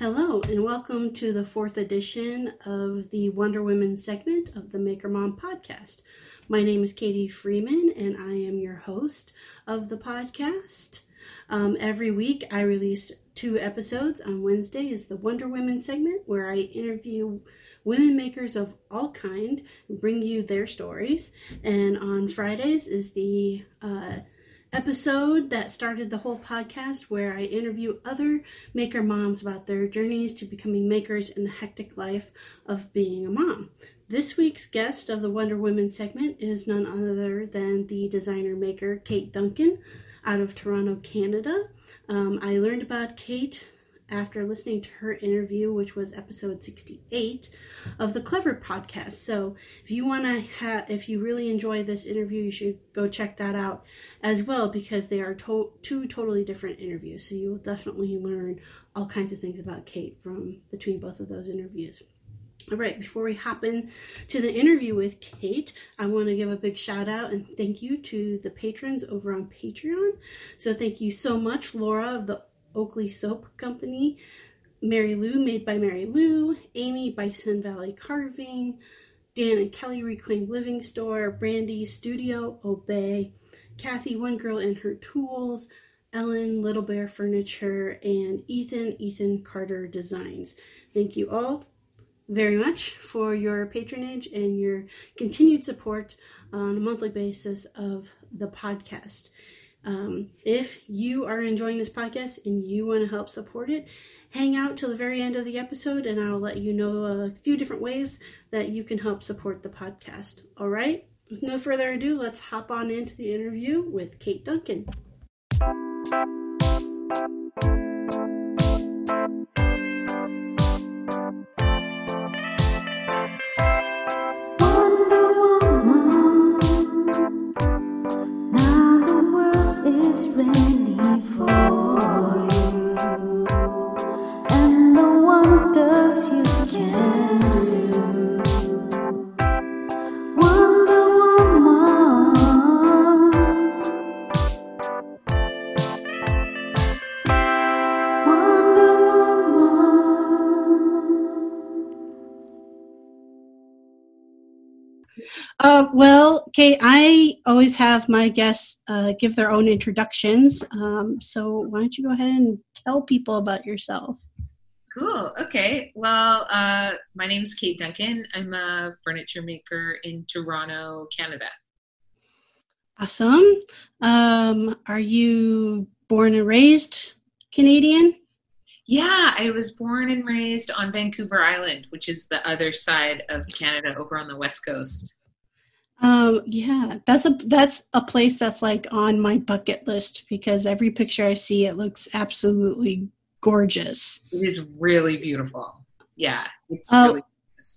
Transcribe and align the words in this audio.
Hello, 0.00 0.40
and 0.48 0.64
welcome 0.64 1.12
to 1.12 1.30
the 1.30 1.44
fourth 1.44 1.76
edition 1.76 2.54
of 2.64 3.10
the 3.10 3.28
Wonder 3.28 3.62
Women 3.62 3.98
segment 3.98 4.56
of 4.56 4.72
the 4.72 4.78
Maker 4.78 5.10
Mom 5.10 5.36
podcast. 5.36 6.00
My 6.48 6.62
name 6.62 6.82
is 6.82 6.94
Katie 6.94 7.28
Freeman, 7.28 7.92
and 7.94 8.16
I 8.16 8.32
am 8.32 8.58
your 8.58 8.76
host 8.76 9.34
of 9.66 9.90
the 9.90 9.98
podcast. 9.98 11.00
Um, 11.50 11.76
every 11.78 12.10
week, 12.10 12.46
I 12.50 12.62
release 12.62 13.12
two 13.34 13.58
episodes. 13.58 14.22
On 14.22 14.42
Wednesday 14.42 14.88
is 14.88 15.04
the 15.04 15.18
Wonder 15.18 15.48
Women 15.48 15.82
segment, 15.82 16.22
where 16.24 16.50
I 16.50 16.56
interview 16.56 17.38
women 17.84 18.16
makers 18.16 18.56
of 18.56 18.72
all 18.90 19.12
kind 19.12 19.62
and 19.90 20.00
bring 20.00 20.22
you 20.22 20.42
their 20.42 20.66
stories. 20.66 21.30
And 21.62 21.98
on 21.98 22.28
Fridays 22.28 22.86
is 22.86 23.12
the 23.12 23.66
uh, 23.82 24.20
episode 24.72 25.50
that 25.50 25.72
started 25.72 26.10
the 26.10 26.18
whole 26.18 26.38
podcast 26.38 27.02
where 27.04 27.34
I 27.34 27.42
interview 27.42 27.98
other 28.04 28.44
maker 28.72 29.02
moms 29.02 29.42
about 29.42 29.66
their 29.66 29.88
journeys 29.88 30.32
to 30.34 30.44
becoming 30.44 30.88
makers 30.88 31.30
in 31.30 31.44
the 31.44 31.50
hectic 31.50 31.96
life 31.96 32.30
of 32.66 32.92
being 32.92 33.26
a 33.26 33.30
mom. 33.30 33.70
This 34.08 34.36
week's 34.36 34.66
guest 34.66 35.08
of 35.08 35.22
the 35.22 35.30
Wonder 35.30 35.56
Women 35.56 35.90
segment 35.90 36.36
is 36.40 36.66
none 36.66 36.86
other 36.86 37.46
than 37.46 37.86
the 37.88 38.08
designer 38.08 38.54
maker 38.54 38.96
Kate 38.96 39.32
Duncan 39.32 39.78
out 40.24 40.40
of 40.40 40.54
Toronto, 40.54 40.96
Canada. 40.96 41.68
Um, 42.08 42.38
I 42.42 42.58
learned 42.58 42.82
about 42.82 43.16
Kate 43.16 43.64
after 44.10 44.46
listening 44.46 44.82
to 44.82 44.90
her 45.00 45.14
interview, 45.14 45.72
which 45.72 45.94
was 45.94 46.12
episode 46.12 46.62
68 46.62 47.48
of 47.98 48.12
the 48.14 48.20
Clever 48.20 48.54
podcast. 48.54 49.12
So 49.12 49.56
if 49.84 49.90
you 49.90 50.06
want 50.06 50.24
to 50.24 50.40
have, 50.58 50.90
if 50.90 51.08
you 51.08 51.20
really 51.20 51.50
enjoy 51.50 51.82
this 51.82 52.06
interview, 52.06 52.42
you 52.42 52.52
should 52.52 52.78
go 52.92 53.08
check 53.08 53.36
that 53.38 53.54
out 53.54 53.84
as 54.22 54.42
well 54.42 54.68
because 54.68 55.08
they 55.08 55.20
are 55.20 55.34
to- 55.34 55.72
two 55.82 56.06
totally 56.06 56.44
different 56.44 56.80
interviews. 56.80 57.28
So 57.28 57.34
you 57.34 57.50
will 57.50 57.58
definitely 57.58 58.18
learn 58.18 58.60
all 58.94 59.06
kinds 59.06 59.32
of 59.32 59.38
things 59.38 59.60
about 59.60 59.86
Kate 59.86 60.18
from 60.22 60.58
between 60.70 61.00
both 61.00 61.20
of 61.20 61.28
those 61.28 61.48
interviews. 61.48 62.02
All 62.70 62.76
right, 62.76 62.98
before 63.00 63.24
we 63.24 63.34
hop 63.34 63.64
in 63.64 63.90
to 64.28 64.40
the 64.40 64.52
interview 64.52 64.94
with 64.94 65.20
Kate, 65.20 65.72
I 65.98 66.06
want 66.06 66.26
to 66.26 66.36
give 66.36 66.50
a 66.50 66.56
big 66.56 66.76
shout 66.76 67.08
out 67.08 67.32
and 67.32 67.46
thank 67.56 67.82
you 67.82 67.96
to 67.96 68.38
the 68.42 68.50
patrons 68.50 69.02
over 69.02 69.34
on 69.34 69.46
Patreon. 69.46 70.18
So 70.58 70.74
thank 70.74 71.00
you 71.00 71.10
so 71.10 71.40
much, 71.40 71.74
Laura 71.74 72.14
of 72.14 72.26
the 72.26 72.42
Oakley 72.74 73.08
Soap 73.08 73.46
Company, 73.56 74.18
Mary 74.82 75.14
Lou, 75.14 75.44
made 75.44 75.64
by 75.64 75.78
Mary 75.78 76.06
Lou, 76.06 76.56
Amy, 76.74 77.10
Bison 77.10 77.62
Valley 77.62 77.92
Carving, 77.92 78.78
Dan 79.34 79.58
and 79.58 79.72
Kelly 79.72 80.02
Reclaimed 80.02 80.48
Living 80.48 80.82
Store, 80.82 81.30
Brandy 81.30 81.84
Studio, 81.84 82.58
Obey, 82.64 83.32
Kathy 83.78 84.16
One 84.16 84.36
Girl 84.36 84.58
and 84.58 84.76
Her 84.78 84.94
Tools, 84.94 85.66
Ellen 86.12 86.62
Little 86.62 86.82
Bear 86.82 87.06
Furniture, 87.06 88.00
and 88.02 88.42
Ethan 88.48 89.00
Ethan 89.00 89.42
Carter 89.42 89.86
Designs. 89.86 90.56
Thank 90.92 91.16
you 91.16 91.30
all 91.30 91.66
very 92.28 92.56
much 92.56 92.96
for 92.96 93.34
your 93.34 93.66
patronage 93.66 94.26
and 94.28 94.58
your 94.58 94.86
continued 95.16 95.64
support 95.64 96.16
on 96.52 96.76
a 96.76 96.80
monthly 96.80 97.08
basis 97.08 97.64
of 97.76 98.08
the 98.32 98.48
podcast. 98.48 99.30
Um, 99.84 100.30
if 100.44 100.88
you 100.88 101.24
are 101.24 101.40
enjoying 101.40 101.78
this 101.78 101.88
podcast 101.88 102.44
and 102.44 102.66
you 102.66 102.86
want 102.86 103.00
to 103.00 103.06
help 103.06 103.30
support 103.30 103.70
it, 103.70 103.88
hang 104.30 104.54
out 104.56 104.76
till 104.76 104.90
the 104.90 104.96
very 104.96 105.20
end 105.22 105.36
of 105.36 105.44
the 105.44 105.58
episode 105.58 106.06
and 106.06 106.20
I'll 106.20 106.38
let 106.38 106.58
you 106.58 106.72
know 106.72 107.04
a 107.04 107.30
few 107.42 107.56
different 107.56 107.82
ways 107.82 108.20
that 108.50 108.68
you 108.68 108.84
can 108.84 108.98
help 108.98 109.22
support 109.22 109.62
the 109.62 109.68
podcast. 109.68 110.42
All 110.56 110.68
right? 110.68 111.06
With 111.30 111.42
no 111.42 111.58
further 111.58 111.92
ado, 111.92 112.16
let's 112.16 112.40
hop 112.40 112.70
on 112.70 112.90
into 112.90 113.16
the 113.16 113.32
interview 113.32 113.82
with 113.82 114.18
Kate 114.18 114.44
Duncan. 114.44 114.86
Kate, 156.60 156.78
I 156.82 157.36
always 157.46 157.74
have 157.76 158.06
my 158.10 158.28
guests 158.28 158.82
uh, 158.86 159.14
give 159.18 159.34
their 159.34 159.50
own 159.50 159.66
introductions. 159.66 160.62
Um, 160.72 161.18
so 161.18 161.60
why 161.60 161.80
don't 161.80 161.96
you 161.96 162.04
go 162.04 162.12
ahead 162.12 162.36
and 162.36 162.58
tell 162.74 163.00
people 163.00 163.36
about 163.36 163.64
yourself? 163.64 164.18
Cool. 164.92 165.32
Okay. 165.40 165.90
Well, 165.94 166.46
uh, 166.50 166.96
my 167.14 167.26
name 167.26 167.44
is 167.44 167.54
Kate 167.54 167.78
Duncan. 167.78 168.26
I'm 168.34 168.52
a 168.52 168.94
furniture 169.02 169.40
maker 169.40 170.00
in 170.04 170.26
Toronto, 170.30 171.06
Canada. 171.16 171.46
Awesome. 173.00 173.54
Um, 174.02 174.76
are 174.86 175.00
you 175.00 175.88
born 176.10 176.34
and 176.34 176.46
raised 176.46 177.14
Canadian? 177.54 178.16
Yeah, 178.86 179.34
I 179.38 179.48
was 179.48 179.70
born 179.70 180.10
and 180.10 180.26
raised 180.26 180.70
on 180.72 180.92
Vancouver 180.92 181.42
Island, 181.42 181.86
which 181.88 182.10
is 182.10 182.28
the 182.28 182.46
other 182.46 182.70
side 182.70 183.22
of 183.30 183.46
Canada 183.46 183.94
over 183.96 184.18
on 184.18 184.28
the 184.28 184.36
west 184.36 184.66
coast. 184.66 185.19
Um, 186.00 186.40
yeah, 186.46 186.98
that's 187.06 187.26
a 187.26 187.36
that's 187.44 187.88
a 187.92 188.00
place 188.02 188.38
that's 188.38 188.62
like 188.62 188.86
on 188.90 189.20
my 189.20 189.36
bucket 189.38 189.86
list 189.86 190.24
because 190.28 190.64
every 190.64 190.90
picture 190.90 191.24
I 191.24 191.34
see, 191.34 191.66
it 191.66 191.76
looks 191.76 192.08
absolutely 192.14 193.08
gorgeous. 193.42 194.20
It 194.32 194.58
is 194.58 194.78
really 194.80 195.18
beautiful. 195.18 195.76
Yeah, 196.16 196.46
it's 196.70 196.92
Uh, 196.92 197.04
really. 197.08 197.22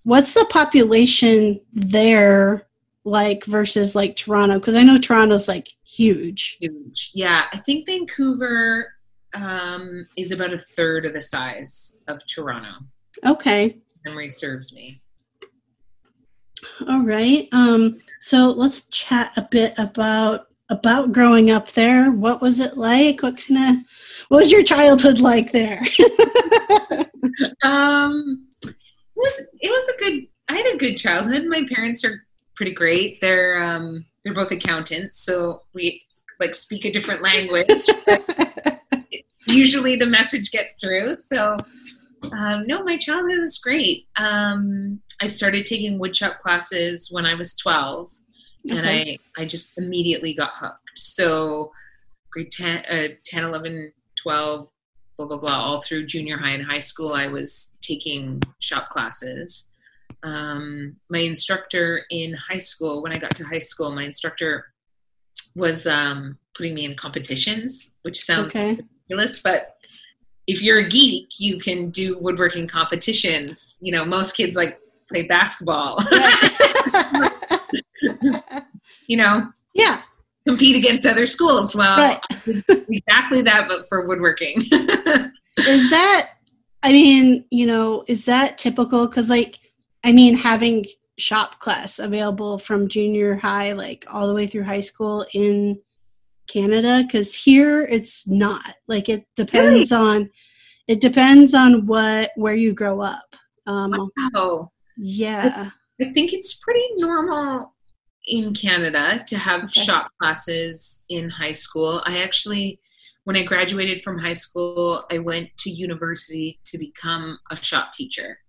What's 0.06 0.34
the 0.34 0.46
population 0.50 1.60
there 1.74 2.68
like 3.04 3.44
versus 3.46 3.96
like 3.96 4.16
Toronto? 4.16 4.56
Because 4.56 4.76
I 4.76 4.84
know 4.84 4.98
Toronto's 4.98 5.50
like 5.50 5.68
huge. 5.84 6.58
huge. 6.62 7.12
Yeah, 7.14 7.44
I 7.52 7.58
think 7.58 7.86
Vancouver 7.86 8.94
um, 9.34 10.08
is 10.16 10.32
about 10.32 10.54
a 10.54 10.58
third 10.58 11.06
of 11.06 11.14
the 11.14 11.22
size 11.22 11.98
of 12.08 12.26
Toronto. 12.28 12.86
Okay. 13.26 13.78
Memory 14.06 14.30
serves 14.30 14.74
me. 14.74 15.02
All 16.88 17.04
right. 17.04 17.48
Um, 17.52 18.00
so 18.22 18.48
let's 18.48 18.84
chat 18.86 19.32
a 19.38 19.48
bit 19.50 19.74
about 19.78 20.48
about 20.70 21.12
growing 21.12 21.52
up 21.52 21.72
there. 21.72 22.12
What 22.12 22.42
was 22.42 22.60
it 22.60 22.78
like? 22.78 23.22
What 23.22 23.38
kind 23.38 23.78
of 23.78 23.86
what 24.30 24.40
was 24.40 24.52
your 24.52 24.64
childhood 24.64 25.20
like 25.20 25.52
there? 25.52 25.82
Um, 27.64 28.48
it 28.66 28.76
was 29.16 29.48
it 29.62 29.70
was 29.70 29.90
a 29.90 30.04
good. 30.04 30.28
I 30.50 30.58
had 30.58 30.76
a 30.76 30.78
good 30.78 30.96
childhood. 30.96 31.46
My 31.48 31.66
parents 31.74 32.04
are 32.04 32.26
pretty 32.56 32.74
great. 32.74 33.20
They're 33.22 33.62
um, 33.62 34.06
they're 34.24 34.34
both 34.34 34.52
accountants, 34.52 35.22
so 35.24 35.62
we 35.74 36.04
like 36.40 36.56
speak 36.56 36.86
a 36.86 36.92
different 36.92 37.22
language. 37.22 37.68
Usually, 39.48 39.96
the 39.96 40.06
message 40.06 40.52
gets 40.52 40.76
through. 40.82 41.16
So, 41.16 41.58
um, 42.38 42.66
no, 42.68 42.84
my 42.84 42.98
childhood 42.98 43.40
was 43.40 43.60
great. 43.60 44.08
Um, 44.16 45.02
I 45.22 45.28
started 45.28 45.66
taking 45.66 46.00
woodshop 46.00 46.40
classes 46.40 47.10
when 47.12 47.26
I 47.26 47.36
was 47.36 47.56
twelve, 47.56 48.10
and 48.70 48.88
I 48.88 49.18
I 49.38 49.46
just 49.46 49.78
immediately 49.78 50.34
got 50.34 50.54
hooked. 50.56 50.80
So, 50.96 51.72
grade 52.32 52.52
10, 52.52 52.86
uh, 52.86 53.08
10 53.26 53.44
11, 53.46 53.92
12, 54.16 54.70
blah 55.18 55.26
blah 55.28 55.38
blah 55.38 55.64
all 55.64 55.82
through 55.82 56.06
junior 56.06 56.38
high 56.38 56.52
and 56.52 56.66
high 56.66 56.80
school 56.80 57.14
i 57.14 57.28
was 57.28 57.74
taking 57.82 58.42
shop 58.60 58.90
classes 58.90 59.72
um, 60.24 60.96
my 61.10 61.20
instructor 61.20 62.04
in 62.10 62.34
high 62.34 62.58
school 62.58 63.04
when 63.04 63.12
i 63.12 63.18
got 63.18 63.36
to 63.36 63.44
high 63.44 63.60
school 63.60 63.92
my 63.92 64.04
instructor 64.04 64.66
was 65.56 65.86
um, 65.86 66.38
putting 66.56 66.74
me 66.74 66.86
in 66.86 66.96
competitions 66.96 67.96
which 68.04 68.20
sounds 68.22 68.48
Okay. 68.48 68.70
ridiculous 68.76 69.42
but 69.42 69.76
if 70.48 70.62
you're 70.62 70.80
a 70.80 70.90
geek 70.90 71.28
you 71.38 71.60
can 71.60 71.90
do 71.90 72.18
woodworking 72.20 72.68
competitions 72.68 73.78
you 73.82 73.92
know 73.92 74.06
most 74.06 74.36
kids 74.36 74.56
like 74.56 74.80
play 75.14 75.24
basketball 75.24 76.00
you 79.08 79.18
know 79.18 79.44
yeah. 79.74 80.02
compete 80.48 80.76
against 80.76 81.06
other 81.06 81.26
schools 81.26 81.76
well 81.76 81.98
Right. 81.98 82.20
exactly 82.90 83.42
that 83.44 83.68
but 83.68 83.88
for 83.88 84.08
woodworking 84.08 84.62
Is 85.58 85.90
that 85.92 86.32
I 86.82 86.92
mean, 86.92 87.46
you 87.50 87.66
know, 87.66 88.04
is 88.08 88.26
that 88.26 88.58
typical 88.58 89.08
cuz 89.08 89.30
like 89.30 89.60
I 90.04 90.12
mean 90.12 90.36
having 90.36 90.86
shop 91.18 91.60
class 91.60 92.00
available 92.00 92.58
from 92.58 92.88
junior 92.88 93.36
high 93.36 93.74
like 93.74 94.06
all 94.12 94.28
the 94.28 94.34
way 94.34 94.48
through 94.48 94.64
high 94.64 94.80
school 94.80 95.26
in 95.34 95.80
Canada 96.48 97.06
cuz 97.10 97.34
here 97.34 97.84
it's 97.84 98.28
not. 98.28 98.76
Like 98.88 99.10
it 99.10 99.26
depends 99.36 99.92
on 99.92 100.30
it 100.88 101.00
depends 101.00 101.54
on 101.54 101.86
what 101.86 102.32
where 102.36 102.56
you 102.56 102.74
grow 102.74 103.02
up. 103.02 103.36
Um, 103.66 104.10
wow. 104.34 104.72
Yeah. 104.98 105.70
I 106.02 106.12
think 106.14 106.34
it's 106.34 106.56
pretty 106.56 106.86
normal 106.96 107.74
in 108.28 108.54
Canada 108.54 109.24
to 109.28 109.38
have 109.38 109.64
okay. 109.66 109.82
shop 109.82 110.12
classes 110.20 111.04
in 111.10 111.30
high 111.30 111.52
school. 111.52 112.02
I 112.06 112.22
actually, 112.22 112.80
when 113.26 113.36
I 113.36 113.44
graduated 113.44 114.02
from 114.02 114.18
high 114.18 114.34
school, 114.34 115.06
I 115.12 115.20
went 115.20 115.50
to 115.60 115.70
university 115.70 116.60
to 116.66 116.78
become 116.78 117.38
a 117.52 117.58
shop 117.58 117.94
teacher. 117.94 118.40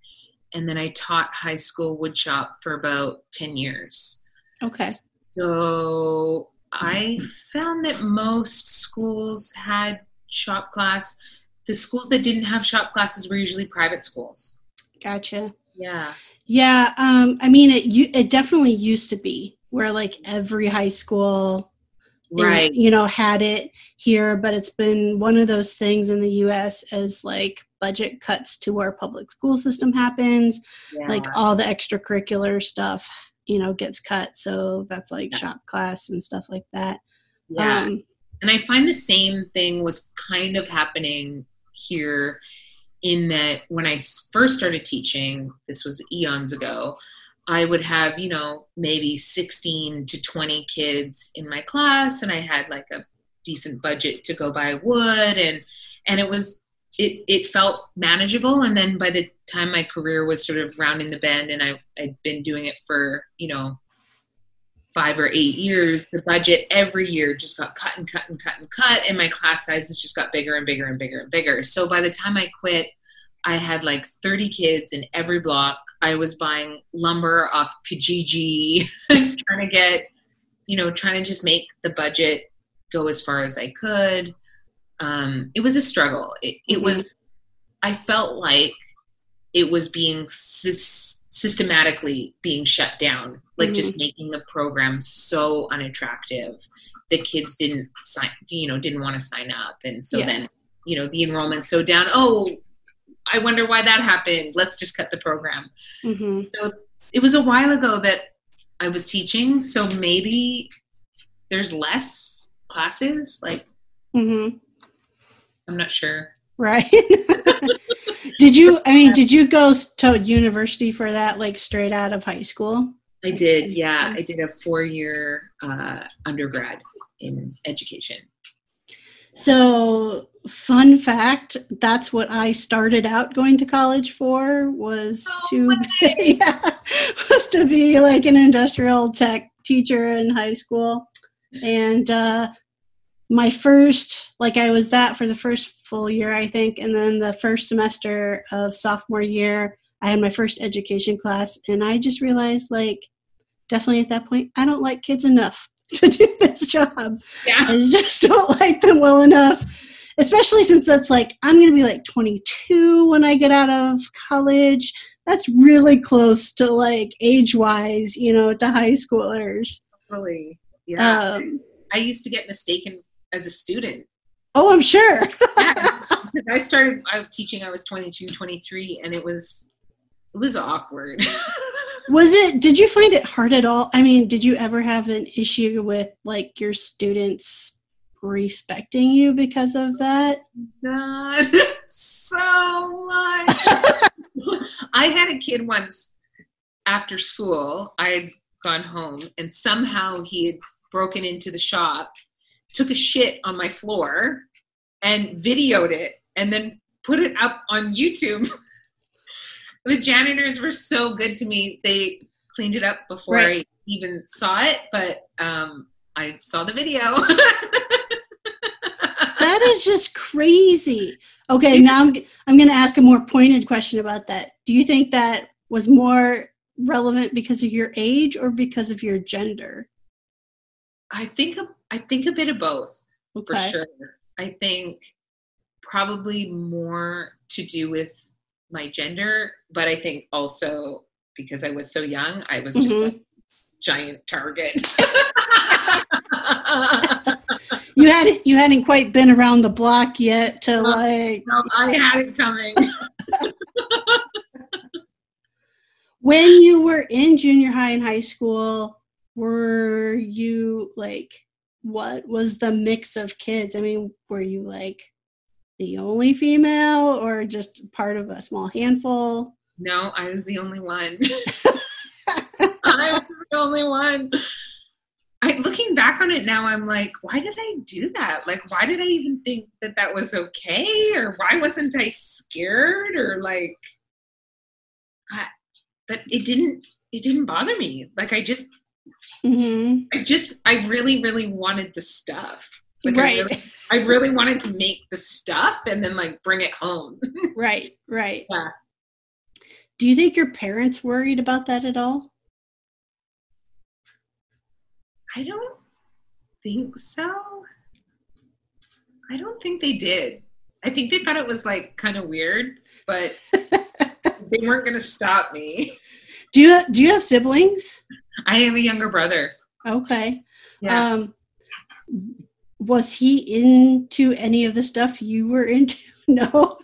And 0.54 0.68
then 0.68 0.78
I 0.78 0.88
taught 0.90 1.34
high 1.34 1.56
school 1.56 1.98
woodshop 1.98 2.50
for 2.62 2.74
about 2.74 3.24
10 3.32 3.56
years. 3.56 4.22
Okay. 4.62 4.88
So 5.32 6.50
I 6.72 7.18
found 7.52 7.84
that 7.86 8.02
most 8.02 8.68
schools 8.68 9.52
had 9.52 10.00
shop 10.28 10.70
class. 10.70 11.16
The 11.66 11.74
schools 11.74 12.08
that 12.10 12.22
didn't 12.22 12.44
have 12.44 12.64
shop 12.64 12.92
classes 12.92 13.28
were 13.28 13.36
usually 13.36 13.66
private 13.66 14.04
schools. 14.04 14.60
Gotcha. 15.02 15.52
Yeah. 15.74 16.12
Yeah, 16.46 16.92
um, 16.98 17.38
I 17.40 17.48
mean 17.48 17.70
it. 17.70 17.86
It 18.14 18.30
definitely 18.30 18.72
used 18.72 19.10
to 19.10 19.16
be 19.16 19.58
where 19.70 19.90
like 19.90 20.18
every 20.26 20.66
high 20.66 20.88
school, 20.88 21.72
right, 22.30 22.70
in, 22.70 22.80
you 22.80 22.90
know, 22.90 23.06
had 23.06 23.42
it 23.42 23.70
here, 23.96 24.36
but 24.36 24.54
it's 24.54 24.70
been 24.70 25.18
one 25.18 25.38
of 25.38 25.48
those 25.48 25.74
things 25.74 26.10
in 26.10 26.20
the 26.20 26.30
U.S. 26.30 26.92
as 26.92 27.24
like 27.24 27.62
budget 27.80 28.20
cuts 28.20 28.58
to 28.58 28.80
our 28.80 28.92
public 28.92 29.30
school 29.30 29.56
system 29.56 29.92
happens, 29.92 30.60
yeah. 30.92 31.06
like 31.06 31.24
all 31.34 31.56
the 31.56 31.64
extracurricular 31.64 32.62
stuff, 32.62 33.08
you 33.46 33.58
know, 33.58 33.72
gets 33.72 34.00
cut. 34.00 34.36
So 34.36 34.86
that's 34.90 35.10
like 35.10 35.30
yeah. 35.32 35.38
shop 35.38 35.60
class 35.66 36.10
and 36.10 36.22
stuff 36.22 36.46
like 36.50 36.64
that. 36.74 37.00
Yeah, 37.48 37.82
um, 37.82 38.04
and 38.42 38.50
I 38.50 38.58
find 38.58 38.86
the 38.86 38.94
same 38.94 39.46
thing 39.54 39.82
was 39.82 40.12
kind 40.28 40.58
of 40.58 40.68
happening 40.68 41.46
here 41.72 42.38
in 43.04 43.28
that 43.28 43.60
when 43.68 43.86
I 43.86 43.98
first 44.32 44.58
started 44.58 44.84
teaching, 44.84 45.52
this 45.68 45.84
was 45.84 46.02
eons 46.10 46.54
ago, 46.54 46.96
I 47.46 47.66
would 47.66 47.82
have, 47.82 48.18
you 48.18 48.30
know, 48.30 48.66
maybe 48.76 49.18
16 49.18 50.06
to 50.06 50.22
20 50.22 50.64
kids 50.74 51.30
in 51.34 51.48
my 51.48 51.60
class 51.60 52.22
and 52.22 52.32
I 52.32 52.40
had 52.40 52.70
like 52.70 52.86
a 52.90 53.04
decent 53.44 53.82
budget 53.82 54.24
to 54.24 54.34
go 54.34 54.50
buy 54.50 54.74
wood 54.82 55.36
and 55.36 55.60
and 56.08 56.18
it 56.18 56.30
was 56.30 56.64
it 56.98 57.22
it 57.28 57.46
felt 57.46 57.88
manageable 57.94 58.62
and 58.62 58.74
then 58.74 58.96
by 58.96 59.10
the 59.10 59.30
time 59.46 59.70
my 59.70 59.82
career 59.82 60.24
was 60.24 60.46
sort 60.46 60.58
of 60.58 60.78
rounding 60.78 61.10
the 61.10 61.18
bend 61.18 61.50
and 61.50 61.62
I 61.62 61.78
I'd 62.00 62.16
been 62.22 62.42
doing 62.42 62.64
it 62.64 62.78
for, 62.86 63.22
you 63.36 63.48
know, 63.48 63.78
five 64.94 65.18
or 65.18 65.26
eight 65.28 65.56
years, 65.56 66.08
the 66.12 66.22
budget 66.22 66.66
every 66.70 67.10
year 67.10 67.34
just 67.34 67.58
got 67.58 67.74
cut 67.74 67.92
and 67.96 68.10
cut 68.10 68.22
and 68.28 68.42
cut 68.42 68.54
and 68.58 68.70
cut, 68.70 69.02
and 69.08 69.18
my 69.18 69.28
class 69.28 69.66
sizes 69.66 70.00
just 70.00 70.14
got 70.14 70.32
bigger 70.32 70.56
and 70.56 70.64
bigger 70.64 70.86
and 70.86 70.98
bigger 70.98 71.20
and 71.20 71.30
bigger. 71.30 71.62
So 71.62 71.88
by 71.88 72.00
the 72.00 72.10
time 72.10 72.36
I 72.36 72.48
quit, 72.60 72.86
I 73.44 73.56
had 73.56 73.84
like 73.84 74.06
30 74.06 74.48
kids 74.48 74.92
in 74.92 75.04
every 75.12 75.40
block. 75.40 75.78
I 76.00 76.14
was 76.14 76.36
buying 76.36 76.80
lumber 76.92 77.50
off 77.52 77.74
Kijiji, 77.86 78.88
trying 79.10 79.60
to 79.60 79.66
get, 79.70 80.04
you 80.66 80.76
know, 80.76 80.90
trying 80.90 81.22
to 81.22 81.28
just 81.28 81.44
make 81.44 81.66
the 81.82 81.90
budget 81.90 82.42
go 82.92 83.08
as 83.08 83.20
far 83.20 83.42
as 83.42 83.58
I 83.58 83.72
could. 83.72 84.34
Um, 85.00 85.50
it 85.54 85.60
was 85.60 85.76
a 85.76 85.82
struggle. 85.82 86.34
It, 86.40 86.56
it 86.68 86.76
mm-hmm. 86.76 86.84
was, 86.84 87.16
I 87.82 87.92
felt 87.92 88.36
like 88.36 88.72
it 89.52 89.70
was 89.70 89.88
being 89.88 90.26
systematically 91.34 92.32
being 92.42 92.64
shut 92.64 92.92
down 93.00 93.42
like 93.58 93.66
mm-hmm. 93.66 93.74
just 93.74 93.96
making 93.96 94.30
the 94.30 94.38
program 94.46 95.02
so 95.02 95.68
unattractive 95.72 96.54
that 97.10 97.24
kids 97.24 97.56
didn't 97.56 97.90
sign 98.02 98.30
you 98.50 98.68
know 98.68 98.78
didn't 98.78 99.02
want 99.02 99.14
to 99.14 99.20
sign 99.20 99.50
up 99.50 99.76
and 99.82 100.06
so 100.06 100.18
yeah. 100.18 100.26
then 100.26 100.48
you 100.86 100.96
know 100.96 101.08
the 101.08 101.24
enrollment's 101.24 101.68
so 101.68 101.82
down 101.82 102.06
oh 102.14 102.48
i 103.32 103.38
wonder 103.40 103.66
why 103.66 103.82
that 103.82 104.00
happened 104.00 104.52
let's 104.54 104.76
just 104.78 104.96
cut 104.96 105.10
the 105.10 105.16
program 105.16 105.68
mm-hmm. 106.04 106.42
so 106.54 106.70
it 107.12 107.20
was 107.20 107.34
a 107.34 107.42
while 107.42 107.72
ago 107.72 107.98
that 107.98 108.36
i 108.78 108.86
was 108.86 109.10
teaching 109.10 109.58
so 109.58 109.88
maybe 109.98 110.70
there's 111.50 111.72
less 111.72 112.46
classes 112.68 113.40
like 113.42 113.66
mm-hmm. 114.14 114.56
i'm 115.66 115.76
not 115.76 115.90
sure 115.90 116.28
right 116.58 116.88
did 118.44 118.56
you 118.56 118.78
i 118.84 118.92
mean 118.92 119.12
did 119.12 119.32
you 119.32 119.48
go 119.48 119.74
to 119.96 120.18
university 120.18 120.92
for 120.92 121.10
that 121.10 121.38
like 121.38 121.56
straight 121.56 121.92
out 121.92 122.12
of 122.12 122.22
high 122.22 122.42
school 122.42 122.94
I 123.24 123.30
did, 123.30 123.72
yeah. 123.72 124.12
I 124.16 124.22
did 124.22 124.38
a 124.40 124.48
four 124.48 124.82
year 124.82 125.52
uh, 125.62 126.00
undergrad 126.26 126.82
in 127.20 127.50
education. 127.66 128.18
So, 129.34 130.28
fun 130.46 130.98
fact 130.98 131.56
that's 131.80 132.12
what 132.12 132.30
I 132.30 132.52
started 132.52 133.06
out 133.06 133.34
going 133.34 133.56
to 133.58 133.64
college 133.64 134.12
for 134.12 134.70
was 134.70 135.26
oh, 135.26 135.40
to 135.50 135.76
yeah, 136.18 136.60
was 137.30 137.48
to 137.48 137.64
be 137.64 137.98
like 137.98 138.26
an 138.26 138.36
industrial 138.36 139.10
tech 139.10 139.50
teacher 139.64 140.06
in 140.06 140.30
high 140.30 140.52
school. 140.52 141.06
And 141.62 142.10
uh, 142.10 142.52
my 143.30 143.50
first, 143.50 144.32
like, 144.38 144.56
I 144.56 144.70
was 144.70 144.90
that 144.90 145.16
for 145.16 145.26
the 145.26 145.34
first 145.34 145.86
full 145.86 146.10
year, 146.10 146.34
I 146.34 146.46
think. 146.46 146.78
And 146.78 146.94
then 146.94 147.18
the 147.18 147.32
first 147.32 147.68
semester 147.68 148.44
of 148.52 148.74
sophomore 148.74 149.22
year, 149.22 149.78
I 150.02 150.10
had 150.10 150.20
my 150.20 150.30
first 150.30 150.60
education 150.60 151.16
class. 151.16 151.58
And 151.68 151.82
I 151.82 151.98
just 151.98 152.20
realized, 152.20 152.70
like, 152.70 153.00
definitely 153.68 154.00
at 154.00 154.08
that 154.10 154.26
point, 154.26 154.50
I 154.56 154.66
don't 154.66 154.82
like 154.82 155.02
kids 155.02 155.24
enough 155.24 155.68
to 155.94 156.08
do 156.08 156.36
this 156.40 156.66
job. 156.66 157.20
Yeah. 157.46 157.66
I 157.68 157.88
just 157.90 158.22
don't 158.22 158.48
like 158.60 158.80
them 158.80 159.00
well 159.00 159.22
enough. 159.22 159.90
Especially 160.16 160.62
since 160.62 160.86
that's 160.86 161.10
like 161.10 161.34
I'm 161.42 161.58
gonna 161.58 161.72
be 161.74 161.82
like 161.82 162.04
22 162.04 163.10
when 163.10 163.24
I 163.24 163.34
get 163.34 163.50
out 163.50 163.68
of 163.68 164.00
college. 164.28 164.92
That's 165.26 165.48
really 165.48 166.00
close 166.00 166.52
to 166.52 166.72
like 166.72 167.10
age 167.20 167.56
wise, 167.56 168.14
you 168.14 168.32
know, 168.32 168.54
to 168.54 168.70
high 168.70 168.92
schoolers. 168.92 169.80
Really, 170.08 170.60
yeah. 170.86 171.30
Um, 171.30 171.60
I 171.92 171.98
used 171.98 172.22
to 172.24 172.30
get 172.30 172.46
mistaken 172.46 173.02
as 173.34 173.46
a 173.46 173.50
student. 173.50 174.06
Oh, 174.54 174.72
I'm 174.72 174.80
sure. 174.80 175.20
yeah, 175.58 176.00
I 176.50 176.58
started 176.58 177.02
I, 177.12 177.26
teaching. 177.30 177.62
I 177.62 177.70
was 177.70 177.84
22, 177.84 178.26
23, 178.28 179.00
and 179.02 179.14
it 179.14 179.24
was 179.24 179.70
it 180.32 180.38
was 180.38 180.56
awkward. 180.56 181.22
was 182.08 182.32
it 182.34 182.60
did 182.60 182.78
you 182.78 182.86
find 182.86 183.14
it 183.14 183.24
hard 183.24 183.54
at 183.54 183.64
all 183.64 183.88
i 183.94 184.02
mean 184.02 184.28
did 184.28 184.44
you 184.44 184.54
ever 184.56 184.82
have 184.82 185.08
an 185.08 185.26
issue 185.38 185.82
with 185.82 186.08
like 186.22 186.60
your 186.60 186.74
students 186.74 187.80
respecting 188.20 189.10
you 189.10 189.32
because 189.32 189.74
of 189.74 189.96
that 189.96 190.40
not 190.82 191.46
so 191.88 193.06
much 193.06 193.56
i 194.92 195.06
had 195.06 195.30
a 195.30 195.38
kid 195.38 195.66
once 195.66 196.12
after 196.84 197.16
school 197.16 197.94
i 197.96 198.10
had 198.10 198.30
gone 198.62 198.82
home 198.82 199.22
and 199.38 199.50
somehow 199.50 200.22
he 200.24 200.44
had 200.44 200.56
broken 200.92 201.24
into 201.24 201.50
the 201.50 201.56
shop 201.56 202.12
took 202.74 202.90
a 202.90 202.94
shit 202.94 203.40
on 203.44 203.56
my 203.56 203.68
floor 203.68 204.42
and 205.02 205.42
videoed 205.42 205.90
it 205.90 206.22
and 206.36 206.52
then 206.52 206.80
put 207.04 207.18
it 207.18 207.34
up 207.40 207.62
on 207.70 207.94
youtube 207.94 208.50
the 209.84 209.98
janitors 209.98 210.60
were 210.60 210.70
so 210.70 211.14
good 211.14 211.34
to 211.36 211.44
me. 211.44 211.80
They 211.84 212.26
cleaned 212.48 212.76
it 212.76 212.84
up 212.84 213.06
before 213.08 213.36
right. 213.36 213.60
I 213.60 213.64
even 213.86 214.22
saw 214.26 214.62
it, 214.62 214.80
but 214.92 215.16
um, 215.38 215.88
I 216.16 216.36
saw 216.40 216.64
the 216.64 216.72
video. 216.72 217.00
that 219.38 219.62
is 219.66 219.84
just 219.84 220.14
crazy. 220.14 221.16
Okay, 221.50 221.78
now 221.78 222.00
I'm 222.00 222.14
I'm 222.46 222.56
going 222.56 222.68
to 222.68 222.74
ask 222.74 222.96
a 222.96 223.02
more 223.02 223.24
pointed 223.26 223.66
question 223.66 224.00
about 224.00 224.26
that. 224.28 224.52
Do 224.64 224.72
you 224.72 224.84
think 224.84 225.10
that 225.10 225.50
was 225.68 225.88
more 225.88 226.48
relevant 226.78 227.34
because 227.34 227.62
of 227.62 227.70
your 227.70 227.92
age 227.96 228.36
or 228.36 228.50
because 228.50 228.90
of 228.90 229.02
your 229.02 229.18
gender? 229.18 229.88
I 231.10 231.26
think 231.26 231.58
a, 231.58 231.68
I 231.94 231.98
think 231.98 232.26
a 232.26 232.32
bit 232.32 232.48
of 232.48 232.58
both 232.58 233.04
okay. 233.36 233.54
for 233.54 233.60
sure. 233.70 233.86
I 234.36 234.56
think 234.58 235.14
probably 235.80 236.50
more 236.50 237.34
to 237.50 237.64
do 237.64 237.88
with 237.88 238.10
my 238.72 238.88
gender, 238.88 239.52
but 239.70 239.86
I 239.86 239.94
think 239.94 240.26
also 240.32 241.04
because 241.36 241.62
I 241.62 241.70
was 241.70 241.92
so 241.92 242.00
young, 242.00 242.42
I 242.48 242.58
was 242.60 242.74
just 242.74 242.88
mm-hmm. 242.88 243.04
like 243.04 243.20
giant 243.80 244.26
target. 244.26 244.74
you 247.94 248.10
hadn't 248.10 248.44
you 248.44 248.56
hadn't 248.56 248.84
quite 248.84 249.12
been 249.12 249.30
around 249.30 249.62
the 249.62 249.68
block 249.68 250.18
yet 250.18 250.62
to 250.62 250.82
no, 250.82 250.82
like 250.82 251.44
no, 251.46 251.62
I 251.76 251.92
had 251.92 252.22
it 252.22 252.36
coming. 252.36 252.74
when 256.20 256.60
you 256.60 256.82
were 256.82 257.06
in 257.08 257.36
junior 257.36 257.70
high 257.70 257.90
and 257.90 258.02
high 258.02 258.18
school, 258.18 259.00
were 259.36 260.14
you 260.14 260.90
like 260.96 261.44
what 261.84 262.26
was 262.26 262.58
the 262.58 262.72
mix 262.72 263.14
of 263.14 263.38
kids? 263.38 263.76
I 263.76 263.80
mean, 263.80 264.10
were 264.30 264.40
you 264.40 264.62
like 264.62 265.02
the 265.78 265.98
only 265.98 266.32
female 266.32 267.18
or 267.22 267.44
just 267.44 267.92
part 267.92 268.16
of 268.16 268.30
a 268.30 268.40
small 268.40 268.68
handful? 268.68 269.54
No, 269.78 270.10
I 270.16 270.30
was 270.30 270.44
the 270.46 270.58
only 270.58 270.80
one. 270.80 271.18
I 272.84 273.12
was 273.12 273.22
the 273.50 273.58
only 273.58 273.84
one. 273.84 274.30
I 275.42 275.58
looking 275.58 275.94
back 275.94 276.22
on 276.22 276.30
it 276.30 276.46
now, 276.46 276.64
I'm 276.64 276.86
like, 276.86 277.12
why 277.20 277.38
did 277.38 277.54
I 277.58 277.76
do 277.84 278.10
that? 278.14 278.46
Like, 278.46 278.62
why 278.70 278.86
did 278.86 279.00
I 279.00 279.04
even 279.04 279.42
think 279.42 279.68
that 279.82 279.94
that 279.96 280.14
was 280.14 280.32
okay? 280.32 281.12
Or 281.14 281.36
why 281.36 281.58
wasn't 281.60 281.94
I 281.98 282.08
scared? 282.08 283.14
Or 283.14 283.36
like, 283.42 283.76
I, 285.30 285.44
but 286.08 286.22
it 286.28 286.46
didn't, 286.46 286.86
it 287.12 287.22
didn't 287.22 287.44
bother 287.44 287.76
me. 287.76 288.10
Like, 288.16 288.32
I 288.32 288.42
just, 288.42 288.70
Mhm. 289.44 290.06
I 290.12 290.22
just, 290.22 290.54
I 290.64 290.86
really, 290.86 291.22
really 291.22 291.52
wanted 291.52 291.92
the 291.94 292.00
stuff. 292.00 292.68
Like, 293.04 293.16
right. 293.16 293.38
I 293.38 293.42
really, 293.42 293.62
I 293.90 293.96
really 294.04 294.30
wanted 294.30 294.60
to 294.60 294.72
make 294.72 295.02
the 295.10 295.16
stuff 295.16 295.80
and 295.86 296.02
then 296.02 296.16
like 296.16 296.42
bring 296.42 296.62
it 296.62 296.72
home. 296.72 297.20
right. 297.56 297.92
Right. 298.08 298.46
yeah. 298.48 298.68
Do 299.98 300.08
you 300.08 300.16
think 300.16 300.36
your 300.36 300.50
parents 300.52 301.04
worried 301.04 301.38
about 301.38 301.66
that 301.66 301.84
at 301.84 301.96
all? 301.96 302.32
I 305.36 305.42
don't 305.44 305.76
think 306.62 306.98
so. 306.98 307.30
I 309.30 309.36
don't 309.36 309.62
think 309.62 309.80
they 309.80 309.94
did. 309.94 310.42
I 310.84 310.90
think 310.90 311.10
they 311.10 311.18
thought 311.20 311.36
it 311.36 311.46
was 311.46 311.64
like 311.64 311.96
kind 311.96 312.16
of 312.16 312.28
weird, 312.28 312.80
but 313.06 313.38
they 313.52 314.66
weren't 314.66 314.84
going 314.84 314.94
to 314.94 315.00
stop 315.00 315.52
me. 315.52 315.96
Do 316.52 316.60
you 316.60 316.82
do 316.90 317.02
you 317.02 317.10
have 317.12 317.22
siblings? 317.22 318.02
I 318.46 318.58
have 318.58 318.74
a 318.74 318.80
younger 318.80 319.08
brother. 319.08 319.50
Okay. 319.86 320.42
Yeah. 320.80 321.12
Um 321.12 321.34
was 322.78 323.12
he 323.12 323.38
into 323.38 324.32
any 324.32 324.64
of 324.64 324.74
the 324.74 324.82
stuff 324.82 325.22
you 325.22 325.48
were 325.48 325.64
into? 325.64 325.96
No. 326.26 326.78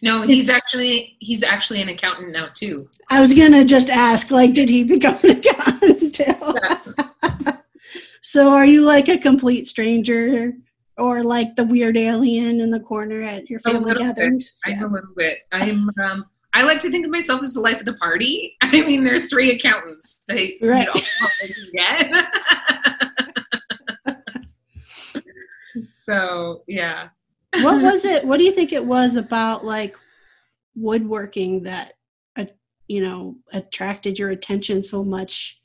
no, 0.00 0.22
he's 0.22 0.48
actually 0.48 1.18
he's 1.20 1.42
actually 1.42 1.82
an 1.82 1.90
accountant 1.90 2.32
now 2.32 2.48
too. 2.54 2.88
I 3.10 3.20
was 3.20 3.34
gonna 3.34 3.62
just 3.62 3.90
ask, 3.90 4.30
like, 4.30 4.54
did 4.54 4.70
he 4.70 4.84
become 4.84 5.18
an 5.22 5.32
accountant 5.32 6.14
too? 6.14 7.52
so 8.22 8.52
are 8.54 8.64
you 8.64 8.80
like 8.80 9.10
a 9.10 9.18
complete 9.18 9.66
stranger 9.66 10.54
or 10.96 11.22
like 11.22 11.56
the 11.56 11.64
weird 11.64 11.98
alien 11.98 12.62
in 12.62 12.70
the 12.70 12.80
corner 12.80 13.20
at 13.20 13.50
your 13.50 13.60
family 13.60 13.94
gatherings? 13.94 14.54
I'm 14.64 14.82
a 14.82 14.86
little 14.88 15.14
bit. 15.14 15.40
I'm 15.52 15.90
um 16.02 16.24
I 16.54 16.62
like 16.62 16.80
to 16.82 16.90
think 16.90 17.04
of 17.04 17.10
myself 17.10 17.42
as 17.42 17.54
the 17.54 17.60
life 17.60 17.80
of 17.80 17.84
the 17.86 17.94
party. 17.94 18.56
I 18.62 18.70
mean, 18.70 19.02
there's 19.04 19.28
three 19.28 19.50
accountants. 19.50 20.22
They 20.28 20.56
Right. 20.62 20.88
you 20.94 21.00
know, 21.00 21.06
all 21.22 21.30
they 21.42 21.52
get. 21.72 22.28
so 25.90 26.62
yeah. 26.66 27.08
what 27.60 27.82
was 27.82 28.04
it 28.04 28.24
what 28.24 28.38
do 28.38 28.44
you 28.44 28.52
think 28.52 28.72
it 28.72 28.84
was 28.84 29.16
about 29.16 29.64
like 29.64 29.96
woodworking 30.76 31.62
that 31.64 31.94
uh, 32.36 32.44
you 32.88 33.00
know 33.00 33.36
attracted 33.52 34.18
your 34.18 34.30
attention 34.30 34.82
so 34.82 35.02
much 35.04 35.60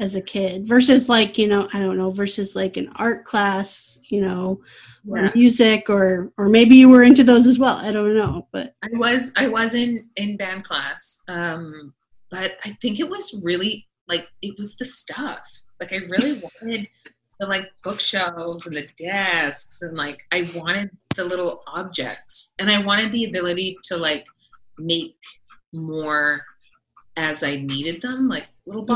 as 0.00 0.14
a 0.14 0.20
kid 0.20 0.66
versus 0.66 1.08
like 1.08 1.38
you 1.38 1.46
know 1.46 1.68
i 1.72 1.80
don't 1.80 1.96
know 1.96 2.10
versus 2.10 2.56
like 2.56 2.76
an 2.76 2.90
art 2.96 3.24
class 3.24 4.00
you 4.08 4.20
know 4.20 4.60
or 5.08 5.30
music 5.34 5.88
or 5.88 6.32
or 6.36 6.48
maybe 6.48 6.76
you 6.76 6.88
were 6.88 7.02
into 7.02 7.24
those 7.24 7.46
as 7.46 7.58
well. 7.58 7.76
I 7.76 7.92
don't 7.92 8.14
know 8.14 8.46
but 8.52 8.74
I 8.82 8.88
was 8.92 9.32
I 9.36 9.48
was 9.48 9.74
in 9.74 10.08
in 10.16 10.36
band 10.36 10.64
class, 10.64 11.22
um, 11.28 11.94
but 12.30 12.52
I 12.64 12.76
think 12.80 13.00
it 13.00 13.08
was 13.08 13.40
really 13.42 13.86
like 14.08 14.28
it 14.42 14.56
was 14.58 14.76
the 14.76 14.84
stuff. 14.84 15.46
Like 15.80 15.92
I 15.92 16.00
really 16.10 16.42
wanted 16.62 16.88
the 17.38 17.46
like 17.46 17.70
bookshelves 17.82 18.66
and 18.66 18.76
the 18.76 18.86
desks 18.98 19.82
and 19.82 19.96
like 19.96 20.20
I 20.32 20.48
wanted 20.54 20.90
the 21.16 21.24
little 21.24 21.62
objects. 21.66 22.52
And 22.58 22.70
I 22.70 22.82
wanted 22.82 23.12
the 23.12 23.24
ability 23.24 23.78
to 23.84 23.96
like 23.96 24.26
make 24.78 25.16
more 25.72 26.42
as 27.16 27.42
I 27.42 27.56
needed 27.56 28.02
them, 28.02 28.28
like 28.28 28.48
little 28.66 28.84
Mhm. 28.84 28.86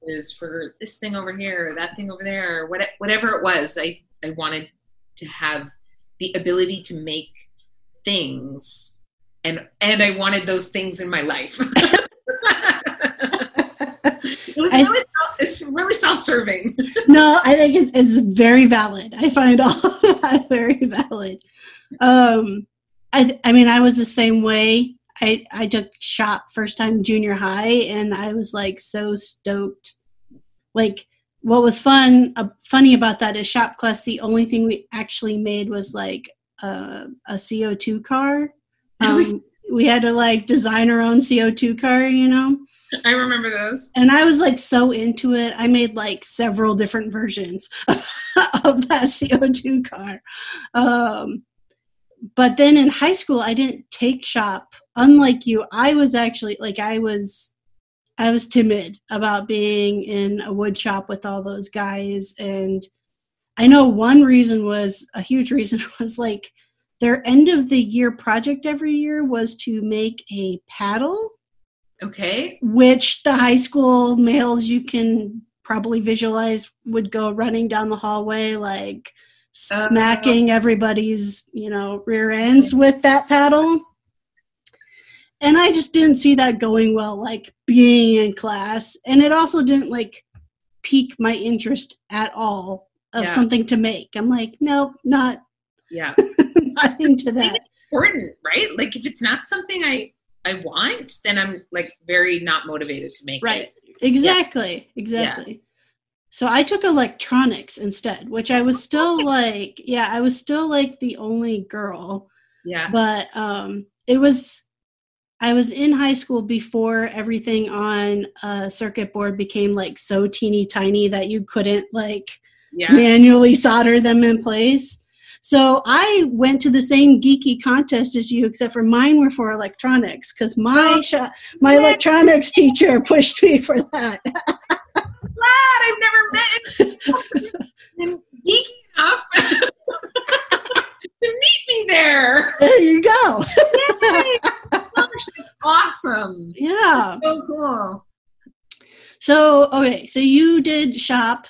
boxes 0.00 0.32
for 0.32 0.74
this 0.80 0.98
thing 0.98 1.14
over 1.16 1.36
here, 1.36 1.70
or 1.70 1.74
that 1.76 1.96
thing 1.96 2.10
over 2.10 2.22
there, 2.24 2.60
or 2.62 2.66
what, 2.66 2.80
whatever 2.98 3.30
it 3.36 3.42
was. 3.42 3.78
I 3.78 4.00
I 4.24 4.30
wanted 4.30 4.70
to 5.16 5.26
have 5.28 5.70
the 6.18 6.32
ability 6.34 6.82
to 6.82 6.94
make 6.96 7.30
things 8.04 8.98
and 9.44 9.66
and 9.80 10.02
I 10.02 10.10
wanted 10.16 10.46
those 10.46 10.68
things 10.68 11.00
in 11.00 11.08
my 11.08 11.22
life. 11.22 11.58
it 14.04 14.56
was 14.56 14.72
really, 14.72 14.84
self- 14.84 15.36
it's 15.38 15.62
really 15.72 15.94
self-serving. 15.94 16.76
no 17.08 17.38
i 17.44 17.54
think 17.54 17.74
it's, 17.74 17.90
it's 17.94 18.16
very 18.36 18.66
valid 18.66 19.14
i 19.18 19.30
find 19.30 19.60
all 19.60 19.70
of 19.70 20.20
that 20.20 20.46
very 20.50 20.84
valid 20.84 21.42
um 22.00 22.66
i 23.12 23.38
i 23.44 23.52
mean 23.52 23.68
i 23.68 23.80
was 23.80 23.96
the 23.96 24.04
same 24.04 24.42
way 24.42 24.94
i 25.20 25.44
i 25.52 25.66
took 25.66 25.88
shop 26.00 26.46
first 26.52 26.76
time 26.76 27.02
junior 27.02 27.34
high 27.34 27.68
and 27.68 28.14
i 28.14 28.32
was 28.32 28.52
like 28.54 28.80
so 28.80 29.14
stoked 29.14 29.94
like 30.74 31.06
what 31.42 31.62
was 31.62 31.80
fun 31.80 32.32
uh, 32.36 32.48
funny 32.64 32.94
about 32.94 33.18
that 33.18 33.36
is 33.36 33.46
shop 33.46 33.76
class 33.76 34.04
the 34.04 34.20
only 34.20 34.44
thing 34.44 34.66
we 34.66 34.86
actually 34.92 35.38
made 35.38 35.68
was 35.68 35.94
like 35.94 36.30
a, 36.62 37.06
a 37.28 37.34
co2 37.34 38.04
car 38.04 38.52
um, 39.00 39.42
we 39.72 39.86
had 39.86 40.02
to 40.02 40.12
like 40.12 40.46
design 40.46 40.90
our 40.90 41.00
own 41.00 41.20
co2 41.20 41.80
car 41.80 42.06
you 42.06 42.28
know 42.28 42.58
I 43.04 43.12
remember 43.12 43.50
those. 43.50 43.90
and 43.96 44.10
I 44.10 44.24
was 44.24 44.40
like 44.40 44.58
so 44.58 44.90
into 44.90 45.34
it. 45.34 45.54
I 45.56 45.68
made 45.68 45.94
like 45.94 46.24
several 46.24 46.74
different 46.74 47.12
versions 47.12 47.68
of 47.88 48.88
that 48.88 49.10
CO2 49.10 49.88
car. 49.88 50.20
Um, 50.74 51.44
but 52.34 52.56
then 52.56 52.76
in 52.76 52.88
high 52.88 53.12
school, 53.12 53.40
I 53.40 53.54
didn't 53.54 53.90
take 53.90 54.24
shop. 54.24 54.74
Unlike 55.00 55.46
you, 55.46 55.64
I 55.72 55.94
was 55.94 56.14
actually 56.14 56.56
like 56.60 56.78
I 56.78 56.98
was, 56.98 57.52
I 58.18 58.30
was 58.30 58.46
timid 58.46 58.98
about 59.10 59.48
being 59.48 60.02
in 60.04 60.40
a 60.42 60.52
wood 60.52 60.76
shop 60.78 61.08
with 61.08 61.24
all 61.24 61.42
those 61.42 61.68
guys. 61.68 62.34
And 62.38 62.82
I 63.56 63.66
know 63.66 63.88
one 63.88 64.22
reason 64.22 64.64
was 64.64 65.08
a 65.14 65.20
huge 65.22 65.50
reason 65.58 65.80
was 65.98 66.18
like 66.18 66.50
their 67.00 67.26
end 67.26 67.48
of 67.48 67.68
the 67.70 67.78
year 67.80 68.10
project 68.12 68.66
every 68.66 68.92
year 68.92 69.24
was 69.24 69.56
to 69.56 69.80
make 69.82 70.22
a 70.32 70.60
paddle 70.68 71.30
Okay. 72.02 72.58
which 72.62 73.22
the 73.24 73.32
high 73.34 73.56
school 73.56 74.16
males 74.16 74.64
you 74.64 74.84
can 74.84 75.42
probably 75.64 76.00
visualize 76.00 76.70
would 76.86 77.10
go 77.10 77.30
running 77.30 77.68
down 77.68 77.88
the 77.90 77.96
hallway 77.96 78.56
like 78.56 79.10
Oh. 79.72 79.88
smacking 79.88 80.50
everybody's 80.50 81.50
you 81.52 81.68
know 81.70 82.02
rear 82.06 82.30
ends 82.30 82.72
with 82.74 83.02
that 83.02 83.28
paddle 83.28 83.82
and 85.40 85.56
i 85.58 85.70
just 85.72 85.92
didn't 85.92 86.16
see 86.16 86.34
that 86.34 86.58
going 86.58 86.94
well 86.94 87.16
like 87.16 87.52
being 87.66 88.24
in 88.24 88.32
class 88.34 88.96
and 89.06 89.22
it 89.22 89.32
also 89.32 89.62
didn't 89.62 89.90
like 89.90 90.24
pique 90.82 91.14
my 91.18 91.34
interest 91.34 91.98
at 92.10 92.32
all 92.34 92.88
of 93.12 93.24
Yeah. 93.24 93.34
something 93.34 93.66
to 93.66 93.76
make 93.76 94.10
i'm 94.16 94.28
like 94.28 94.56
nope 94.60 94.92
not 95.04 95.42
Yeah. 95.90 96.14
not 96.56 97.00
into 97.00 97.32
that 97.32 97.56
it's 97.56 97.70
important, 97.92 98.36
right? 98.44 98.68
Like 98.78 98.94
if 98.94 99.04
it's 99.04 99.20
not 99.22 99.46
something 99.46 99.82
I 99.84 100.12
I 100.44 100.54
want, 100.64 101.18
then 101.24 101.36
I'm 101.38 101.62
like 101.72 101.92
very 102.06 102.38
not 102.40 102.66
motivated 102.66 103.12
to 103.14 103.22
make 103.26 103.42
right 103.44 103.72
it. 103.86 103.96
exactly 104.00 104.90
exactly 104.96 105.62
so 106.30 106.46
i 106.48 106.62
took 106.62 106.84
electronics 106.84 107.76
instead 107.78 108.28
which 108.30 108.50
i 108.52 108.62
was 108.62 108.80
still 108.82 109.22
like 109.24 109.74
yeah 109.84 110.08
i 110.12 110.20
was 110.20 110.38
still 110.38 110.68
like 110.68 110.98
the 111.00 111.16
only 111.16 111.66
girl 111.68 112.30
Yeah. 112.64 112.88
but 112.92 113.28
um 113.36 113.86
it 114.06 114.18
was 114.18 114.62
i 115.40 115.52
was 115.52 115.70
in 115.70 115.92
high 115.92 116.14
school 116.14 116.42
before 116.42 117.08
everything 117.12 117.68
on 117.70 118.26
a 118.42 118.70
circuit 118.70 119.12
board 119.12 119.36
became 119.36 119.72
like 119.74 119.98
so 119.98 120.26
teeny 120.26 120.64
tiny 120.64 121.08
that 121.08 121.28
you 121.28 121.42
couldn't 121.42 121.86
like 121.92 122.28
Yeah. 122.72 122.92
manually 122.92 123.54
solder 123.54 124.00
them 124.00 124.22
in 124.24 124.42
place 124.42 124.98
so 125.42 125.82
i 125.86 126.24
went 126.28 126.60
to 126.62 126.70
the 126.70 126.82
same 126.82 127.20
geeky 127.20 127.56
contest 127.62 128.14
as 128.16 128.30
you 128.30 128.46
except 128.46 128.72
for 128.72 128.82
mine 128.82 129.18
were 129.20 129.30
for 129.30 129.50
electronics 129.52 130.32
because 130.32 130.56
my 130.56 130.94
Oh, 130.96 131.00
sho- 131.00 131.28
my 131.60 131.72
yeah. 131.74 131.80
electronics 131.80 132.50
teacher 132.52 133.00
pushed 133.12 133.42
me 133.42 133.60
for 133.60 133.76
that 133.92 134.20
glad 135.40 135.78
I've 135.86 136.00
never 136.06 136.22
met 136.32 138.20
geeky 138.46 138.76
enough 138.96 139.24
to 141.22 141.28
meet 141.28 141.62
me 141.68 141.84
there. 141.88 142.54
there 142.60 142.80
you 142.80 143.02
go 143.02 143.38
Yay! 143.38 144.38
Gosh, 144.72 145.26
that's 145.36 145.50
awesome. 145.62 146.52
yeah 146.56 147.18
So 147.22 147.42
cool. 147.46 148.06
so 149.20 149.68
okay 149.72 150.06
so 150.06 150.18
you 150.20 150.60
did 150.62 150.98
shop 151.00 151.46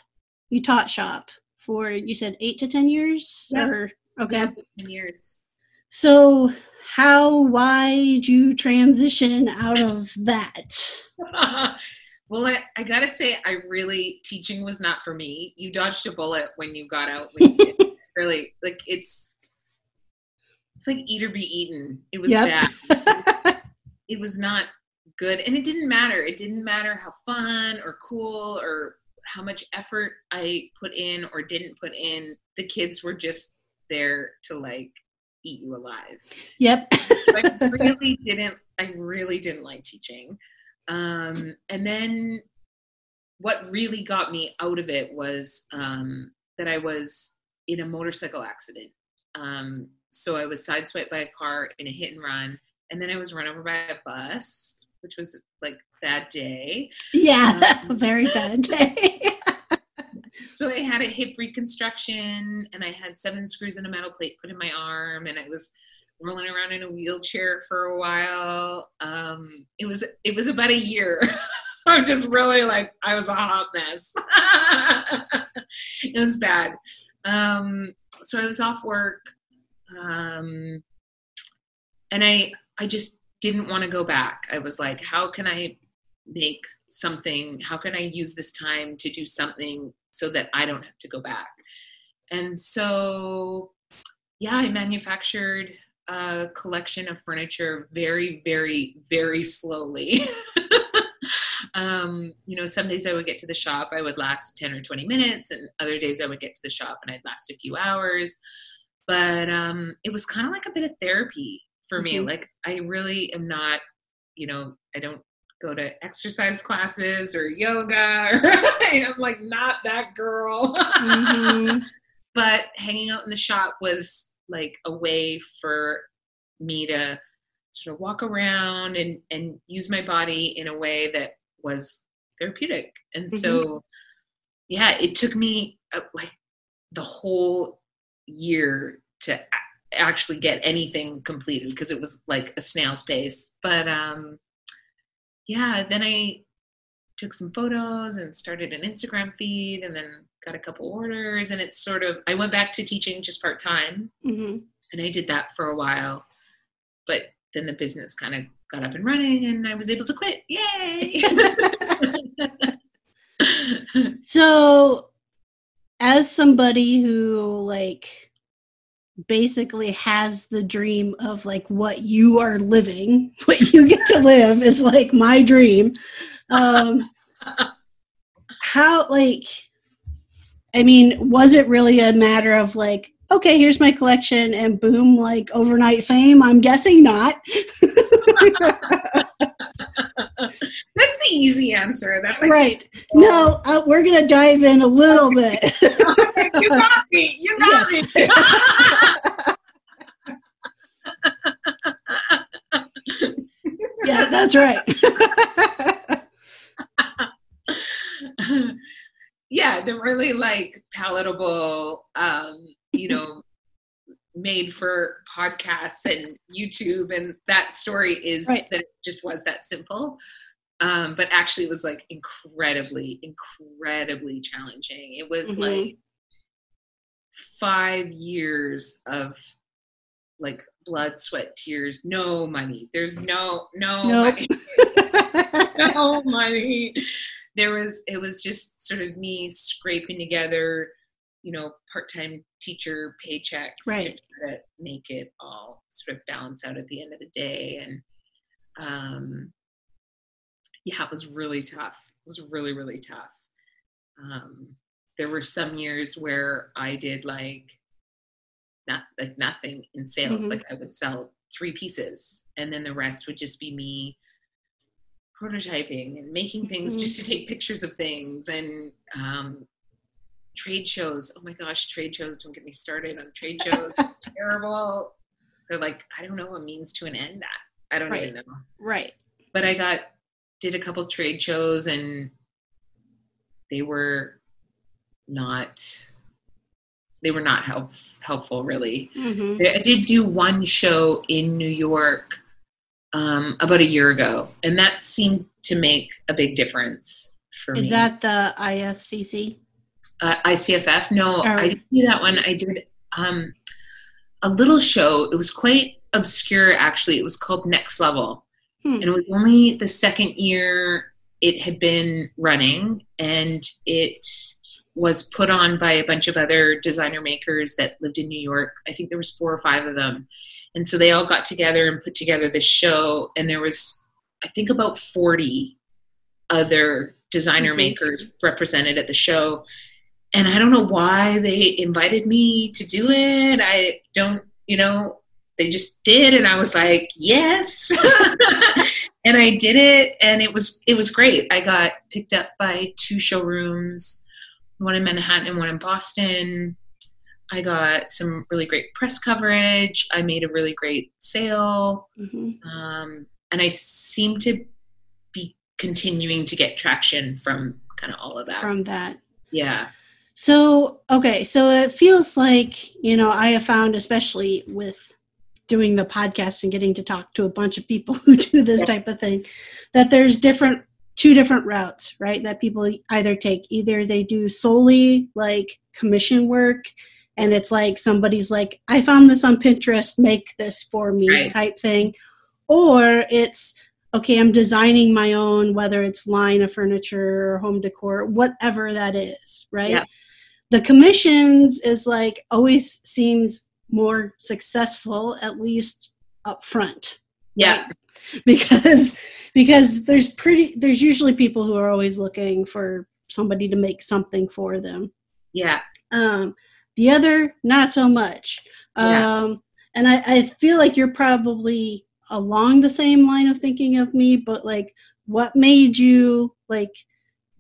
you 0.50 0.62
taught 0.62 0.90
shop 0.90 1.30
for 1.58 1.90
you 1.90 2.14
said 2.14 2.36
eight 2.40 2.58
to 2.58 2.68
ten 2.68 2.88
years 2.88 3.48
Yeah. 3.52 3.66
or 3.68 3.90
okay 4.20 4.46
10 4.78 4.88
years. 4.88 5.40
so 5.90 6.50
how 6.96 7.42
why 7.42 7.90
did 7.94 8.26
you 8.28 8.54
transition 8.54 9.48
out 9.48 9.80
of 9.80 10.10
that 10.18 10.70
well, 12.30 12.46
I, 12.46 12.58
I 12.76 12.82
gotta 12.82 13.06
say, 13.08 13.36
I 13.44 13.56
really 13.68 14.20
teaching 14.24 14.64
was 14.64 14.80
not 14.80 15.02
for 15.04 15.14
me. 15.14 15.52
You 15.56 15.70
dodged 15.70 16.06
a 16.06 16.12
bullet 16.12 16.46
when 16.56 16.74
you 16.74 16.88
got 16.88 17.10
out. 17.10 17.28
When 17.34 17.56
you 17.58 17.74
really, 18.16 18.54
like 18.62 18.80
it's 18.86 19.34
it's 20.80 20.86
like 20.86 21.04
eat 21.06 21.22
or 21.22 21.28
be 21.28 21.40
eaten. 21.40 22.00
It 22.10 22.22
was 22.22 22.30
Yep. 22.30 22.46
bad. 22.48 23.56
It 24.08 24.18
was 24.18 24.40
not 24.40 24.64
good, 25.18 25.38
and 25.38 25.56
it 25.56 25.62
didn't 25.62 25.88
matter. 25.88 26.20
It 26.20 26.36
didn't 26.36 26.64
matter 26.64 26.96
how 26.96 27.12
fun 27.24 27.80
or 27.84 27.96
cool 28.08 28.58
or 28.60 28.96
how 29.24 29.40
much 29.40 29.62
effort 29.72 30.14
I 30.32 30.64
put 30.82 30.92
in 30.92 31.26
or 31.32 31.42
didn't 31.42 31.78
put 31.80 31.94
in. 31.94 32.34
The 32.56 32.66
kids 32.66 33.04
were 33.04 33.14
just 33.14 33.54
there 33.88 34.30
to 34.46 34.54
like 34.54 34.90
eat 35.44 35.60
you 35.62 35.76
alive. 35.76 36.18
Yep. 36.58 36.88
I 36.92 37.68
really 37.70 38.18
didn't. 38.24 38.54
I 38.80 38.94
really 38.96 39.38
didn't 39.38 39.62
like 39.62 39.84
teaching. 39.84 40.36
Um, 40.88 41.54
and 41.68 41.86
then 41.86 42.40
what 43.38 43.68
really 43.70 44.02
got 44.02 44.32
me 44.32 44.56
out 44.60 44.80
of 44.80 44.88
it 44.88 45.14
was 45.14 45.66
um, 45.72 46.32
that 46.58 46.66
I 46.66 46.78
was 46.78 47.34
in 47.68 47.78
a 47.78 47.86
motorcycle 47.86 48.42
accident. 48.42 48.90
Um, 49.36 49.88
so 50.10 50.36
I 50.36 50.46
was 50.46 50.66
sideswiped 50.66 51.10
by 51.10 51.18
a 51.18 51.30
car 51.36 51.70
in 51.78 51.86
a 51.86 51.92
hit 51.92 52.12
and 52.12 52.22
run, 52.22 52.58
and 52.90 53.00
then 53.00 53.10
I 53.10 53.16
was 53.16 53.32
run 53.32 53.46
over 53.46 53.62
by 53.62 53.76
a 53.76 53.96
bus, 54.04 54.84
which 55.02 55.16
was 55.16 55.40
like 55.62 55.74
bad 56.02 56.28
day. 56.28 56.90
Yeah, 57.14 57.60
um, 57.88 57.96
very 57.98 58.26
bad 58.26 58.62
day. 58.62 59.38
so 60.54 60.70
I 60.70 60.80
had 60.80 61.00
a 61.00 61.06
hip 61.06 61.34
reconstruction, 61.38 62.68
and 62.72 62.84
I 62.84 62.92
had 62.92 63.18
seven 63.18 63.46
screws 63.48 63.76
and 63.76 63.86
a 63.86 63.90
metal 63.90 64.10
plate 64.10 64.36
put 64.40 64.50
in 64.50 64.58
my 64.58 64.72
arm, 64.76 65.26
and 65.26 65.38
I 65.38 65.48
was 65.48 65.72
rolling 66.22 66.50
around 66.50 66.72
in 66.72 66.82
a 66.82 66.90
wheelchair 66.90 67.62
for 67.68 67.86
a 67.86 67.98
while. 67.98 68.90
Um, 69.00 69.66
it 69.78 69.86
was 69.86 70.04
it 70.24 70.34
was 70.34 70.46
about 70.46 70.70
a 70.70 70.78
year. 70.78 71.22
I'm 71.86 72.04
just 72.04 72.28
really 72.28 72.62
like 72.62 72.92
I 73.02 73.14
was 73.14 73.28
a 73.28 73.34
hot 73.34 73.68
mess. 73.74 74.12
it 76.02 76.18
was 76.18 76.36
bad. 76.36 76.74
Um, 77.24 77.94
so 78.22 78.40
I 78.40 78.46
was 78.46 78.60
off 78.60 78.84
work, 78.84 79.20
um, 79.98 80.82
and 82.10 82.24
I 82.24 82.52
I 82.78 82.86
just 82.86 83.18
didn't 83.40 83.68
want 83.68 83.82
to 83.84 83.90
go 83.90 84.04
back. 84.04 84.46
I 84.52 84.58
was 84.58 84.78
like, 84.78 85.02
how 85.02 85.30
can 85.30 85.46
I 85.46 85.76
make 86.26 86.62
something? 86.90 87.58
How 87.60 87.76
can 87.76 87.94
I 87.94 88.10
use 88.12 88.34
this 88.34 88.52
time 88.52 88.96
to 88.98 89.10
do 89.10 89.24
something 89.24 89.92
so 90.10 90.28
that 90.30 90.48
I 90.54 90.66
don't 90.66 90.82
have 90.82 90.98
to 91.00 91.08
go 91.08 91.20
back? 91.20 91.48
And 92.30 92.58
so, 92.58 93.72
yeah, 94.38 94.56
I 94.56 94.68
manufactured 94.68 95.72
a 96.08 96.48
collection 96.54 97.08
of 97.08 97.20
furniture 97.22 97.88
very, 97.92 98.42
very, 98.44 98.96
very 99.08 99.42
slowly. 99.42 100.22
um, 101.74 102.32
you 102.46 102.56
know, 102.56 102.66
some 102.66 102.88
days 102.88 103.06
I 103.06 103.12
would 103.12 103.26
get 103.26 103.38
to 103.38 103.46
the 103.46 103.54
shop, 103.54 103.90
I 103.92 104.02
would 104.02 104.18
last 104.18 104.56
10 104.56 104.72
or 104.72 104.82
20 104.82 105.06
minutes, 105.06 105.50
and 105.50 105.68
other 105.80 105.98
days 105.98 106.20
I 106.20 106.26
would 106.26 106.40
get 106.40 106.54
to 106.54 106.60
the 106.62 106.70
shop 106.70 107.00
and 107.02 107.14
I'd 107.14 107.24
last 107.24 107.50
a 107.50 107.56
few 107.56 107.76
hours. 107.76 108.38
But 109.10 109.50
um, 109.50 109.96
it 110.04 110.12
was 110.12 110.24
kind 110.24 110.46
of 110.46 110.52
like 110.52 110.66
a 110.66 110.72
bit 110.72 110.84
of 110.84 110.96
therapy 111.02 111.60
for 111.88 112.00
me. 112.00 112.18
Mm-hmm. 112.18 112.28
Like, 112.28 112.48
I 112.64 112.76
really 112.76 113.32
am 113.34 113.48
not, 113.48 113.80
you 114.36 114.46
know, 114.46 114.72
I 114.94 115.00
don't 115.00 115.20
go 115.60 115.74
to 115.74 115.90
exercise 116.04 116.62
classes 116.62 117.34
or 117.34 117.48
yoga. 117.48 118.30
Or 118.32 118.40
I'm 118.82 119.18
like 119.18 119.40
not 119.40 119.78
that 119.84 120.14
girl. 120.14 120.76
Mm-hmm. 120.76 121.78
but 122.36 122.66
hanging 122.76 123.10
out 123.10 123.24
in 123.24 123.30
the 123.30 123.36
shop 123.36 123.78
was 123.80 124.30
like 124.48 124.76
a 124.86 124.92
way 124.92 125.40
for 125.60 126.02
me 126.60 126.86
to 126.86 127.18
sort 127.72 127.94
of 127.94 128.00
walk 128.00 128.22
around 128.22 128.94
and 128.96 129.18
and 129.32 129.58
use 129.66 129.90
my 129.90 130.02
body 130.02 130.58
in 130.58 130.68
a 130.68 130.78
way 130.78 131.10
that 131.12 131.30
was 131.64 132.04
therapeutic 132.38 132.92
and 133.14 133.26
mm-hmm. 133.26 133.36
so 133.36 133.82
yeah 134.68 134.96
it 134.98 135.14
took 135.14 135.34
me 135.34 135.78
uh, 135.94 136.00
like 136.14 136.32
the 136.92 137.02
whole 137.02 137.79
year 138.30 139.00
to 139.20 139.38
actually 139.92 140.38
get 140.38 140.60
anything 140.62 141.20
completed 141.22 141.70
because 141.70 141.90
it 141.90 142.00
was 142.00 142.22
like 142.26 142.52
a 142.56 142.60
snail's 142.60 143.02
pace 143.02 143.52
but 143.62 143.88
um 143.88 144.38
yeah 145.48 145.84
then 145.88 146.02
i 146.02 146.40
took 147.16 147.34
some 147.34 147.52
photos 147.52 148.16
and 148.16 148.34
started 148.34 148.72
an 148.72 148.82
instagram 148.82 149.32
feed 149.36 149.82
and 149.82 149.94
then 149.94 150.24
got 150.44 150.54
a 150.54 150.58
couple 150.58 150.90
orders 150.90 151.50
and 151.50 151.60
it's 151.60 151.84
sort 151.84 152.02
of 152.02 152.18
i 152.28 152.34
went 152.34 152.52
back 152.52 152.72
to 152.72 152.84
teaching 152.84 153.22
just 153.22 153.42
part-time 153.42 154.10
mm-hmm. 154.24 154.58
and 154.92 155.02
i 155.02 155.10
did 155.10 155.26
that 155.26 155.52
for 155.56 155.70
a 155.70 155.76
while 155.76 156.24
but 157.06 157.22
then 157.54 157.66
the 157.66 157.72
business 157.72 158.14
kind 158.14 158.34
of 158.34 158.44
got 158.70 158.84
up 158.84 158.94
and 158.94 159.04
running 159.04 159.46
and 159.46 159.66
I 159.66 159.74
was 159.74 159.90
able 159.90 160.04
to 160.04 160.14
quit. 160.14 160.42
Yay! 160.48 161.20
so, 164.24 165.09
as 166.00 166.30
somebody 166.30 167.02
who 167.02 167.60
like 167.62 168.30
basically 169.28 169.92
has 169.92 170.46
the 170.46 170.62
dream 170.62 171.14
of 171.20 171.44
like 171.44 171.68
what 171.68 172.02
you 172.02 172.38
are 172.38 172.58
living, 172.58 173.32
what 173.44 173.60
you 173.72 173.86
get 173.86 174.06
to 174.06 174.18
live 174.18 174.62
is 174.62 174.80
like 174.82 175.12
my 175.12 175.42
dream. 175.42 175.92
Um, 176.50 177.08
how 178.60 179.08
like 179.08 179.44
I 180.74 180.82
mean, 180.82 181.30
was 181.30 181.54
it 181.54 181.68
really 181.68 182.00
a 182.00 182.12
matter 182.12 182.54
of 182.54 182.76
like 182.76 183.12
okay, 183.32 183.58
here's 183.58 183.78
my 183.78 183.92
collection, 183.92 184.54
and 184.54 184.80
boom, 184.80 185.16
like 185.16 185.50
overnight 185.52 186.04
fame? 186.04 186.42
I'm 186.42 186.60
guessing 186.60 187.02
not. 187.02 187.36
That's 190.96 191.28
the 191.28 191.34
easy 191.34 191.74
answer. 191.74 192.20
That's 192.22 192.40
like, 192.42 192.50
right. 192.50 192.88
No, 193.12 193.60
uh, 193.64 193.82
we're 193.86 194.02
gonna 194.02 194.26
dive 194.26 194.62
in 194.62 194.82
a 194.82 194.86
little 194.86 195.30
bit. 195.30 195.62
you 195.82 196.68
got 196.68 197.04
me. 197.12 197.36
You 197.40 197.58
got 197.58 197.92
yes. 197.92 198.14
me. 198.14 198.28
yeah, 204.04 204.28
that's 204.30 204.56
right. 204.56 204.80
yeah, 209.50 209.84
the 209.84 210.00
really 210.00 210.32
like 210.32 210.82
palatable 210.94 212.06
um, 212.14 212.66
you 212.92 213.08
know 213.08 213.42
made 214.40 214.74
for 214.74 215.22
podcasts 215.28 216.04
and 216.04 216.36
YouTube 216.54 217.14
and 217.16 217.34
that 217.46 217.72
story 217.72 218.14
is 218.14 218.48
right. 218.48 218.66
that 218.70 218.80
it 218.80 218.86
just 219.04 219.24
was 219.24 219.44
that 219.44 219.66
simple. 219.66 220.16
Um, 220.80 221.14
but 221.14 221.28
actually 221.30 221.64
it 221.64 221.70
was 221.70 221.84
like 221.84 222.04
incredibly, 222.10 223.20
incredibly 223.22 224.40
challenging. 224.40 225.16
It 225.18 225.28
was 225.28 225.52
mm-hmm. 225.52 225.62
like 225.62 225.96
five 227.58 228.10
years 228.10 229.00
of 229.06 229.32
like 230.38 230.64
blood, 230.86 231.18
sweat, 231.18 231.54
tears, 231.56 232.02
no 232.04 232.46
money. 232.46 232.88
There's 232.94 233.20
no 233.20 233.66
no 233.74 234.08
nope. 234.08 234.34
money. 234.34 234.48
no 235.94 236.22
money. 236.24 236.94
There 237.56 237.72
was 237.72 238.02
it 238.06 238.18
was 238.18 238.42
just 238.42 238.86
sort 238.86 239.02
of 239.02 239.16
me 239.18 239.50
scraping 239.50 240.18
together 240.18 240.88
you 241.42 241.52
know 241.52 241.72
part-time 241.92 242.44
teacher 242.60 243.16
paychecks 243.24 243.86
right. 243.86 244.16
to 244.16 244.22
try 244.38 244.50
to 244.50 244.58
make 244.78 245.08
it 245.08 245.32
all 245.40 245.82
sort 245.88 246.16
of 246.16 246.22
balance 246.26 246.64
out 246.64 246.76
at 246.76 246.86
the 246.88 247.02
end 247.02 247.12
of 247.12 247.18
the 247.18 247.30
day 247.34 247.80
and 247.84 248.02
um 248.78 249.52
yeah 250.84 251.02
it 251.02 251.10
was 251.10 251.26
really 251.26 251.62
tough 251.62 251.96
it 252.06 252.26
was 252.26 252.40
really 252.50 252.72
really 252.72 253.00
tough 253.00 253.30
um 254.22 254.68
there 255.18 255.28
were 255.28 255.42
some 255.42 255.76
years 255.76 256.16
where 256.16 256.70
i 256.76 256.96
did 256.96 257.24
like 257.24 257.64
not 258.88 259.02
like 259.18 259.36
nothing 259.38 259.84
in 259.94 260.06
sales 260.06 260.40
mm-hmm. 260.40 260.50
like 260.50 260.62
i 260.70 260.74
would 260.74 260.94
sell 260.94 261.32
three 261.56 261.72
pieces 261.72 262.44
and 262.56 262.72
then 262.72 262.84
the 262.84 262.94
rest 262.94 263.26
would 263.26 263.36
just 263.36 263.58
be 263.58 263.74
me 263.74 264.16
prototyping 265.40 266.18
and 266.18 266.32
making 266.32 266.68
things 266.68 266.92
mm-hmm. 266.92 267.02
just 267.02 267.18
to 267.18 267.24
take 267.24 267.48
pictures 267.48 267.82
of 267.82 267.94
things 267.96 268.48
and 268.48 268.92
um, 269.16 269.66
trade 270.60 270.86
shows. 270.86 271.32
Oh 271.36 271.40
my 271.42 271.52
gosh, 271.52 271.88
trade 271.88 272.14
shows! 272.14 272.42
Don't 272.42 272.54
get 272.54 272.64
me 272.64 272.72
started 272.72 273.18
on 273.18 273.32
trade 273.34 273.60
shows. 273.62 273.92
terrible. 274.36 275.14
They're 275.68 275.78
like, 275.78 276.02
I 276.18 276.26
don't 276.26 276.36
know 276.36 276.54
a 276.56 276.62
means 276.62 276.92
to 276.94 277.06
an 277.06 277.14
end. 277.14 277.40
That 277.42 277.94
I 277.96 277.98
don't 277.98 278.10
right. 278.10 278.24
even 278.24 278.34
know. 278.34 278.42
Right. 278.78 279.12
But 279.52 279.64
I 279.64 279.74
got 279.74 280.00
did 280.60 280.74
a 280.74 280.78
couple 280.78 281.06
trade 281.06 281.42
shows 281.42 281.86
and 281.86 282.30
they 283.70 283.82
were 283.82 284.40
not 285.28 285.80
they 287.22 287.30
were 287.30 287.40
not 287.40 287.64
help, 287.64 287.92
helpful 288.20 288.64
really. 288.64 289.10
Mm-hmm. 289.16 289.62
I 289.62 289.82
did 289.82 290.06
do 290.06 290.24
one 290.24 290.64
show 290.64 291.22
in 291.28 291.56
New 291.56 291.68
York 291.68 292.38
um, 293.12 293.56
about 293.60 293.80
a 293.80 293.84
year 293.84 294.10
ago, 294.10 294.48
and 294.62 294.78
that 294.78 295.02
seemed 295.02 295.46
to 295.64 295.78
make 295.78 296.14
a 296.28 296.34
big 296.34 296.56
difference 296.56 297.34
for 297.54 297.72
Is 297.72 297.78
me. 297.78 297.84
Is 297.84 297.90
that 297.90 298.20
the 298.20 298.54
IFCC? 298.58 299.58
Uh, 300.22 300.36
ICFF. 300.44 301.10
No, 301.10 301.42
I 301.42 301.68
didn't 301.68 301.84
do 301.92 302.06
that 302.06 302.20
one. 302.20 302.38
I 302.40 302.54
did 302.54 302.86
um, 303.16 303.52
a 304.42 304.48
little 304.48 304.78
show. 304.78 305.24
It 305.30 305.36
was 305.36 305.50
quite 305.50 305.96
obscure, 306.12 306.76
actually. 306.76 307.18
It 307.18 307.24
was 307.24 307.36
called 307.36 307.66
Next 307.66 308.00
Level, 308.00 308.44
hmm. 308.82 308.94
and 308.94 309.04
it 309.04 309.10
was 309.10 309.24
only 309.32 309.74
the 309.74 309.88
second 309.88 310.36
year 310.36 311.12
it 311.40 311.60
had 311.62 311.78
been 311.78 312.30
running, 312.38 313.04
and 313.18 313.62
it 313.86 314.24
was 314.94 315.28
put 315.30 315.48
on 315.48 315.78
by 315.78 315.92
a 315.92 316.04
bunch 316.04 316.28
of 316.28 316.36
other 316.36 316.78
designer 316.80 317.20
makers 317.20 317.76
that 317.76 317.96
lived 318.00 318.18
in 318.18 318.28
New 318.28 318.40
York. 318.40 318.74
I 318.86 318.92
think 318.92 319.08
there 319.08 319.18
was 319.18 319.30
four 319.30 319.52
or 319.52 319.58
five 319.58 319.86
of 319.86 319.94
them, 319.94 320.28
and 320.74 320.86
so 320.86 320.98
they 320.98 321.12
all 321.12 321.26
got 321.26 321.44
together 321.44 321.88
and 321.88 322.00
put 322.02 322.14
together 322.14 322.48
this 322.50 322.64
show. 322.64 323.30
And 323.36 323.48
there 323.48 323.60
was, 323.60 324.08
I 324.44 324.48
think, 324.48 324.68
about 324.68 324.98
forty 324.98 325.78
other 326.50 327.16
designer 327.30 327.74
Mhm. 327.74 327.76
makers 327.76 328.32
represented 328.42 328.98
at 328.98 329.06
the 329.06 329.14
show. 329.14 329.64
And 330.34 330.46
I 330.46 330.58
don't 330.58 330.70
know 330.70 330.86
why 330.86 331.38
they 331.40 331.74
invited 331.78 332.26
me 332.26 332.70
to 332.72 332.86
do 332.86 333.10
it. 333.10 333.60
I 333.62 334.00
don't, 334.14 334.42
you 334.66 334.76
know, 334.76 335.20
they 335.58 335.68
just 335.68 336.02
did 336.04 336.32
and 336.32 336.46
I 336.46 336.56
was 336.58 336.74
like, 336.74 337.10
"Yes." 337.16 337.90
and 339.26 339.36
I 339.36 339.56
did 339.56 339.76
it 339.76 340.16
and 340.22 340.40
it 340.40 340.54
was 340.54 340.82
it 340.86 340.94
was 340.94 341.10
great. 341.10 341.46
I 341.52 341.60
got 341.60 341.92
picked 342.10 342.32
up 342.32 342.50
by 342.58 342.94
two 342.96 343.20
showrooms, 343.20 344.24
one 344.78 344.94
in 344.94 345.04
Manhattan 345.04 345.48
and 345.48 345.58
one 345.58 345.68
in 345.68 345.78
Boston. 345.78 346.76
I 347.52 347.60
got 347.62 348.10
some 348.10 348.46
really 348.50 348.64
great 348.64 348.94
press 348.94 349.18
coverage. 349.18 350.08
I 350.12 350.22
made 350.22 350.44
a 350.44 350.48
really 350.48 350.72
great 350.72 351.12
sale 351.18 352.08
hmm 352.16 352.52
um, 352.64 353.26
and 353.52 353.60
I 353.60 353.68
seem 353.68 354.38
to 354.38 354.64
be 355.32 355.56
continuing 355.76 356.44
to 356.46 356.56
get 356.56 356.76
traction 356.76 357.36
from 357.36 357.80
kind 357.96 358.12
of 358.12 358.18
all 358.20 358.38
of 358.38 358.46
that. 358.46 358.60
From 358.60 358.84
that. 358.84 359.18
yeah, 359.50 359.88
So, 360.34 361.00
okay, 361.10 361.44
so 361.44 361.70
it 361.70 361.92
feels 361.92 362.36
like, 362.36 362.94
you 363.02 363.16
know, 363.16 363.30
I 363.30 363.48
have 363.50 363.64
found, 363.64 363.94
especially 363.94 364.64
with 364.66 365.12
doing 365.66 365.96
the 365.96 366.04
podcast 366.04 366.62
and 366.62 366.72
getting 366.72 366.94
to 366.94 367.02
talk 367.02 367.32
to 367.34 367.44
a 367.44 367.48
bunch 367.50 367.78
of 367.78 367.86
people 367.86 368.14
who 368.26 368.36
do 368.36 368.62
this 368.62 368.84
type 368.84 369.06
of 369.08 369.20
thing, 369.20 369.44
that 369.92 370.10
there's 370.10 370.38
different, 370.38 370.84
two 371.16 371.34
different 371.34 371.66
routes, 371.66 372.14
right? 372.18 372.42
That 372.42 372.60
people 372.60 372.90
either 373.10 373.36
take. 373.36 373.66
Either 373.70 374.06
they 374.06 374.22
do 374.22 374.48
solely 374.48 375.28
like 375.34 375.78
commission 375.94 376.48
work, 376.48 376.84
and 377.36 377.52
it's 377.52 377.70
like 377.70 377.98
somebody's 377.98 378.50
like, 378.50 378.80
I 378.88 379.02
found 379.02 379.30
this 379.30 379.44
on 379.44 379.56
Pinterest, 379.56 380.18
make 380.18 380.54
this 380.58 380.82
for 380.82 381.12
me 381.12 381.30
Right. 381.30 381.50
type 381.50 381.78
thing. 381.78 382.14
Or 382.68 383.24
it's, 383.30 383.74
okay, 384.14 384.38
I'm 384.38 384.52
designing 384.52 385.12
my 385.12 385.34
own, 385.34 385.74
whether 385.74 386.02
it's 386.02 386.26
line 386.26 386.62
of 386.62 386.72
furniture 386.72 387.52
or 387.52 387.58
home 387.58 387.80
decor, 387.80 388.26
whatever 388.26 388.92
that 388.92 389.14
is, 389.16 389.66
right? 389.70 389.90
Yeah. 389.90 390.04
The 390.70 390.80
commissions 390.80 391.80
is 391.80 392.06
like 392.06 392.44
always 392.50 393.00
seems 393.04 393.66
more 393.90 394.34
successful, 394.38 395.36
at 395.42 395.60
least 395.60 396.12
up 396.44 396.64
front, 396.64 397.18
yeah, 397.54 397.88
because 398.46 399.18
because 399.54 400.04
there's 400.04 400.28
pretty 400.28 400.74
there's 400.76 401.02
usually 401.02 401.34
people 401.34 401.64
who 401.64 401.74
are 401.74 401.90
always 401.90 402.18
looking 402.18 402.64
for 402.64 403.08
somebody 403.28 403.68
to 403.68 403.76
make 403.76 404.02
something 404.02 404.48
for 404.48 404.80
them. 404.80 405.10
yeah, 405.52 405.80
Um, 406.12 406.54
the 406.96 407.10
other, 407.10 407.54
not 407.62 407.92
so 407.92 408.08
much. 408.08 408.60
Yeah. 408.96 409.38
Um, 409.38 409.62
and 409.94 410.06
I, 410.06 410.22
I 410.26 410.42
feel 410.60 410.78
like 410.78 410.96
you're 410.96 411.12
probably 411.12 412.06
along 412.30 412.80
the 412.80 412.90
same 412.90 413.26
line 413.26 413.48
of 413.48 413.58
thinking 413.58 413.98
of 413.98 414.14
me, 414.14 414.36
but 414.36 414.64
like, 414.64 414.94
what 415.26 415.54
made 415.56 415.98
you 415.98 416.54
like? 416.68 416.90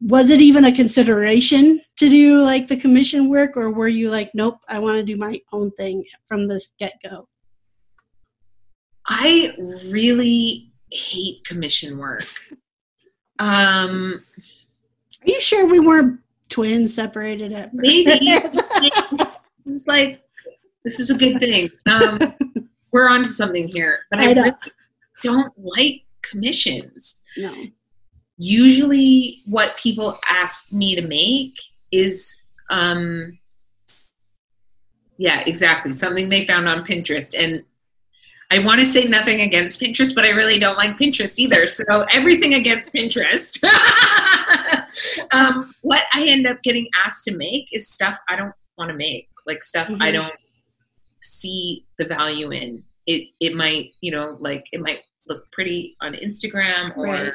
Was 0.02 0.30
it 0.30 0.40
even 0.40 0.64
a 0.64 0.72
consideration 0.74 1.80
to 1.96 2.08
do 2.08 2.40
like 2.40 2.68
the 2.68 2.76
commission 2.76 3.28
work, 3.28 3.56
or 3.56 3.70
were 3.70 3.88
you 3.88 4.08
like, 4.10 4.30
nope, 4.34 4.58
I 4.68 4.78
want 4.78 4.96
to 4.96 5.02
do 5.02 5.16
my 5.16 5.40
own 5.52 5.70
thing 5.72 6.04
from 6.26 6.48
this 6.48 6.68
get 6.78 6.94
go? 7.02 7.28
I 9.06 9.52
really 9.90 10.72
hate 10.90 11.44
commission 11.44 11.98
work. 11.98 12.24
Um, 13.38 14.22
Are 15.22 15.30
you 15.30 15.40
sure 15.40 15.66
we 15.66 15.80
weren't 15.80 16.20
twins 16.48 16.94
separated 16.94 17.52
at 17.52 17.72
birth? 17.72 17.82
maybe 17.84 18.18
this 18.20 19.66
is 19.66 19.84
like 19.86 20.22
this 20.84 20.98
is 21.00 21.10
a 21.10 21.18
good 21.18 21.38
thing. 21.38 21.70
Um, 21.90 22.18
we're 22.92 23.08
onto 23.08 23.28
something 23.28 23.68
here, 23.68 24.00
but 24.10 24.20
I, 24.20 24.30
I 24.30 24.32
know. 24.32 24.42
really 24.42 24.56
don't 25.22 25.52
like 25.58 26.02
commissions. 26.22 27.22
no. 27.36 27.54
Usually 28.40 29.36
what 29.50 29.76
people 29.76 30.14
ask 30.28 30.72
me 30.72 30.96
to 30.96 31.06
make 31.06 31.52
is 31.92 32.40
um 32.70 33.38
yeah 35.18 35.40
exactly. 35.46 35.92
Something 35.92 36.28
they 36.30 36.46
found 36.46 36.66
on 36.68 36.84
pinterest. 36.86 37.34
And 37.38 37.62
i 38.52 38.58
want 38.58 38.80
to 38.80 38.86
say 38.86 39.04
nothing 39.04 39.42
against 39.42 39.80
pinterest 39.80 40.12
but 40.12 40.24
i 40.24 40.30
really 40.30 40.58
don't 40.58 40.76
like 40.76 40.96
pinterest 40.96 41.38
either. 41.38 41.66
So 41.66 42.04
everything 42.12 42.54
against 42.54 42.92
pinterest. 42.94 43.62
Um, 45.32 45.72
what 45.82 46.02
i 46.12 46.26
end 46.26 46.46
up 46.46 46.62
getting 46.62 46.86
asked 47.04 47.24
to 47.24 47.36
make 47.36 47.66
is 47.72 47.88
stuff 47.88 48.18
i 48.28 48.36
don't 48.36 48.52
want 48.76 48.90
to 48.90 48.96
make. 48.96 49.28
Like 49.46 49.62
stuff 49.62 49.88
i 49.88 50.08
Mhm. 50.10 50.12
don't 50.14 50.34
see 51.20 51.84
the 51.98 52.06
value 52.06 52.50
in. 52.50 52.82
It 53.06 53.28
it 53.40 53.54
might 53.54 53.92
you 54.00 54.10
know 54.12 54.36
like 54.40 54.64
it 54.72 54.80
might 54.80 55.00
look 55.28 55.44
pretty 55.52 55.96
on 56.00 56.14
instagram 56.14 56.96
or 56.96 57.04
Right. 57.04 57.32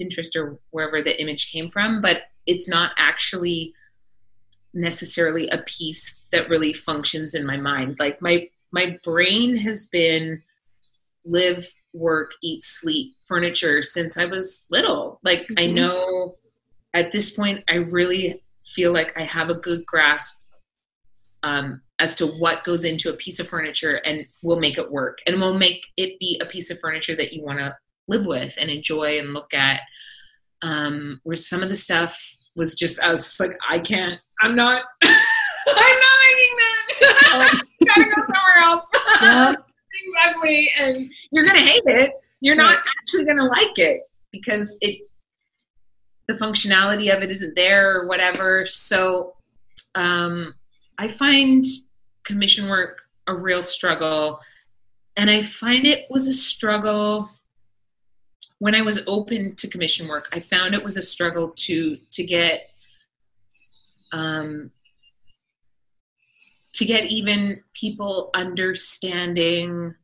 Pinterest 0.00 0.34
or 0.36 0.58
wherever 0.70 1.02
the 1.02 1.20
image 1.20 1.52
came 1.52 1.68
from, 1.68 2.00
but 2.00 2.24
it's 2.46 2.68
not 2.68 2.92
actually 2.98 3.72
necessarily 4.74 5.48
a 5.48 5.58
piece 5.62 6.26
that 6.32 6.48
really 6.48 6.72
functions 6.72 7.34
in 7.34 7.44
my 7.44 7.56
mind. 7.56 7.96
Like 7.98 8.20
my 8.20 8.48
my 8.72 8.98
brain 9.04 9.56
has 9.56 9.86
been 9.88 10.42
live, 11.24 11.66
work, 11.92 12.32
eat, 12.42 12.62
sleep, 12.62 13.14
furniture 13.26 13.82
since 13.82 14.18
I 14.18 14.26
was 14.26 14.66
little. 14.70 15.18
Like 15.24 15.46
I 15.56 15.66
Mhm. 15.66 15.74
know 15.74 16.38
at 16.94 17.10
this 17.10 17.30
point 17.30 17.64
I 17.68 17.76
really 17.76 18.42
feel 18.64 18.92
like 18.92 19.16
I 19.16 19.22
have 19.24 19.50
a 19.50 19.54
good 19.54 19.86
grasp 19.86 20.42
um, 21.42 21.80
as 21.98 22.14
to 22.16 22.26
what 22.26 22.64
goes 22.64 22.84
into 22.84 23.10
a 23.10 23.16
piece 23.16 23.38
of 23.38 23.48
furniture 23.48 23.96
and 24.04 24.26
will 24.42 24.58
make 24.58 24.78
it 24.78 24.90
work 24.90 25.18
and 25.26 25.40
will 25.40 25.56
make 25.56 25.86
it 25.96 26.18
be 26.18 26.40
a 26.42 26.46
piece 26.46 26.70
of 26.70 26.80
furniture 26.80 27.14
that 27.14 27.32
you 27.32 27.42
want 27.42 27.58
to 27.58 27.76
live 28.08 28.26
with 28.26 28.54
and 28.60 28.70
enjoy 28.70 29.18
and 29.18 29.34
look 29.34 29.54
at. 29.54 29.80
Um, 30.62 31.20
where 31.22 31.36
some 31.36 31.62
of 31.62 31.68
the 31.68 31.76
stuff 31.76 32.18
was 32.56 32.74
just, 32.74 33.02
I 33.02 33.10
was 33.10 33.24
just 33.24 33.40
like, 33.40 33.56
I 33.68 33.78
can't, 33.78 34.18
I'm 34.40 34.56
not, 34.56 34.82
I'm 35.02 35.10
not 35.10 36.18
making 36.24 36.56
that. 36.58 37.62
Gotta 37.86 38.04
go 38.04 38.22
somewhere 38.22 38.64
else. 38.64 39.56
Exactly. 40.06 40.70
And 40.78 41.10
you're 41.30 41.44
to 41.44 41.50
hate 41.54 41.82
it. 41.86 42.12
You're 42.40 42.54
not 42.54 42.78
actually 43.00 43.24
going 43.24 43.38
to 43.38 43.44
like 43.44 43.78
it 43.78 44.02
because 44.30 44.78
it, 44.80 45.00
the 46.28 46.34
functionality 46.34 47.14
of 47.14 47.22
it 47.22 47.30
isn't 47.30 47.56
there 47.56 47.98
or 47.98 48.06
whatever. 48.06 48.66
So, 48.66 49.34
um, 49.94 50.54
I 50.98 51.08
find 51.08 51.64
commission 52.24 52.68
work 52.68 53.00
a 53.26 53.34
real 53.34 53.62
struggle. 53.62 54.40
And 55.16 55.30
I 55.30 55.42
find 55.42 55.86
it 55.86 56.06
was 56.10 56.28
a 56.28 56.32
struggle 56.32 57.30
when 58.58 58.74
I 58.74 58.82
was 58.82 59.04
open 59.06 59.54
to 59.56 59.68
commission 59.68 60.08
work. 60.08 60.28
I 60.32 60.40
found 60.40 60.74
it 60.74 60.82
was 60.84 60.96
a 60.96 61.02
struggle 61.02 61.50
to 61.56 61.96
to 62.12 62.24
get 62.24 62.62
um, 64.12 64.70
to 66.74 66.84
get 66.84 67.04
even 67.06 67.62
people 67.74 68.30
understanding 68.34 69.94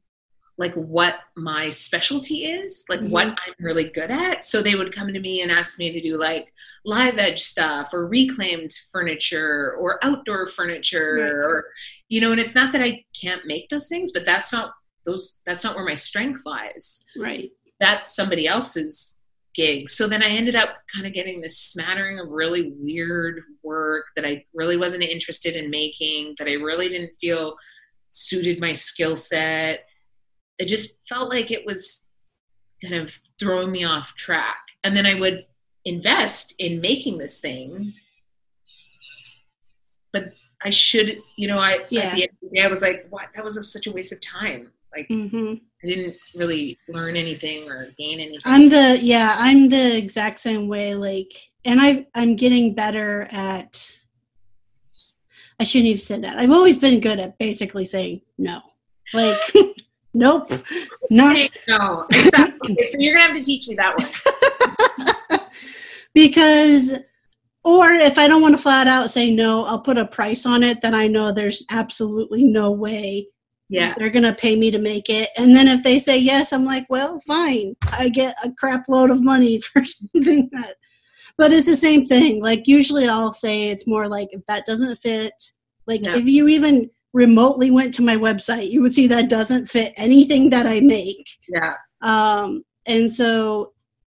like 0.59 0.75
what 0.75 1.17
my 1.35 1.71
specialty 1.71 2.45
is, 2.45 2.85
like 2.89 3.01
what 3.01 3.27
Mhm. 3.27 3.37
I'm 3.47 3.55
really 3.65 3.89
good 3.89 4.11
at. 4.11 4.45
So 4.45 4.61
they 4.61 4.75
would 4.75 4.93
come 4.95 5.13
to 5.13 5.19
me 5.19 5.41
and 5.41 5.51
ask 5.51 5.79
me 5.79 5.93
to 5.93 6.01
do 6.01 6.17
like 6.19 6.53
live 6.85 7.17
edge 7.19 7.41
stuff 7.41 7.93
or 7.95 8.07
reclaimed 8.07 8.73
furniture 8.93 9.73
or 9.79 9.99
outdoor 10.05 10.47
furniture 10.47 11.15
Right. 11.19 11.31
or 11.31 11.73
you 12.09 12.21
know, 12.21 12.33
and 12.33 12.41
it's 12.41 12.55
not 12.55 12.73
that 12.73 12.83
I 12.83 13.05
can't 13.19 13.47
make 13.47 13.71
those 13.71 13.89
things, 13.89 14.13
but 14.13 14.25
that's 14.27 14.53
not 14.53 14.75
those 15.05 15.41
that's 15.47 15.65
not 15.65 15.75
where 15.75 15.87
my 15.87 15.95
strength 15.97 16.43
lies. 16.45 17.05
Right. 17.17 17.51
That's 17.83 18.15
somebody 18.15 18.47
else's 18.47 19.19
gig. 19.57 19.91
So 19.91 20.07
then 20.07 20.23
I 20.23 20.29
ended 20.29 20.55
up 20.55 20.69
kind 20.95 21.05
of 21.05 21.13
getting 21.13 21.41
this 21.41 21.59
smattering 21.59 22.21
of 22.21 22.29
really 22.29 22.73
weird 22.79 23.43
work 23.65 24.05
that 24.15 24.25
I 24.25 24.45
really 24.55 24.77
wasn't 24.77 25.03
interested 25.03 25.57
in 25.57 25.69
making, 25.69 26.37
that 26.39 26.47
I 26.47 26.53
really 26.53 26.89
didn't 26.89 27.17
feel 27.21 27.57
suited 28.11 28.61
my 28.61 28.73
skill 28.73 29.17
set. 29.17 29.81
It 30.59 30.69
just 30.69 31.01
felt 31.09 31.29
like 31.29 31.51
it 31.51 31.67
was 31.67 32.07
kind 32.83 32.95
of 32.95 33.19
throwing 33.41 33.73
me 33.73 33.83
off 33.85 34.15
track. 34.15 34.59
And 34.85 34.97
then 34.97 35.05
I 35.07 35.19
would 35.19 35.45
invest 35.85 36.55
in 36.61 36.81
making 36.81 37.19
this 37.19 37.41
thing. 37.41 37.95
But 40.13 40.33
I 40.65 40.71
should, 40.71 41.19
you 41.37 41.49
know, 41.49 41.59
I 41.59 41.85
Yeah. 41.91 42.03
at 42.03 42.15
the 42.15 42.23
end 42.23 42.31
of 42.43 42.49
the 42.51 42.57
day, 42.57 42.65
I 42.65 42.69
was 42.69 42.83
like, 42.83 43.07
what? 43.11 43.29
That 43.35 43.45
was 43.45 43.57
a, 43.57 43.63
such 43.63 43.89
a 43.89 43.93
waste 43.93 44.13
of 44.13 44.21
time. 44.21 44.73
Like 44.95 45.07
hmm 45.09 45.55
I 45.83 45.89
didn't 45.89 46.15
really 46.37 46.79
learn 46.89 47.17
anything 47.17 47.69
or 47.69 47.89
gain 47.99 48.21
anything. 48.21 48.41
I'm 48.45 48.69
the 48.69 48.99
yeah, 49.03 49.35
I'm 49.39 49.69
the 49.69 49.97
exact 49.97 50.39
same 50.39 50.69
way. 50.69 50.95
Like, 50.95 51.33
and 51.65 51.81
I 51.81 52.07
I'm 52.15 52.37
getting 52.37 52.75
better 52.75 53.27
at. 53.33 53.99
I 55.59 55.65
shouldn't 55.65 55.91
have 55.91 56.01
said 56.01 56.23
that. 56.25 56.39
I've 56.39 56.51
always 56.51 56.79
been 56.79 57.01
good 57.01 57.19
at 57.19 57.39
basically 57.39 57.85
saying 57.85 58.21
no. 58.39 58.61
Like, 59.13 59.37
nope, 60.15 60.53
not 61.11 61.37
Hey, 61.37 61.49
no, 61.69 62.07
exactly. 62.11 62.77
so 62.87 63.01
you're 63.01 63.15
gonna 63.15 63.27
have 63.27 63.37
to 63.37 63.43
teach 63.43 63.69
me 63.69 63.75
that 63.77 63.99
one. 63.99 65.41
because, 66.15 66.93
or 67.65 67.91
if 67.93 68.19
I 68.19 68.29
don't 68.29 68.43
want 68.43 68.57
to 68.57 68.63
flat 68.63 68.87
out 68.87 69.11
say 69.11 69.33
no, 69.33 69.65
I'll 69.65 69.81
put 69.81 69.99
a 69.99 70.07
price 70.07 70.47
on 70.47 70.63
it. 70.63 70.81
Then 70.81 70.95
I 70.95 71.09
know 71.09 71.33
there's 71.33 71.65
absolutely 71.71 72.45
no 72.45 72.71
way 72.71 73.29
Yeah, 73.73 73.95
they're 73.97 74.11
gonna 74.11 74.35
pay 74.35 74.57
me 74.57 74.71
to 74.71 74.79
make 74.79 75.09
it. 75.09 75.31
And 75.37 75.55
then 75.57 75.69
if 75.69 75.83
they 75.83 75.99
say 75.99 76.19
yes, 76.19 76.53
I'm 76.53 76.65
like, 76.65 76.87
well, 76.89 77.21
fine. 77.27 77.75
I 77.93 78.09
get 78.09 78.37
a 78.45 78.53
crap 78.53 78.85
load 78.89 79.11
of 79.11 79.23
money 79.23 79.61
for 79.73 79.85
something 79.85 80.49
that. 80.53 80.77
but 81.39 81.53
it's 81.53 81.69
the 81.69 81.77
same 81.77 82.07
thing. 82.07 82.43
Like 82.43 82.67
usually 82.67 83.09
I'll 83.09 83.33
say 83.33 83.69
it's 83.69 83.87
more 83.87 84.09
like 84.09 84.29
if 84.33 84.43
that 84.47 84.67
doesn't 84.67 84.97
fit. 84.97 85.33
Like 85.87 86.03
if 86.03 86.25
you 86.27 86.49
even 86.49 86.91
remotely 87.13 87.71
went 87.71 87.93
to 87.95 88.03
my 88.03 88.17
website, 88.17 88.71
you 88.71 88.81
would 88.83 88.95
see 88.95 89.07
that 89.07 89.29
doesn't 89.29 89.69
fit 89.69 89.93
anything 89.97 90.51
that 90.51 90.67
I 90.67 90.81
make. 90.81 91.29
Yeah. 91.49 91.75
Um, 92.01 92.65
and 92.87 93.13
so, 93.13 93.73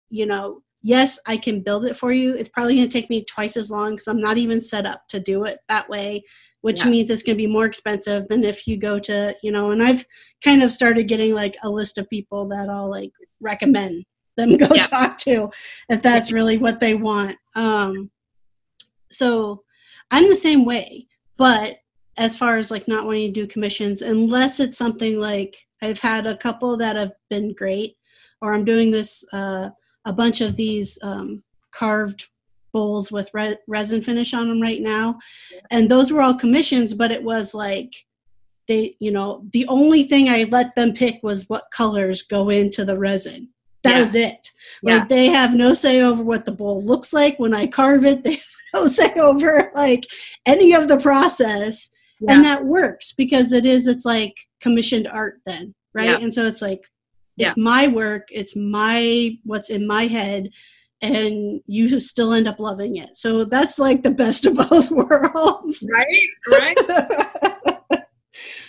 you 0.08 0.26
know, 0.26 0.62
yes, 0.82 1.18
I 1.26 1.36
can 1.36 1.62
build 1.62 1.84
it 1.84 1.96
for 1.96 2.12
you. 2.12 2.34
It's 2.34 2.48
probably 2.48 2.76
going 2.76 2.88
to 2.88 2.92
take 2.92 3.10
me 3.10 3.24
twice 3.24 3.56
as 3.56 3.70
long 3.70 3.92
because 3.92 4.06
I'm 4.06 4.20
not 4.20 4.38
even 4.38 4.60
set 4.60 4.86
up 4.86 5.02
to 5.08 5.20
do 5.20 5.44
it 5.44 5.58
that 5.68 5.88
way, 5.88 6.22
which 6.66 6.80
Yeah. 6.84 6.90
means 6.90 7.10
it's 7.10 7.22
going 7.22 7.36
to 7.38 7.44
be 7.44 7.46
more 7.46 7.64
expensive 7.64 8.26
than 8.26 8.42
if 8.42 8.66
you 8.66 8.76
go 8.76 8.98
to, 8.98 9.32
you 9.40 9.52
know, 9.52 9.70
and 9.70 9.80
I've 9.80 10.04
kind 10.42 10.64
of 10.64 10.72
started 10.72 11.04
getting 11.06 11.32
like 11.32 11.56
a 11.62 11.70
list 11.70 11.96
of 11.96 12.10
people 12.10 12.48
that 12.48 12.68
I'll 12.68 12.90
like 12.90 13.12
recommend 13.40 14.04
them 14.36 14.56
go 14.64 14.74
Yeah. 14.74 14.82
talk 14.82 15.16
to 15.18 15.48
if 15.88 16.02
that's 16.02 16.32
really 16.32 16.58
what 16.58 16.80
they 16.80 16.94
want. 16.94 17.36
Um, 17.54 18.10
so 19.12 19.62
I'm 20.10 20.28
the 20.28 20.34
same 20.34 20.64
way, 20.64 21.06
but 21.36 21.76
as 22.18 22.36
far 22.36 22.56
as 22.58 22.72
like 22.72 22.88
not 22.88 23.06
wanting 23.06 23.32
to 23.32 23.40
do 23.40 23.46
commissions, 23.46 24.02
unless 24.02 24.58
it's 24.58 24.76
something 24.76 25.20
like 25.20 25.56
I've 25.82 26.00
had 26.00 26.26
a 26.26 26.36
couple 26.36 26.76
that 26.78 26.96
have 26.96 27.12
been 27.30 27.54
great, 27.54 27.94
or 28.42 28.52
I'm 28.52 28.64
doing 28.64 28.90
this 28.90 29.24
uh, 29.32 29.70
a 30.04 30.12
bunch 30.12 30.40
of 30.40 30.56
these 30.56 30.98
um, 31.00 31.44
carved 31.70 32.28
bowls 32.76 33.10
with 33.10 33.28
re- 33.38 33.56
resin 33.76 34.02
finish 34.02 34.34
on 34.34 34.48
them 34.48 34.60
right 34.68 34.82
now, 34.82 35.06
and 35.70 35.88
those 35.90 36.08
were 36.12 36.22
all 36.22 36.34
commissions, 36.44 36.88
but 37.00 37.10
it 37.16 37.22
was 37.32 37.54
like 37.54 37.92
they, 38.68 38.96
you 38.98 39.12
know, 39.16 39.28
the 39.52 39.64
only 39.68 40.02
thing 40.10 40.28
I 40.28 40.40
let 40.56 40.74
them 40.74 40.92
pick 40.92 41.16
was 41.22 41.48
what 41.48 41.70
colors 41.80 42.22
go 42.36 42.42
into 42.50 42.84
the 42.84 42.98
resin. 42.98 43.48
That 43.84 43.94
Yeah. 43.94 44.00
was 44.02 44.14
it. 44.16 44.42
Yeah. 44.82 44.98
Like 44.98 45.08
they 45.08 45.26
have 45.38 45.54
no 45.54 45.72
say 45.84 46.00
over 46.02 46.22
what 46.30 46.44
the 46.44 46.56
bowl 46.60 46.84
looks 46.84 47.12
like 47.12 47.38
when 47.38 47.54
I 47.54 47.66
carve 47.78 48.04
it. 48.04 48.18
They 48.24 48.34
have 48.34 48.50
no 48.74 48.86
say 48.88 49.12
over 49.30 49.70
like 49.74 50.04
any 50.54 50.70
of 50.74 50.88
the 50.88 50.98
process 51.08 51.74
Yeah. 52.20 52.32
and 52.34 52.44
that 52.44 52.64
works 52.78 53.12
because 53.22 53.52
it 53.58 53.64
is 53.64 53.86
it's 53.86 54.04
like 54.04 54.34
commissioned 54.64 55.06
art 55.20 55.36
then 55.46 55.64
right 55.94 56.10
Yeah. 56.10 56.18
and 56.22 56.34
so 56.34 56.42
it's 56.50 56.60
like 56.68 56.82
it's 57.38 57.56
my 57.72 57.82
work 58.02 58.24
it's 58.40 58.54
my 58.56 59.38
what's 59.50 59.70
in 59.76 59.86
my 59.96 60.04
head 60.18 60.42
and 61.02 61.60
you 61.66 62.00
still 62.00 62.32
end 62.32 62.48
up 62.48 62.58
loving 62.58 62.96
it 62.96 63.14
so 63.16 63.44
that's 63.44 63.78
like 63.78 64.02
the 64.02 64.10
best 64.10 64.46
of 64.46 64.54
both 64.54 64.90
worlds 64.92 65.84
Right. 65.92 66.28
Right. 66.50 66.76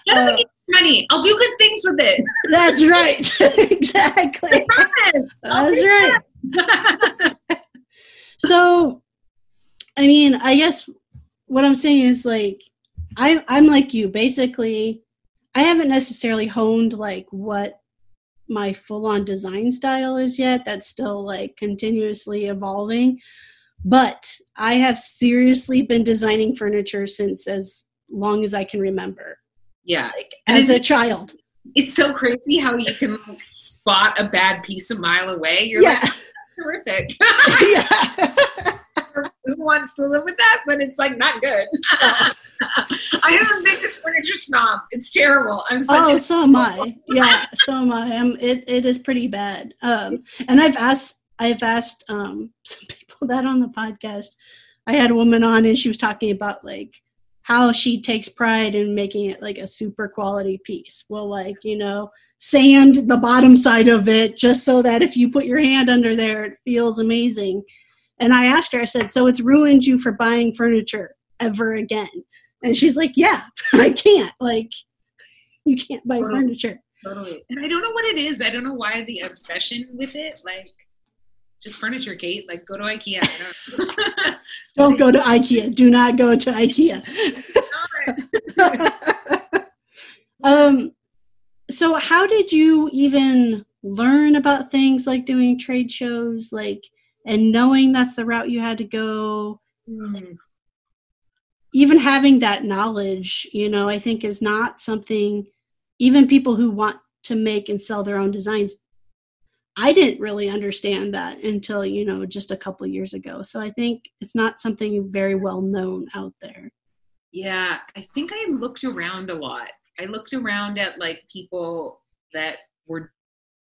Uh, 0.10 0.38
money. 0.70 1.06
I'll 1.12 1.22
do 1.22 1.36
good 1.38 1.58
things 1.58 1.82
with 1.84 2.00
it. 2.00 2.24
that's 2.50 2.82
right 2.86 3.30
exactly 3.72 4.66
Promise. 4.70 5.42
I'll 5.44 5.70
that's 5.70 5.84
right 5.86 6.22
that. 6.52 7.38
so 8.38 9.02
i 9.98 10.08
mean 10.08 10.36
i 10.36 10.56
guess 10.56 10.90
what 11.48 11.66
i'm 11.66 11.76
saying 11.76 12.04
is 12.06 12.26
like 12.26 12.62
I, 13.18 13.44
i'm 13.50 13.68
like 13.68 13.94
you 13.94 14.08
basically 14.08 15.04
i 15.56 15.62
haven't 15.64 15.90
necessarily 15.90 16.48
honed 16.48 16.94
like 16.94 17.28
what 17.32 17.82
my 18.50 18.74
full-on 18.74 19.26
design 19.26 19.72
style 19.72 20.18
is 20.18 20.38
yet 20.40 20.64
that's 20.66 20.88
still 20.88 21.26
like 21.26 21.56
continuously 21.58 22.46
evolving 22.46 23.20
but 23.86 24.34
i 24.58 24.74
have 24.76 24.98
seriously 24.98 25.82
been 25.82 26.04
designing 26.04 26.56
furniture 26.56 27.08
since 27.08 27.48
as 27.48 27.86
long 28.10 28.44
as 28.44 28.54
i 28.54 28.64
can 28.64 28.80
remember 28.80 29.38
yeah. 29.84 30.12
like 30.16 30.34
as 30.48 30.70
a 30.70 30.80
child 30.80 31.34
It's 31.76 31.94
so 31.94 32.14
crazy 32.14 32.58
how 32.60 32.76
you 32.76 32.94
can 32.94 33.18
like, 33.28 33.42
spot 33.46 34.20
a 34.20 34.26
bad 34.30 34.64
piece 34.64 34.90
a 34.92 35.00
mile 35.00 35.30
away. 35.30 35.64
You're 35.64 35.82
yeah 35.82 36.00
like, 36.02 36.14
terrific. 36.58 37.12
yeah 37.62 38.34
Who 39.48 39.56
wants 39.64 39.96
to 39.96 40.06
live 40.06 40.24
with 40.26 40.38
that? 40.38 40.64
But 40.66 40.82
it's 40.82 40.98
like 41.00 41.18
not 41.18 41.42
good. 41.42 41.66
I 42.02 43.32
am 43.32 43.46
the 43.46 43.62
biggest 43.64 44.02
furniture 44.02 44.36
snob. 44.36 44.82
It's 44.92 45.12
terrible. 45.12 45.64
I'm 45.70 45.82
such 45.82 46.10
oh 46.10 46.16
a 46.16 46.20
so 46.20 46.44
am 46.44 46.56
i 46.56 46.96
yeah 47.08 47.46
so 47.54 47.74
am 47.74 47.92
i 47.92 48.16
I'm, 48.16 48.36
it, 48.40 48.64
it 48.68 48.86
is 48.86 48.98
pretty 48.98 49.28
bad 49.28 49.74
um 49.82 50.24
and 50.48 50.60
i've 50.62 50.76
asked 50.76 51.22
i've 51.40 51.64
asked 51.64 52.04
um 52.10 52.52
some 52.64 52.86
people 52.88 53.28
that 53.28 53.46
on 53.46 53.60
the 53.60 53.68
podcast 53.68 54.36
i 54.86 54.94
had 54.94 55.12
a 55.12 55.16
woman 55.16 55.44
on 55.44 55.66
and 55.66 55.78
she 55.78 55.88
was 55.88 55.98
talking 55.98 56.32
about 56.32 56.64
like 56.64 56.94
how 57.44 57.72
she 57.72 58.02
takes 58.02 58.28
pride 58.28 58.76
in 58.76 58.94
making 58.94 59.32
it 59.32 59.42
like 59.42 59.58
a 59.58 59.68
super 59.68 60.08
quality 60.08 60.60
piece 60.64 61.06
well 61.10 61.28
like 61.28 61.58
you 61.64 61.78
know 61.78 62.10
sand 62.40 63.10
the 63.10 63.18
bottom 63.18 63.56
side 63.56 63.88
of 63.88 64.08
it 64.08 64.38
just 64.38 64.64
so 64.64 64.82
that 64.82 65.02
if 65.02 65.16
you 65.16 65.32
put 65.32 65.46
your 65.46 65.60
hand 65.60 65.90
under 65.90 66.16
there 66.16 66.46
it 66.46 66.58
feels 66.66 67.00
amazing 67.00 67.64
and 68.20 68.34
i 68.34 68.46
asked 68.46 68.72
her 68.72 68.82
i 68.82 68.86
said 68.86 69.12
so 69.12 69.28
it's 69.28 69.42
ruined 69.42 69.84
you 69.84 70.00
for 70.00 70.12
buying 70.12 70.54
furniture 70.56 71.16
ever 71.40 71.76
again 71.76 72.08
and 72.64 72.76
she's 72.76 72.98
like 72.98 73.14
yeah 73.16 73.42
i 73.74 73.90
can't 73.90 74.34
like 74.40 74.72
you 75.66 75.76
can't 75.78 76.08
buy 76.08 76.20
Totally. 76.20 76.42
furniture 76.42 76.82
Totally. 77.04 77.46
And 77.50 77.64
I 77.64 77.68
don't 77.68 77.82
know 77.82 77.92
what 77.92 78.06
it 78.06 78.18
is. 78.18 78.42
I 78.42 78.50
don't 78.50 78.64
know 78.64 78.74
why 78.74 79.06
the 79.06 79.22
obsession 79.22 79.88
with 79.94 80.16
it. 80.16 80.42
Like, 80.44 80.74
just 81.62 81.80
furniture, 81.80 82.16
Kate. 82.16 82.48
Like, 82.48 82.66
go 82.66 82.76
to 82.76 82.84
IKEA. 82.84 83.22
Don't 83.78 84.38
don't 84.76 84.98
go 84.98 85.12
to 85.12 85.20
ikea 85.20 85.74
do 85.74 85.90
not 85.90 86.18
go 86.18 86.36
to 86.36 86.52
ikea 86.52 87.02
um 90.44 90.92
so 91.70 91.96
how 91.96 92.26
did 92.28 92.52
you 92.52 92.90
even 92.94 93.66
learn 93.84 94.36
about 94.36 94.72
things 94.72 95.08
like 95.08 95.26
doing 95.26 95.58
trade 95.58 95.92
shows 95.92 96.52
like 96.52 96.84
and 97.28 97.52
knowing 97.52 97.92
that's 97.92 98.16
the 98.16 98.26
route 98.26 98.50
you 98.50 98.60
had 98.60 98.78
to 98.80 98.84
go 98.84 99.60
Hmm. 99.88 100.34
even 101.74 101.98
having 101.98 102.40
that 102.40 102.64
knowledge 102.64 103.48
you 103.54 103.70
know 103.70 103.88
i 103.88 104.00
think 104.00 104.24
is 104.24 104.42
not 104.42 104.82
something 104.82 105.46
even 106.00 106.28
people 106.28 106.56
who 106.56 106.72
want 106.72 106.98
to 107.24 107.36
make 107.36 107.70
and 107.70 107.82
sell 107.82 108.04
their 108.04 108.18
own 108.18 108.32
designs 108.32 108.76
i 109.78 109.94
didn't 109.94 110.20
really 110.20 110.50
understand 110.50 111.14
that 111.14 111.42
until 111.44 111.86
you 111.86 112.04
know 112.04 112.26
just 112.26 112.52
a 112.52 112.58
couple 112.58 112.86
years 112.86 113.14
ago 113.14 113.42
so 113.44 113.60
i 113.62 113.70
think 113.70 114.04
it's 114.20 114.36
not 114.36 114.60
something 114.60 115.10
very 115.12 115.36
well 115.36 115.62
known 115.62 116.06
out 116.16 116.34
there 116.42 116.72
Yeah, 117.32 117.80
I 117.96 118.02
think 118.14 118.32
I 118.34 118.50
looked 118.50 118.84
around 118.84 119.30
a 119.30 119.36
lot. 119.36 119.70
I 120.00 120.06
looked 120.06 120.34
around 120.34 120.80
at 120.80 120.98
like 120.98 121.20
people 121.32 122.02
that 122.34 122.56
were 122.88 123.12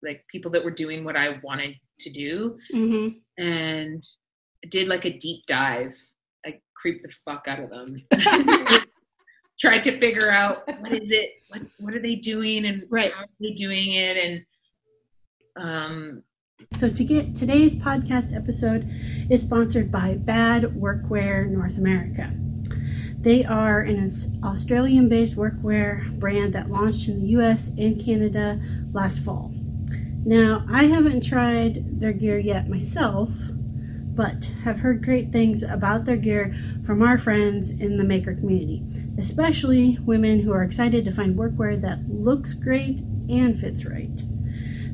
like 0.01 0.25
people 0.27 0.51
that 0.51 0.63
were 0.65 0.71
doing 0.83 1.05
what 1.05 1.15
I 1.15 1.39
wanted 1.43 1.75
to 1.99 2.09
do 2.09 2.57
hmm 2.71 3.09
and 3.37 4.05
did 4.69 4.87
like 4.87 5.05
a 5.05 5.17
deep 5.17 5.45
dive. 5.47 5.95
I 6.45 6.59
creeped 6.75 7.03
the 7.05 7.13
fuck 7.25 7.45
out 7.47 7.59
of 7.59 7.69
them. 7.69 8.01
Tried 9.59 9.83
to 9.83 9.97
figure 9.97 10.29
out 10.29 10.67
what 10.79 10.93
is 10.93 11.11
it, 11.11 11.31
what 11.49 11.61
what 11.79 11.93
are 11.93 12.01
they 12.01 12.15
doing 12.15 12.65
and 12.65 12.83
Right. 12.91 13.11
how 13.13 13.21
are 13.23 13.27
they 13.39 13.53
doing 13.53 13.91
it 13.93 14.17
and 14.17 14.45
um 15.55 16.23
So 16.73 16.89
to 16.89 17.03
get 17.03 17.35
today's 17.35 17.75
podcast 17.75 18.35
episode 18.35 18.89
is 19.29 19.41
sponsored 19.41 19.91
by 19.91 20.15
Bad 20.15 20.63
Workwear 20.63 21.49
North 21.49 21.77
America. 21.77 22.33
They 23.19 23.45
are 23.45 23.79
an 23.81 24.09
Australian-based 24.43 25.35
workwear 25.37 26.19
brand 26.19 26.53
that 26.53 26.69
launched 26.69 27.07
in 27.07 27.21
the 27.21 27.27
US 27.39 27.69
and 27.77 28.03
Canada 28.03 28.59
last 28.91 29.19
fall. 29.19 29.53
Now, 30.25 30.65
I 30.69 30.85
haven't 30.85 31.25
tried 31.25 31.99
their 31.99 32.13
gear 32.13 32.39
yet 32.39 32.69
myself, 32.69 33.29
but 34.15 34.51
have 34.63 34.79
heard 34.79 35.03
great 35.03 35.31
things 35.31 35.63
about 35.63 36.05
their 36.05 36.15
gear 36.15 36.55
from 36.85 37.01
our 37.01 37.17
friends 37.17 37.71
in 37.71 37.97
the 37.97 38.05
maker 38.05 38.33
community, 38.33 38.83
especially 39.17 39.97
women 40.05 40.39
who 40.39 40.53
are 40.53 40.63
excited 40.63 41.03
to 41.05 41.11
find 41.11 41.37
workwear 41.37 41.81
that 41.81 42.09
looks 42.09 42.53
great 42.53 43.01
and 43.27 43.59
fits 43.59 43.85
right. 43.85 44.23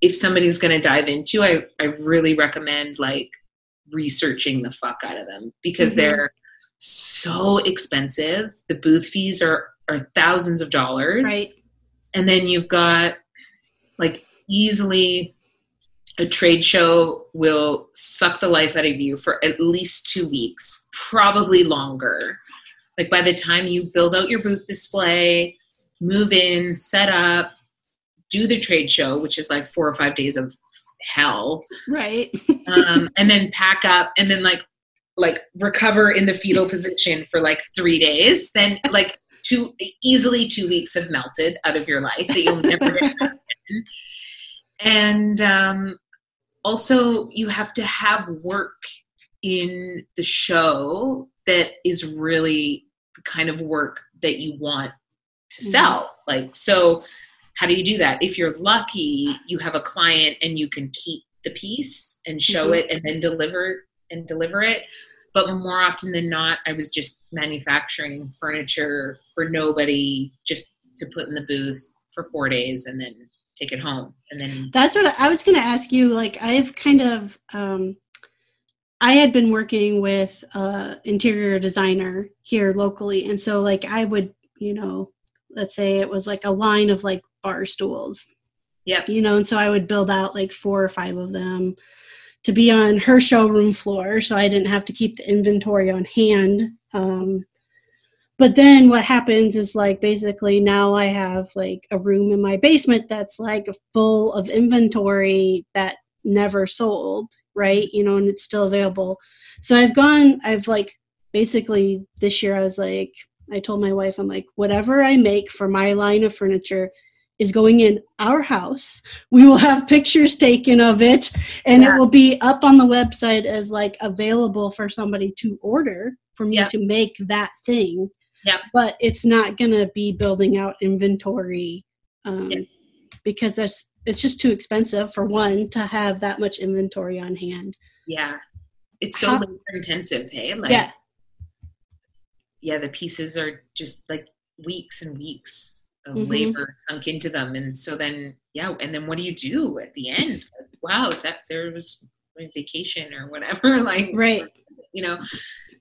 if 0.00 0.14
somebody's 0.16 0.58
going 0.58 0.72
to 0.72 0.80
dive 0.88 1.08
into, 1.08 1.42
I 1.42 1.64
I 1.80 1.84
really 2.04 2.34
recommend 2.34 2.98
like 2.98 3.30
researching 3.92 4.62
the 4.62 4.70
fuck 4.70 5.00
out 5.04 5.16
of 5.16 5.26
them 5.26 5.52
because 5.62 5.90
Mm-hmm. 5.90 6.00
they're 6.00 6.32
so 6.78 7.58
expensive. 7.58 8.52
The 8.68 8.74
booth 8.76 9.06
fees 9.08 9.42
are 9.42 9.68
are 9.88 9.98
thousands 10.14 10.60
of 10.60 10.70
dollars, 10.70 11.24
Right. 11.24 11.48
and 12.14 12.28
then 12.28 12.46
you've 12.46 12.68
got 12.68 13.14
like 13.98 14.24
easily 14.48 15.34
a 16.18 16.26
trade 16.26 16.64
show 16.64 17.26
will 17.34 17.88
suck 17.94 18.40
the 18.40 18.48
life 18.48 18.76
out 18.76 18.84
of 18.84 18.96
you 18.96 19.16
for 19.16 19.42
at 19.44 19.58
least 19.60 20.06
two 20.12 20.28
weeks, 20.28 20.86
probably 20.92 21.64
longer. 21.64 22.38
Like 23.00 23.08
by 23.08 23.22
the 23.22 23.34
time 23.34 23.66
you 23.66 23.84
build 23.94 24.14
out 24.14 24.28
your 24.28 24.42
booth 24.42 24.66
display, 24.66 25.56
move 26.02 26.34
in, 26.34 26.76
set 26.76 27.08
up, 27.08 27.52
do 28.28 28.46
the 28.46 28.58
trade 28.60 28.90
show, 28.90 29.18
which 29.18 29.38
is 29.38 29.48
like 29.48 29.66
four 29.66 29.88
or 29.88 29.94
five 29.94 30.14
days 30.14 30.36
of 30.36 30.52
hell, 31.00 31.64
Right. 31.88 32.30
um, 32.66 33.08
and 33.16 33.30
then 33.30 33.50
pack 33.54 33.86
up 33.86 34.12
and 34.18 34.28
then 34.28 34.42
like 34.42 34.60
like 35.16 35.40
recover 35.60 36.10
in 36.10 36.26
the 36.26 36.34
fetal 36.34 36.68
position 36.68 37.26
for 37.30 37.40
like 37.40 37.62
three 37.74 37.98
days, 37.98 38.52
then 38.52 38.78
like 38.90 39.18
two 39.42 39.74
easily 40.02 40.46
two 40.46 40.68
weeks 40.68 40.92
have 40.94 41.08
melted 41.08 41.56
out 41.64 41.74
of 41.76 41.88
your 41.88 42.02
life 42.02 42.26
that 42.28 42.42
you'll 42.42 42.56
never 42.56 42.98
get. 42.98 43.32
And 44.80 45.40
um, 45.40 45.96
also, 46.64 47.28
you 47.30 47.48
have 47.48 47.72
to 47.74 47.82
have 47.84 48.28
work 48.42 48.82
in 49.42 50.06
the 50.16 50.22
show 50.22 51.28
that 51.46 51.70
is 51.84 52.04
really 52.06 52.86
kind 53.24 53.48
of 53.48 53.60
work 53.60 54.00
that 54.22 54.38
you 54.38 54.54
want 54.58 54.92
to 55.50 55.62
Mhm. 55.64 55.68
sell. 55.70 56.16
Like, 56.26 56.54
so 56.54 57.04
how 57.56 57.66
do 57.66 57.74
you 57.74 57.84
do 57.84 57.98
that? 57.98 58.22
If 58.22 58.38
you're 58.38 58.52
lucky, 58.54 59.36
you 59.46 59.58
have 59.58 59.74
a 59.74 59.80
client 59.80 60.36
and 60.42 60.58
you 60.58 60.68
can 60.68 60.90
keep 60.90 61.24
the 61.44 61.50
piece 61.50 62.20
and 62.26 62.40
show 62.40 62.70
Mhm. 62.70 62.78
it 62.78 62.90
and 62.90 63.02
then 63.02 63.20
deliver 63.20 63.86
and 64.10 64.26
deliver 64.26 64.62
it. 64.62 64.84
But 65.32 65.52
more 65.54 65.80
often 65.80 66.10
than 66.12 66.28
not, 66.28 66.58
I 66.66 66.72
was 66.72 66.90
just 66.90 67.24
manufacturing 67.32 68.28
furniture 68.30 69.16
for 69.34 69.48
nobody 69.48 70.32
just 70.44 70.76
to 70.98 71.06
put 71.06 71.28
in 71.28 71.34
the 71.34 71.42
booth 71.42 71.80
for 72.12 72.24
four 72.24 72.48
days 72.48 72.86
and 72.86 73.00
then 73.00 73.28
take 73.56 73.72
it 73.72 73.78
home. 73.78 74.14
And 74.30 74.40
then 74.40 74.70
That's 74.72 74.94
what 74.94 75.06
I, 75.06 75.26
I 75.26 75.28
was 75.28 75.42
going 75.42 75.54
to 75.54 75.60
ask 75.62 75.92
you. 75.92 76.08
Like, 76.08 76.42
I've 76.42 76.74
kind 76.74 77.00
of, 77.00 77.38
um, 77.52 77.96
I 79.00 79.14
had 79.14 79.32
been 79.32 79.50
working 79.50 80.00
with 80.00 80.44
uh, 80.54 80.96
interior 81.04 81.58
designer 81.58 82.28
here 82.42 82.72
locally, 82.74 83.28
and 83.28 83.40
so 83.40 83.60
like 83.60 83.84
I 83.84 84.04
would, 84.04 84.34
you 84.58 84.74
know, 84.74 85.12
let's 85.50 85.74
say 85.74 85.98
it 85.98 86.08
was 86.08 86.26
like 86.26 86.44
a 86.44 86.50
line 86.50 86.90
of 86.90 87.02
like 87.04 87.22
bar 87.42 87.64
stools, 87.66 88.26
Yep. 88.84 89.08
you 89.08 89.22
know, 89.22 89.36
and 89.36 89.46
so 89.46 89.56
I 89.56 89.70
would 89.70 89.88
build 89.88 90.10
out 90.10 90.34
like 90.34 90.52
four 90.52 90.82
or 90.84 90.88
five 90.88 91.16
of 91.16 91.32
them 91.32 91.76
to 92.44 92.52
be 92.52 92.70
on 92.70 92.98
her 92.98 93.20
showroom 93.20 93.72
floor, 93.72 94.20
so 94.20 94.36
I 94.36 94.48
didn't 94.48 94.68
have 94.68 94.84
to 94.86 94.92
keep 94.92 95.16
the 95.16 95.28
inventory 95.28 95.90
on 95.90 96.04
hand. 96.04 96.62
Um, 96.92 97.44
but 98.38 98.54
then 98.56 98.88
what 98.88 99.04
happens 99.04 99.54
is 99.54 99.74
like 99.74 100.00
basically 100.00 100.60
now 100.60 100.94
I 100.94 101.06
have 101.06 101.48
like 101.54 101.86
a 101.90 101.98
room 101.98 102.32
in 102.32 102.40
my 102.40 102.56
basement 102.56 103.06
that's 103.08 103.38
like 103.38 103.66
full 103.92 104.32
of 104.32 104.48
inventory 104.48 105.66
that 105.74 105.96
never 106.24 106.66
sold, 106.66 107.28
right? 107.60 107.88
You 107.92 108.02
know, 108.04 108.16
and 108.16 108.28
it's 108.28 108.44
still 108.44 108.64
available. 108.64 109.18
So 109.60 109.76
I've 109.76 109.94
gone, 109.94 110.40
I've 110.44 110.66
like 110.66 110.90
basically 111.32 112.04
this 112.20 112.42
year 112.42 112.56
I 112.56 112.60
was 112.60 112.78
like, 112.78 113.12
I 113.52 113.60
told 113.60 113.80
my 113.80 113.92
wife, 113.92 114.18
I'm 114.18 114.28
like, 114.28 114.46
whatever 114.54 115.02
I 115.02 115.16
make 115.16 115.50
for 115.50 115.68
my 115.68 115.92
line 115.92 116.24
of 116.24 116.34
furniture 116.34 116.90
is 117.38 117.52
going 117.52 117.80
in 117.80 118.00
our 118.18 118.42
house. 118.42 119.02
We 119.30 119.46
will 119.46 119.56
have 119.56 119.88
pictures 119.88 120.36
taken 120.36 120.80
of 120.80 121.02
it 121.02 121.30
and 121.66 121.82
Yeah. 121.82 121.94
it 121.94 121.98
will 121.98 122.06
be 122.24 122.38
up 122.40 122.64
on 122.64 122.78
the 122.78 122.84
website 122.84 123.44
as 123.44 123.70
like 123.72 123.96
available 124.00 124.70
for 124.70 124.88
somebody 124.88 125.32
to 125.38 125.58
order 125.62 126.12
for 126.34 126.46
me 126.46 126.56
to 126.68 126.78
make 126.86 127.16
that 127.20 127.50
thing. 127.66 128.08
Yeah. 128.44 128.58
But 128.72 128.96
it's 129.00 129.24
not 129.24 129.58
going 129.58 129.72
to 129.72 129.90
be 129.94 130.12
building 130.12 130.56
out 130.56 130.76
inventory 130.80 131.84
um, 132.24 132.50
because 133.24 133.54
that's 133.56 133.86
it's 134.06 134.20
just 134.20 134.40
too 134.40 134.50
expensive 134.50 135.12
for 135.14 135.24
one 135.24 135.68
to 135.70 135.80
have 135.80 136.20
that 136.20 136.38
much 136.40 136.58
inventory 136.58 137.18
on 137.20 137.36
hand. 137.36 137.76
yeah, 138.06 138.36
it's 139.00 139.18
so 139.18 139.28
How- 139.28 139.38
labor 139.40 139.58
intensive. 139.74 140.30
Hey, 140.30 140.54
like 140.54 140.70
yeah. 140.70 140.90
yeah, 142.60 142.78
the 142.78 142.88
pieces 142.88 143.36
are 143.36 143.62
just 143.74 144.04
like 144.08 144.26
weeks 144.66 145.02
and 145.02 145.16
weeks 145.18 145.88
of 146.06 146.16
Mhm. 146.16 146.28
labor 146.28 146.76
sunk 146.88 147.06
into 147.08 147.28
them, 147.28 147.54
and 147.54 147.76
so 147.76 147.96
then 147.96 148.36
yeah, 148.54 148.74
and 148.80 148.94
then 148.94 149.06
what 149.06 149.16
do 149.18 149.24
you 149.24 149.34
do 149.34 149.78
at 149.78 149.92
the 149.94 150.10
end? 150.10 150.44
Like, 150.58 150.68
wow, 150.82 151.10
that 151.22 151.38
there 151.48 151.70
was 151.72 152.06
my 152.36 152.48
vacation 152.54 153.12
or 153.14 153.30
whatever, 153.30 153.82
like 153.82 154.10
Right. 154.14 154.44
you 154.92 155.02
know. 155.02 155.18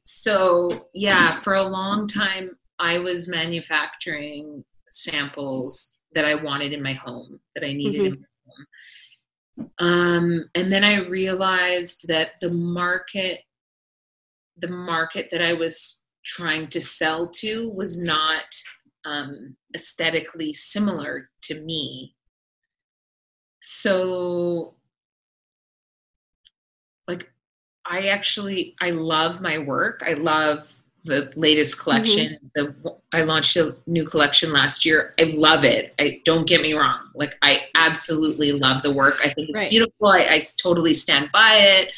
So 0.04 0.90
yeah, 0.94 1.32
for 1.32 1.54
a 1.56 1.64
long 1.64 2.08
time, 2.08 2.58
I 2.80 2.98
was 3.00 3.28
manufacturing 3.28 4.64
samples 4.92 5.99
that 6.14 6.26
I 6.26 6.36
wanted 6.36 6.74
in 6.74 6.82
my 6.82 6.94
home, 6.94 7.40
that 7.56 7.64
I 7.64 7.74
needed 7.74 8.02
in 8.06 8.12
my 8.12 8.28
home. 8.48 9.70
Um, 9.80 10.50
and 10.56 10.72
then 10.72 10.84
I 10.84 11.08
realized 11.08 12.08
that 12.08 12.32
the 12.42 12.50
market, 12.50 13.42
the 14.58 14.70
market 14.70 15.30
that 15.32 15.42
I 15.42 15.54
was 15.54 16.02
trying 16.26 16.68
to 16.68 16.82
sell 16.82 17.30
to 17.30 17.70
was 17.70 18.02
not 18.02 18.46
um, 19.06 19.56
aesthetically 19.76 20.54
similar 20.54 21.30
to 21.44 21.62
me. 21.62 22.16
So, 23.62 24.76
like, 27.08 27.32
I 27.86 28.08
actually 28.08 28.76
I 28.82 28.92
love 28.92 29.42
my 29.42 29.58
work. 29.58 30.04
I 30.06 30.14
love 30.14 30.79
the 31.10 31.32
latest 31.36 31.80
collection. 31.82 32.38
The 32.56 32.74
I 33.12 33.24
launched 33.24 33.58
a 33.58 33.76
new 33.88 34.06
collection 34.06 34.54
last 34.54 34.86
year. 34.86 35.14
I 35.20 35.24
love 35.24 35.66
it. 35.66 35.94
I 36.00 36.22
don't 36.24 36.48
get 36.48 36.62
me 36.62 36.74
wrong. 36.74 37.00
Like 37.16 37.36
I 37.42 37.62
absolutely 37.76 38.52
love 38.54 38.84
the 38.84 38.94
work. 38.94 39.18
I 39.22 39.30
think 39.34 39.50
it's 39.50 39.56
Right. 39.56 39.70
beautiful. 39.70 40.08
I, 40.08 40.20
I 40.30 40.42
totally 40.62 40.94
stand 40.94 41.30
by 41.34 41.54
it, 41.56 41.92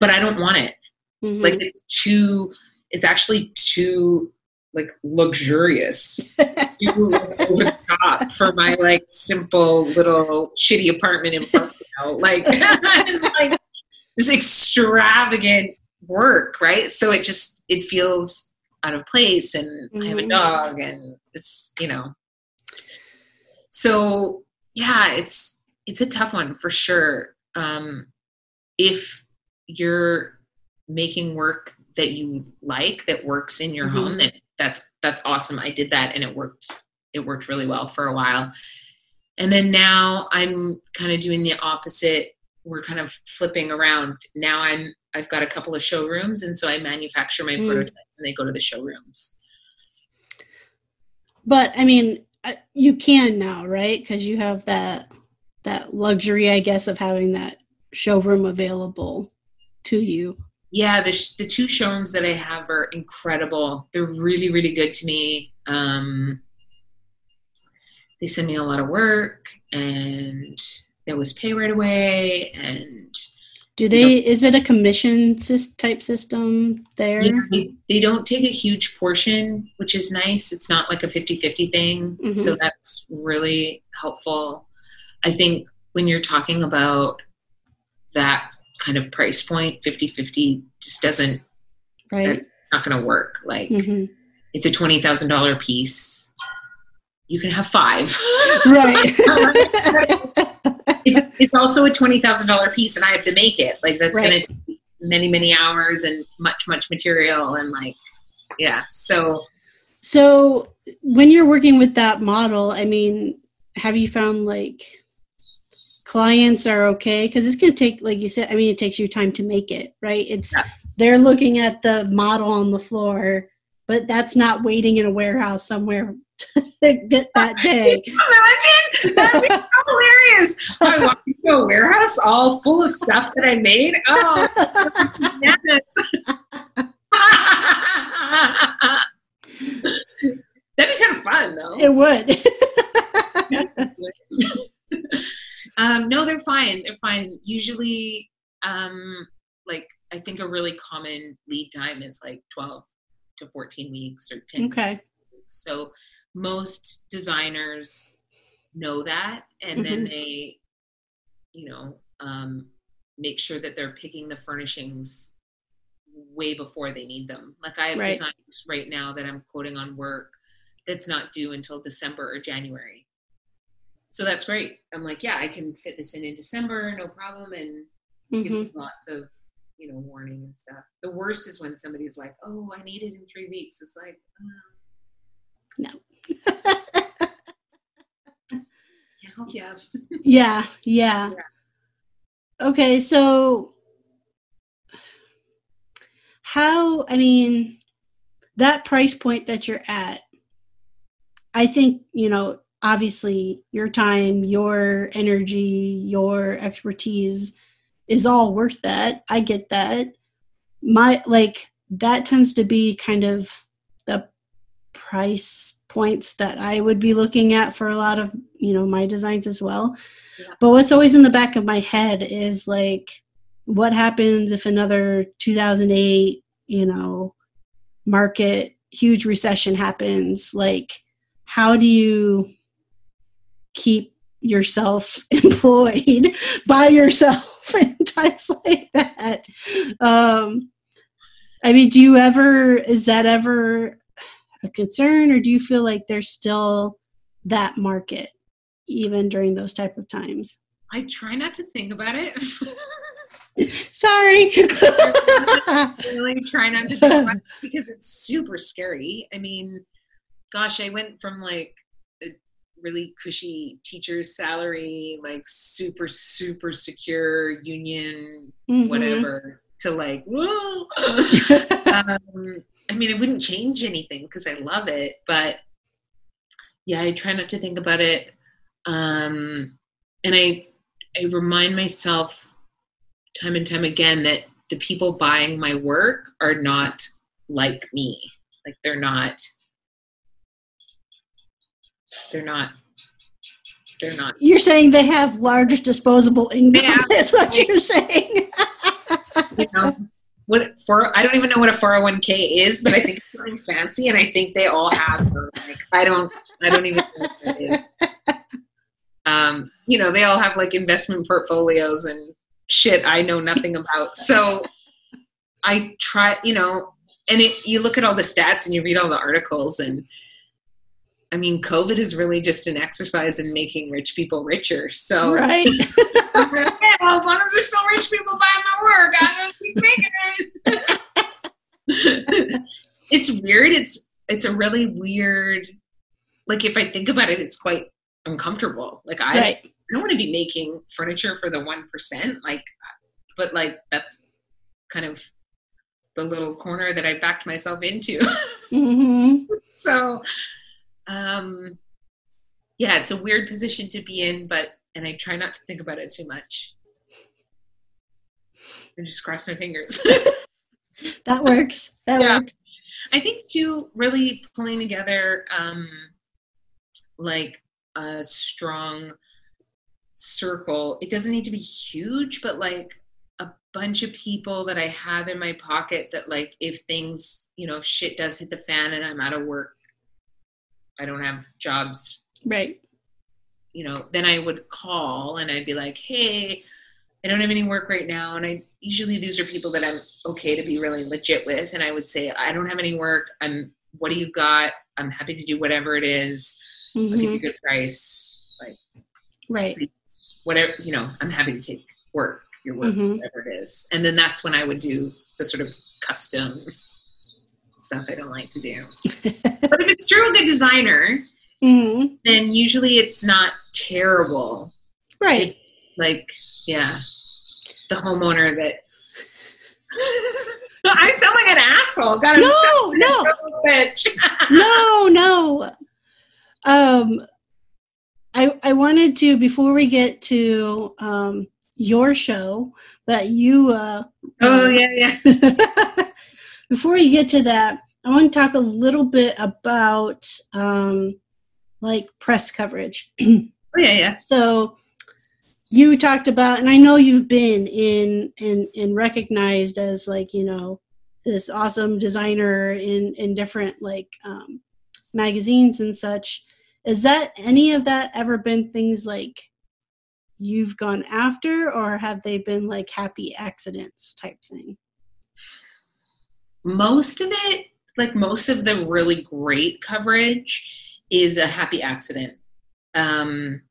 but 0.00 0.10
I 0.10 0.18
don't 0.18 0.40
want 0.40 0.56
it. 0.56 0.74
Mhm. 1.22 1.42
Like 1.42 1.56
it's 1.60 1.82
too. 2.02 2.52
It's 2.90 3.04
actually 3.04 3.52
too 3.54 4.32
like 4.74 4.90
luxurious, 5.02 6.34
too 6.36 7.10
over 7.48 7.64
the 7.64 7.76
top 8.00 8.32
for 8.32 8.52
my 8.52 8.74
like 8.80 9.04
simple 9.08 9.86
little 9.88 10.52
shitty 10.58 10.94
apartment 10.94 11.34
in 11.34 11.44
Pocono. 11.44 11.72
Like 12.20 12.44
it's 12.46 13.28
like 13.38 13.58
this 14.16 14.28
extravagant 14.30 15.72
work, 16.08 16.60
right? 16.60 16.90
So 16.90 17.12
it 17.12 17.22
just 17.22 17.62
it 17.68 17.84
feels 17.84 18.52
out 18.82 18.94
of 18.94 19.06
place, 19.06 19.54
and 19.54 19.90
I 20.02 20.08
have 20.08 20.18
a 20.18 20.22
Mhm. 20.22 20.30
dog, 20.30 20.80
and 20.80 21.16
it's 21.34 21.72
you 21.78 21.86
know. 21.86 22.14
So 23.70 24.44
yeah, 24.74 25.12
it's 25.14 25.62
it's 25.86 26.00
a 26.00 26.06
tough 26.06 26.32
one 26.32 26.58
for 26.58 26.70
sure. 26.70 27.36
Um, 27.54 28.12
if 28.78 29.24
you're 29.66 30.40
making 30.88 31.34
work 31.34 31.74
that 31.96 32.12
you 32.12 32.44
like 32.62 33.04
that 33.06 33.24
works 33.24 33.60
in 33.60 33.74
your 33.74 33.88
Mhm. 33.88 33.92
home, 33.92 34.18
then 34.18 34.32
that's 34.58 34.86
that's 35.02 35.20
awesome. 35.24 35.58
I 35.58 35.70
did 35.70 35.90
that, 35.90 36.14
and 36.14 36.24
it 36.24 36.34
worked. 36.34 36.82
It 37.12 37.20
worked 37.20 37.48
really 37.48 37.66
well 37.66 37.88
for 37.88 38.06
a 38.06 38.14
while. 38.14 38.52
And 39.38 39.52
then 39.52 39.70
now 39.70 40.28
I'm 40.32 40.80
kind 40.94 41.12
of 41.12 41.20
doing 41.20 41.42
the 41.42 41.54
opposite. 41.60 42.36
We're 42.68 42.82
kind 42.82 43.00
of 43.00 43.12
flipping 43.26 43.70
around. 43.70 44.16
Now 44.36 44.60
I'm 44.60 44.92
I've 45.14 45.28
got 45.30 45.42
a 45.42 45.46
couple 45.46 45.74
of 45.74 45.82
showrooms, 45.82 46.42
and 46.42 46.56
so 46.56 46.68
I 46.68 46.78
manufacture 46.78 47.42
my 47.44 47.54
Mm. 47.54 47.66
prototypes, 47.66 48.12
and 48.18 48.26
they 48.26 48.34
go 48.34 48.44
to 48.44 48.52
the 48.52 48.60
showrooms. 48.60 49.36
but 51.46 51.72
I 51.78 51.84
mean, 51.84 52.24
you 52.74 52.94
can 52.96 53.38
now, 53.38 53.66
right? 53.66 54.00
Because 54.00 54.26
you 54.26 54.36
have 54.36 54.64
that 54.66 55.10
that 55.62 55.94
luxury, 55.94 56.50
I 56.50 56.60
guess, 56.60 56.88
of 56.88 56.98
having 56.98 57.32
that 57.32 57.56
showroom 57.94 58.44
available 58.44 59.32
to 59.84 59.98
you. 59.98 60.36
Yeah, 60.70 61.02
the 61.02 61.12
sh- 61.12 61.34
the 61.36 61.46
two 61.46 61.66
showrooms 61.66 62.12
that 62.12 62.24
I 62.26 62.32
have 62.34 62.68
are 62.68 62.84
incredible. 62.92 63.88
They're 63.94 64.04
really 64.04 64.52
really 64.52 64.74
good 64.74 64.92
to 64.92 65.06
me. 65.06 65.54
Um, 65.66 66.42
they 68.20 68.26
send 68.26 68.46
me 68.48 68.56
a 68.56 68.62
lot 68.62 68.80
of 68.80 68.88
work, 68.88 69.46
and 69.72 70.58
there 71.08 71.16
was 71.16 71.32
pay 71.32 71.54
right 71.54 71.70
away, 71.70 72.52
and 72.52 73.12
Do 73.76 73.88
they? 73.88 74.16
Is 74.24 74.42
it 74.42 74.54
a 74.54 74.60
commission 74.60 75.34
type 75.78 76.02
system 76.02 76.84
there? 76.96 77.22
They, 77.50 77.72
they 77.88 77.98
don't 77.98 78.26
take 78.26 78.44
a 78.44 78.50
huge 78.52 78.98
portion, 78.98 79.70
which 79.78 79.94
is 79.94 80.12
nice. 80.12 80.52
It's 80.52 80.68
not 80.68 80.90
like 80.90 81.02
a 81.02 81.08
50 81.08 81.36
50 81.36 81.66
thing. 81.68 82.18
So 82.32 82.56
that's 82.60 83.06
really 83.10 83.82
helpful. 84.00 84.68
I 85.24 85.32
think 85.32 85.66
when 85.92 86.06
you're 86.06 86.20
talking 86.20 86.62
about 86.62 87.22
that 88.14 88.50
kind 88.78 88.98
of 88.98 89.10
price 89.10 89.42
point, 89.44 89.82
50 89.82 90.08
50 90.08 90.62
just 90.80 91.00
doesn't, 91.02 91.40
Right. 92.12 92.44
not 92.72 92.84
going 92.84 93.00
to 93.00 93.04
work. 93.04 93.40
Like 93.44 93.70
hmm 93.70 94.04
it's 94.54 94.64
a 94.64 94.70
$20,000 94.70 95.58
piece. 95.60 96.32
You 97.28 97.38
can 97.38 97.50
have 97.50 97.66
five. 97.66 98.14
Right. 98.64 99.14
it's 101.16 101.36
it's 101.38 101.54
also 101.54 101.84
a 101.84 101.90
twenty 101.90 102.20
thousand 102.20 102.46
dollar 102.48 102.70
piece, 102.70 102.96
and 102.96 103.04
I 103.04 103.10
have 103.10 103.24
to 103.24 103.32
make 103.32 103.58
it. 103.58 103.76
Like 103.82 103.98
that's 103.98 104.14
Right. 104.16 104.28
going 104.30 104.40
to 104.40 104.46
take 104.66 104.80
many 105.00 105.28
many 105.28 105.56
hours 105.56 106.04
and 106.04 106.24
much 106.40 106.64
much 106.66 106.90
material 106.90 107.54
and 107.54 107.70
like 107.70 107.94
yeah. 108.58 108.84
So 108.90 109.42
So 110.00 110.72
when 111.02 111.30
you're 111.30 111.46
working 111.46 111.78
with 111.78 111.94
that 111.94 112.22
model, 112.22 112.70
I 112.70 112.84
mean, 112.84 113.38
have 113.76 113.96
you 113.96 114.08
found 114.08 114.46
like 114.46 114.82
clients 116.04 116.66
are 116.66 116.86
okay? 116.86 117.26
Because 117.26 117.46
it's 117.46 117.56
going 117.56 117.72
to 117.74 117.78
take, 117.78 118.00
like 118.00 118.18
you 118.18 118.28
said, 118.28 118.48
I 118.50 118.54
mean, 118.54 118.70
it 118.70 118.78
takes 118.78 118.98
you 118.98 119.08
time 119.08 119.32
to 119.32 119.42
make 119.42 119.70
it, 119.70 119.94
right? 120.00 120.26
It's 120.28 120.52
Yeah. 120.54 120.64
they're 120.96 121.18
looking 121.18 121.58
at 121.58 121.82
the 121.82 122.06
model 122.06 122.48
on 122.48 122.70
the 122.70 122.78
floor, 122.80 123.48
but 123.86 124.06
that's 124.08 124.34
not 124.34 124.62
waiting 124.62 124.96
in 124.96 125.06
a 125.06 125.10
warehouse 125.10 125.66
somewhere 125.66 126.14
get 126.82 127.30
that 127.34 127.54
day. 127.62 128.02
imagine 128.06 129.14
that'd 129.16 129.42
be 129.42 129.48
so 129.48 129.62
hilarious. 129.86 130.56
I 130.80 130.98
walk 131.06 131.22
into 131.26 131.48
a 131.50 131.66
warehouse 131.66 132.16
all 132.18 132.60
full 132.60 132.82
of 132.82 132.90
stuff 132.90 133.32
that 133.36 133.44
I 133.44 133.56
made. 133.56 133.94
Oh, 134.06 134.46
bananas. 135.20 135.82
That'd 140.78 140.96
be 140.96 141.04
kind 141.04 141.16
of 141.16 141.22
fun, 141.24 141.56
though. 141.56 141.76
it 141.80 141.92
would. 141.92 142.30
um, 145.78 146.08
no, 146.08 146.24
they're 146.24 146.38
fine. 146.38 146.82
They're 146.84 146.96
fine. 147.00 147.36
Usually, 147.42 148.30
um, 148.62 149.26
like 149.66 149.88
I 150.12 150.20
think 150.20 150.38
a 150.40 150.48
really 150.48 150.76
common 150.76 151.36
lead 151.48 151.70
time 151.74 152.02
is 152.02 152.20
like 152.24 152.42
twelve 152.52 152.84
to 153.38 153.48
fourteen 153.48 153.90
weeks 153.90 154.30
or 154.30 154.40
ten. 154.48 154.66
okay. 154.66 155.00
weeks. 155.32 155.44
So 155.48 155.90
most 156.38 157.04
designers 157.10 158.14
know 158.74 159.02
that, 159.02 159.44
and 159.62 159.84
then 159.84 160.04
Mhm. 160.04 160.08
they, 160.08 160.60
you 161.52 161.68
know, 161.68 162.00
um, 162.20 162.70
make 163.18 163.38
sure 163.40 163.58
that 163.60 163.74
they're 163.74 163.94
picking 163.94 164.28
the 164.28 164.36
furnishings 164.36 165.32
way 166.14 166.54
before 166.54 166.92
they 166.92 167.04
need 167.04 167.28
them. 167.28 167.56
Like 167.62 167.78
I 167.78 167.88
have 167.88 167.98
Right. 167.98 168.12
designers 168.12 168.64
right 168.68 168.88
now 168.88 169.12
that 169.12 169.24
I'm 169.26 169.42
quoting 169.50 169.76
on 169.76 169.96
work 169.96 170.32
that's 170.86 171.08
not 171.08 171.32
due 171.32 171.52
until 171.52 171.80
December 171.82 172.32
or 172.32 172.38
January. 172.38 173.06
So 174.10 174.24
that's 174.24 174.44
great. 174.44 174.80
I'm 174.94 175.04
like, 175.04 175.22
yeah, 175.22 175.36
I 175.38 175.48
can 175.48 175.74
fit 175.76 175.96
this 175.96 176.14
in 176.14 176.24
in 176.24 176.34
December, 176.34 176.94
no 176.96 177.08
problem, 177.08 177.52
and 177.52 177.84
gives 178.42 178.56
Mhm. 178.56 178.64
me 178.66 178.72
lots 178.74 179.08
of 179.08 179.28
you 179.76 179.92
know 179.92 179.98
warning 179.98 180.44
and 180.44 180.56
stuff. 180.56 180.84
The 181.02 181.10
worst 181.10 181.48
is 181.48 181.60
when 181.60 181.76
somebody's 181.76 182.16
like, 182.16 182.34
"Oh, 182.44 182.70
I 182.76 182.82
need 182.82 183.02
it 183.02 183.14
in 183.14 183.26
three 183.26 183.48
weeks." 183.48 183.80
It's 183.82 183.96
like, 183.96 184.18
oh, 184.40 185.84
can't 185.84 186.02
you. 189.46 189.64
yeah, 190.24 190.66
yeah. 190.84 191.30
Okay, 192.60 193.00
so 193.00 193.74
how, 196.42 197.04
I 197.08 197.16
mean, 197.16 197.78
that 198.56 198.84
price 198.84 199.14
point 199.14 199.46
that 199.46 199.68
you're 199.68 199.82
at, 199.86 200.22
I 201.54 201.66
think, 201.66 202.02
you 202.12 202.28
know, 202.28 202.60
obviously 202.82 203.62
your 203.70 203.88
time, 203.88 204.44
your 204.44 205.10
energy, 205.12 206.02
your 206.06 206.58
expertise 206.58 207.54
is 208.08 208.26
all 208.26 208.54
worth 208.54 208.80
that. 208.82 209.24
I 209.28 209.40
get 209.40 209.68
that. 209.68 210.08
My, 210.82 211.22
like, 211.26 211.70
that 211.90 212.24
tends 212.24 212.54
to 212.54 212.64
be 212.64 212.96
kind 212.96 213.24
of 213.24 213.64
the 214.06 214.28
price 214.92 215.77
points 215.88 216.34
that 216.34 216.58
I 216.58 216.80
would 216.80 217.00
be 217.00 217.14
looking 217.14 217.54
at 217.54 217.74
for 217.74 217.88
a 217.88 217.96
lot 217.96 218.18
of, 218.18 218.30
you 218.58 218.72
know, 218.72 218.86
my 218.86 219.06
designs 219.06 219.46
as 219.46 219.60
well. 219.60 219.96
Yeah. 220.38 220.46
But 220.60 220.70
what's 220.70 220.92
always 220.92 221.14
in 221.14 221.22
the 221.22 221.30
back 221.30 221.56
of 221.56 221.64
my 221.64 221.80
head 221.80 222.22
is 222.22 222.68
like, 222.68 223.22
what 223.64 223.92
happens 223.92 224.50
if 224.50 224.66
another 224.66 225.26
2008, 225.38 226.44
you 226.66 226.86
know, 226.86 227.34
market 228.06 228.74
huge 228.90 229.24
recession 229.24 229.74
happens? 229.74 230.52
Like, 230.54 230.92
how 231.44 231.76
do 231.76 231.86
you 231.86 232.54
keep 233.74 234.14
yourself 234.40 235.24
employed 235.30 236.34
by 236.66 236.88
yourself 236.88 237.74
in 237.80 237.96
times 238.04 238.50
like 238.64 238.90
that? 238.94 239.46
Um, 240.00 240.70
I 241.64 241.72
mean, 241.72 241.88
do 241.88 242.00
you 242.00 242.16
ever, 242.16 242.74
is 242.74 243.06
that 243.06 243.26
ever 243.26 243.98
a 244.64 244.68
concern 244.68 245.30
or 245.30 245.40
do 245.40 245.50
you 245.50 245.60
feel 245.60 245.82
like 245.82 246.06
there's 246.08 246.28
still 246.28 246.98
that 247.44 247.76
market 247.76 248.30
even 248.88 249.28
during 249.28 249.54
those 249.54 249.72
type 249.72 249.96
of 249.98 250.08
times? 250.08 250.58
I 250.92 251.06
try 251.10 251.34
not 251.34 251.54
to 251.54 251.64
think 251.64 251.92
about 251.92 252.14
it. 252.16 252.40
Sorry. 253.92 254.50
I 254.56 255.94
really 256.14 256.40
try 256.48 256.70
not 256.70 256.88
to 256.88 256.96
think 256.96 257.12
about 257.12 257.36
it 257.36 257.42
because 257.60 257.88
it's 257.88 258.06
super 258.06 258.56
scary. 258.56 259.28
I 259.34 259.38
mean, 259.38 259.84
gosh, 260.52 260.80
I 260.80 260.88
went 260.88 261.20
from 261.20 261.40
like 261.40 261.74
a 262.22 262.28
really 262.82 263.14
cushy 263.22 263.78
teacher's 263.84 264.36
salary, 264.36 265.18
like 265.22 265.42
super, 265.46 266.08
super 266.08 266.72
secure 266.72 267.60
union, 267.62 268.52
Mhm. 268.70 268.88
whatever, 268.88 269.60
to 269.80 269.90
like, 269.90 270.24
whoa. 270.26 270.86
um, 271.92 272.64
I 272.90 272.94
mean, 272.94 273.10
it 273.10 273.18
wouldn't 273.18 273.42
change 273.42 273.84
anything 273.84 274.22
because 274.22 274.46
I 274.46 274.54
love 274.54 274.88
it, 274.88 275.16
but 275.26 275.56
yeah, 276.86 277.02
I 277.02 277.12
try 277.12 277.34
not 277.34 277.48
to 277.50 277.58
think 277.58 277.78
about 277.78 278.00
it. 278.00 278.32
Um, 278.86 279.78
and 280.24 280.34
I, 280.34 280.66
I 281.16 281.26
remind 281.26 281.76
myself 281.76 282.50
time 283.40 283.56
and 283.56 283.66
time 283.66 283.84
again 283.84 284.22
that 284.22 284.44
the 284.70 284.76
people 284.76 285.12
buying 285.12 285.58
my 285.58 285.74
work 285.74 286.30
are 286.40 286.54
not 286.54 287.06
like 287.48 287.86
me. 287.92 288.20
Like 288.66 288.76
they're 288.82 289.00
not, 289.00 289.40
they're 292.32 292.44
not, 292.44 292.72
they're 294.00 294.16
not. 294.16 294.34
You're 294.38 294.58
saying 294.58 294.90
they 294.90 295.06
have 295.06 295.36
large 295.36 295.82
disposable 295.82 296.50
income. 296.54 296.84
Yeah. 296.84 297.02
That's 297.08 297.32
what 297.34 297.56
you're 297.58 297.78
saying. 297.78 298.50
You 299.56 299.66
know, 299.72 299.96
what 300.48 300.78
for? 300.80 301.16
I 301.16 301.22
don't 301.22 301.36
even 301.36 301.50
know 301.50 301.58
what 301.58 301.68
a 301.68 301.72
401k 301.72 302.66
is, 302.66 302.82
but 302.82 302.94
I 302.94 303.00
think 303.00 303.18
it's 303.18 303.32
something 303.32 303.58
fancy, 303.66 304.08
and 304.08 304.18
I 304.18 304.32
think 304.32 304.56
they 304.56 304.66
all 304.66 304.92
have 304.94 305.32
them. 305.32 305.50
Like 305.54 305.78
I 305.92 306.04
don't, 306.04 306.32
I 306.62 306.70
don't 306.70 306.86
even 306.86 306.96
know 306.96 307.04
what 307.16 307.32
that 307.44 307.60
is. 307.60 307.78
Um, 309.26 309.70
you 309.86 309.98
know, 309.98 310.10
they 310.10 310.24
all 310.24 310.38
have 310.38 310.56
like 310.56 310.74
investment 310.74 311.28
portfolios 311.28 312.06
and 312.06 312.34
shit 312.68 313.06
I 313.06 313.20
know 313.20 313.40
nothing 313.40 313.76
about. 313.76 314.16
So 314.16 314.62
I 315.64 315.96
try, 316.00 316.34
you 316.42 316.54
know, 316.54 316.94
and 317.28 317.40
it, 317.40 317.66
you 317.66 317.82
look 317.82 317.98
at 317.98 318.04
all 318.04 318.14
the 318.14 318.22
stats 318.22 318.64
and 318.64 318.74
you 318.74 318.82
read 318.82 318.96
all 318.96 319.10
the 319.10 319.18
articles 319.18 319.80
and 319.80 320.02
I 321.30 321.36
mean, 321.36 321.60
COVID 321.60 321.98
is 321.98 322.16
really 322.16 322.40
just 322.40 322.66
an 322.66 322.78
exercise 322.78 323.38
in 323.38 323.52
making 323.52 323.90
rich 323.90 324.16
people 324.16 324.44
richer. 324.44 324.88
So, 324.88 325.34
right. 325.34 325.66
"Okay, 325.68 326.64
well, 327.00 327.18
as 327.18 327.24
long 327.24 327.36
as 327.36 327.52
there's 327.52 327.66
still 327.66 327.86
rich 327.94 328.10
people 328.10 328.32
buying 328.38 328.64
my 328.64 328.82
work, 328.84 329.14
I'm 329.20 329.36
gonna 329.36 329.52
keep 329.62 329.76
making 329.76 330.04
it. 330.66 332.62
it's 333.10 333.40
weird. 333.42 333.72
It's 333.72 334.06
it's 334.28 334.44
a 334.44 334.56
really 334.56 334.86
weird. 334.86 335.66
Like 336.46 336.64
if 336.64 336.76
I 336.78 336.84
think 336.90 337.08
about 337.10 337.28
it, 337.30 337.40
it's 337.40 337.60
quite 337.60 337.86
uncomfortable. 338.24 339.02
Like 339.04 339.20
I, 339.20 339.38
Right. 339.38 339.56
I 339.64 339.70
don't 339.92 340.00
want 340.00 340.12
to 340.12 340.18
be 340.18 340.32
making 340.32 340.82
furniture 340.94 341.36
for 341.36 341.50
the 341.50 341.62
one 341.62 341.88
percent. 341.92 342.38
Like, 342.42 342.64
but 343.36 343.52
like 343.52 343.76
that's 343.90 344.26
kind 344.90 345.04
of 345.04 345.22
the 346.16 346.24
little 346.24 346.56
corner 346.56 346.94
that 346.94 347.04
I 347.06 347.18
backed 347.18 347.46
myself 347.46 347.82
into. 347.82 348.18
hmm 348.70 349.44
so 349.66 350.22
um 351.08 351.78
yeah 352.78 352.98
it's 352.98 353.10
a 353.10 353.16
weird 353.22 353.48
position 353.48 353.88
to 353.88 354.02
be 354.02 354.20
in 354.22 354.46
but 354.46 354.68
and 354.94 355.06
i 355.06 355.16
try 355.16 355.34
not 355.36 355.54
to 355.54 355.60
think 355.66 355.80
about 355.80 355.98
it 355.98 356.10
too 356.10 356.26
much 356.26 356.74
and 358.96 359.06
just 359.06 359.24
cross 359.24 359.48
my 359.48 359.54
fingers 359.54 360.00
That 361.26 361.44
works. 361.44 361.92
That 362.06 362.20
Yeah. 362.20 362.38
works. 362.40 362.52
i 363.12 363.20
think 363.20 363.46
too 363.48 363.88
really 363.94 364.44
pulling 364.54 364.78
together 364.78 365.44
um 365.56 365.88
like 367.18 367.62
a 367.96 368.22
strong 368.24 369.12
circle 370.14 370.98
it 371.00 371.10
doesn't 371.10 371.32
need 371.32 371.44
to 371.44 371.50
be 371.52 371.58
huge 371.58 372.42
but 372.42 372.58
like 372.58 373.00
a 373.38 373.46
bunch 373.72 374.02
of 374.02 374.12
people 374.12 374.64
that 374.66 374.76
i 374.76 374.88
have 374.88 375.28
in 375.28 375.38
my 375.38 375.52
pocket 375.54 376.08
that 376.12 376.28
like 376.28 376.54
if 376.60 376.80
things 376.82 377.48
you 377.56 377.66
know 377.66 377.80
shit 377.80 378.16
does 378.16 378.38
hit 378.40 378.50
the 378.50 378.56
fan 378.66 378.92
and 378.94 379.04
i'm 379.04 379.20
out 379.20 379.32
of 379.32 379.46
work 379.46 379.76
i 380.98 381.04
don't 381.06 381.22
have 381.22 381.44
jobs 381.58 382.22
Right. 382.44 382.80
you 383.72 383.84
know, 383.84 384.06
then 384.12 384.24
I 384.24 384.38
would 384.38 384.68
call 384.70 385.36
and 385.38 385.50
I'd 385.50 385.66
be 385.66 385.74
like, 385.74 385.98
hey, 385.98 386.62
I 387.24 387.28
don't 387.28 387.40
have 387.40 387.50
any 387.50 387.64
work 387.64 387.88
right 387.88 388.06
now. 388.06 388.36
And 388.36 388.46
I 388.46 388.62
usually 388.80 389.18
these 389.18 389.38
are 389.40 389.44
people 389.44 389.70
that 389.72 389.82
I'm 389.84 390.00
okay 390.24 390.54
to 390.54 390.62
be 390.66 390.78
really 390.78 391.04
legit 391.04 391.44
with. 391.46 391.74
And 391.74 391.82
I 391.82 391.90
would 391.92 392.08
say, 392.08 392.30
I 392.30 392.52
don't 392.52 392.68
have 392.68 392.78
any 392.78 392.94
work. 392.96 393.30
I'm, 393.40 393.72
what 393.98 394.10
do 394.10 394.14
you 394.18 394.30
got? 394.32 394.72
I'm 394.96 395.10
happy 395.10 395.34
to 395.34 395.44
do 395.44 395.58
whatever 395.60 395.96
it 395.96 396.04
is. 396.04 396.58
I'll 396.96 397.02
give 397.10 397.22
you 397.22 397.28
hmm 397.30 397.34
a 397.36 397.38
good 397.40 397.56
price. 397.62 398.38
Like, 398.62 398.76
Right. 399.48 399.76
whatever 400.44 400.72
you 400.82 400.92
know 400.92 401.10
i'm 401.20 401.30
happy 401.30 401.52
to 401.52 401.60
take 401.60 401.86
work 402.14 402.42
your 402.64 402.76
work 402.76 402.94
Mhm. 402.94 403.16
whatever 403.18 403.48
it 403.48 403.54
is 403.62 403.86
and 403.92 404.04
then 404.04 404.14
that's 404.16 404.42
when 404.44 404.54
i 404.54 404.62
would 404.64 404.78
do 404.80 405.12
the 405.38 405.44
sort 405.44 405.60
of 405.66 405.74
custom 406.00 406.64
stuff 407.80 408.06
i 408.08 408.14
don't 408.14 408.30
like 408.30 408.48
to 408.48 408.60
do 408.60 408.84
but 409.22 409.80
if 409.80 409.88
it's 409.92 410.08
through 410.08 410.28
a 410.30 410.32
good 410.32 410.44
designer 410.44 411.18
hmm 411.60 412.06
then 412.24 412.54
usually 412.54 412.98
it's 412.98 413.22
not 413.24 413.52
terrible 413.72 414.72
Right. 415.20 415.56
like 415.96 416.30
yeah 416.66 417.00
the 417.90 417.96
homeowner 417.96 418.54
that 418.56 418.74
i 420.84 421.10
sound 421.16 421.34
like 421.34 421.48
an 421.48 421.58
asshole 421.58 422.18
god 422.18 422.36
i'm 422.36 422.40
No, 422.40 422.50
so 422.50 422.90
no. 422.92 423.24
bitch 423.66 424.06
no, 424.50 425.08
no. 425.08 425.72
Um, 426.64 427.26
I 428.34 428.56
I 428.62 428.72
wanted 428.74 429.16
to 429.18 429.36
before 429.38 429.72
we 429.72 429.86
get 429.86 430.20
to 430.22 430.94
um 430.98 431.46
your 431.76 432.14
show 432.14 432.72
that 433.06 433.28
you 433.28 433.70
uh 433.72 434.02
oh 434.42 434.68
yeah 434.68 435.16
yeah 435.24 436.07
before 436.68 436.96
you 436.96 437.10
get 437.10 437.28
to 437.30 437.42
that, 437.42 437.80
I 438.04 438.10
want 438.10 438.32
to 438.32 438.38
talk 438.38 438.54
a 438.54 438.58
little 438.58 439.04
bit 439.04 439.34
about 439.38 440.26
um 440.52 441.20
like 441.80 442.08
press 442.20 442.50
coverage. 442.50 443.12
oh 443.20 443.46
yeah 443.76 443.92
yeah 443.92 444.18
So 444.18 444.76
you 445.70 445.98
talked 445.98 446.28
about, 446.28 446.58
and 446.58 446.70
I 446.70 446.76
know 446.78 446.96
you've 446.96 447.28
been 447.28 447.66
in 447.66 448.32
in 448.38 448.68
and 448.76 448.94
recognized 448.94 449.78
as 449.78 450.08
like 450.08 450.32
you 450.32 450.44
know 450.44 450.80
this 451.24 451.50
awesome 451.50 451.98
designer 451.98 452.72
in 452.72 453.14
in 453.14 453.34
different 453.34 453.76
like 453.80 454.08
um, 454.24 454.60
magazines 455.14 455.80
and 455.80 455.94
such. 455.94 456.44
Is 456.86 457.02
that 457.02 457.32
any 457.36 457.72
of 457.72 457.84
that 457.84 458.10
ever 458.14 458.38
been 458.38 458.72
things 458.72 459.04
like 459.04 459.36
you've 460.38 460.76
gone 460.76 461.04
after, 461.10 461.70
or 461.72 461.98
have 461.98 462.22
they 462.22 462.38
been 462.38 462.66
like 462.66 462.88
happy 462.90 463.34
accidents 463.36 464.14
type 464.14 464.38
thing? 464.42 464.76
Most 466.68 467.20
of 467.20 467.28
it, 467.30 467.66
like 467.96 468.14
most 468.14 468.48
of 468.48 468.64
the 468.64 468.86
really 468.86 469.22
great 469.22 469.80
coverage, 469.80 470.68
is 471.10 471.38
a 471.38 471.46
happy 471.46 471.82
accident. 471.82 472.34
Um, 472.94 473.62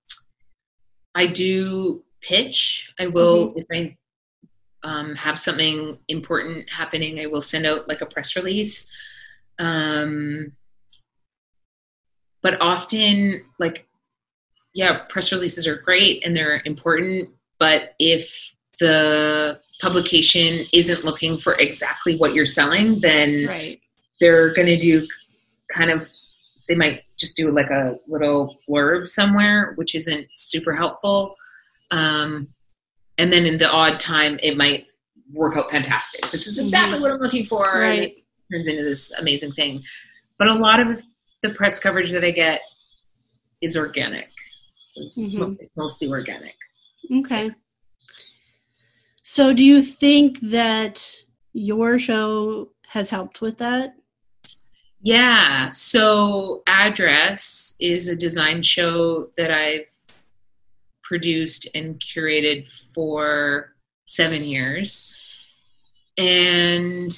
I 1.16 1.28
do 1.28 2.04
pitch. 2.22 2.94
I 3.00 3.08
will 3.08 3.54
if 3.56 3.66
I 3.72 3.96
um, 4.84 5.16
have 5.16 5.40
something 5.40 5.98
important 6.08 6.70
happening. 6.70 7.20
I 7.20 7.28
will 7.28 7.42
send 7.42 7.66
out 7.66 7.88
like 7.88 8.02
a 8.02 8.06
press 8.06 8.36
release. 8.36 8.90
Um, 9.60 10.54
but 12.42 12.62
often, 12.62 13.44
like, 13.60 13.88
yeah, 14.74 15.00
press 15.10 15.32
releases 15.32 15.68
are 15.68 15.76
great 15.76 16.26
and 16.26 16.36
they're 16.36 16.62
important. 16.66 17.30
But 17.60 17.96
if 18.00 18.56
the 18.80 19.60
publication 19.82 20.66
isn't 20.74 21.04
looking 21.04 21.38
for 21.38 21.56
exactly 21.56 22.16
what 22.18 22.34
you're 22.34 22.46
selling, 22.46 23.00
then 23.00 23.48
Right. 23.48 23.82
they're 24.20 24.54
going 24.54 24.68
to 24.68 24.78
do 24.78 25.08
kind 25.72 25.92
of 25.92 26.08
they 26.68 26.76
might 26.76 27.02
just 27.18 27.38
do 27.38 27.50
like 27.52 27.70
a 27.70 27.96
little 28.08 28.54
blurb 28.70 29.08
somewhere 29.08 29.74
which 29.76 29.96
isn't 29.96 30.28
super 30.34 30.74
helpful 30.74 31.36
um, 31.92 32.48
and 33.18 33.32
then 33.34 33.46
in 33.46 33.58
the 33.58 33.70
odd 33.70 34.00
time 34.00 34.40
it 34.42 34.56
might 34.58 34.86
work 35.34 35.58
out 35.58 35.70
fantastic 35.70 36.26
this 36.32 36.48
is 36.48 36.58
exactly 36.58 37.00
what 37.02 37.12
i'm 37.12 37.20
looking 37.20 37.46
for 37.46 37.64
Right. 37.66 38.16
turns 38.52 38.66
into 38.68 38.84
this 38.84 39.12
amazing 39.14 39.52
thing 39.54 39.82
but 40.38 40.48
a 40.48 40.54
lot 40.54 40.80
of 40.80 41.02
the 41.42 41.50
press 41.50 41.80
coverage 41.82 42.12
that 42.12 42.24
i 42.24 42.32
get 42.32 42.62
is 43.62 43.76
organic 43.76 44.30
it's, 44.96 45.34
Mhm. 45.36 45.58
mostly 45.76 46.08
organic 46.08 46.56
Okay. 47.20 47.52
So 49.30 49.52
do 49.52 49.62
you 49.62 49.82
think 49.82 50.40
that 50.40 51.06
your 51.52 52.00
show 52.00 52.70
has 52.88 53.10
helped 53.10 53.42
with 53.42 53.58
that? 53.58 53.94
Yeah. 55.02 55.68
So, 55.68 56.64
Address 56.66 57.76
is 57.82 58.08
a 58.08 58.16
design 58.16 58.62
show 58.62 59.28
that 59.36 59.52
I've 59.52 59.92
produced 61.04 61.68
and 61.76 62.00
curated 62.00 62.70
for 62.94 63.76
seven 64.06 64.44
years. 64.44 65.14
And 66.18 67.12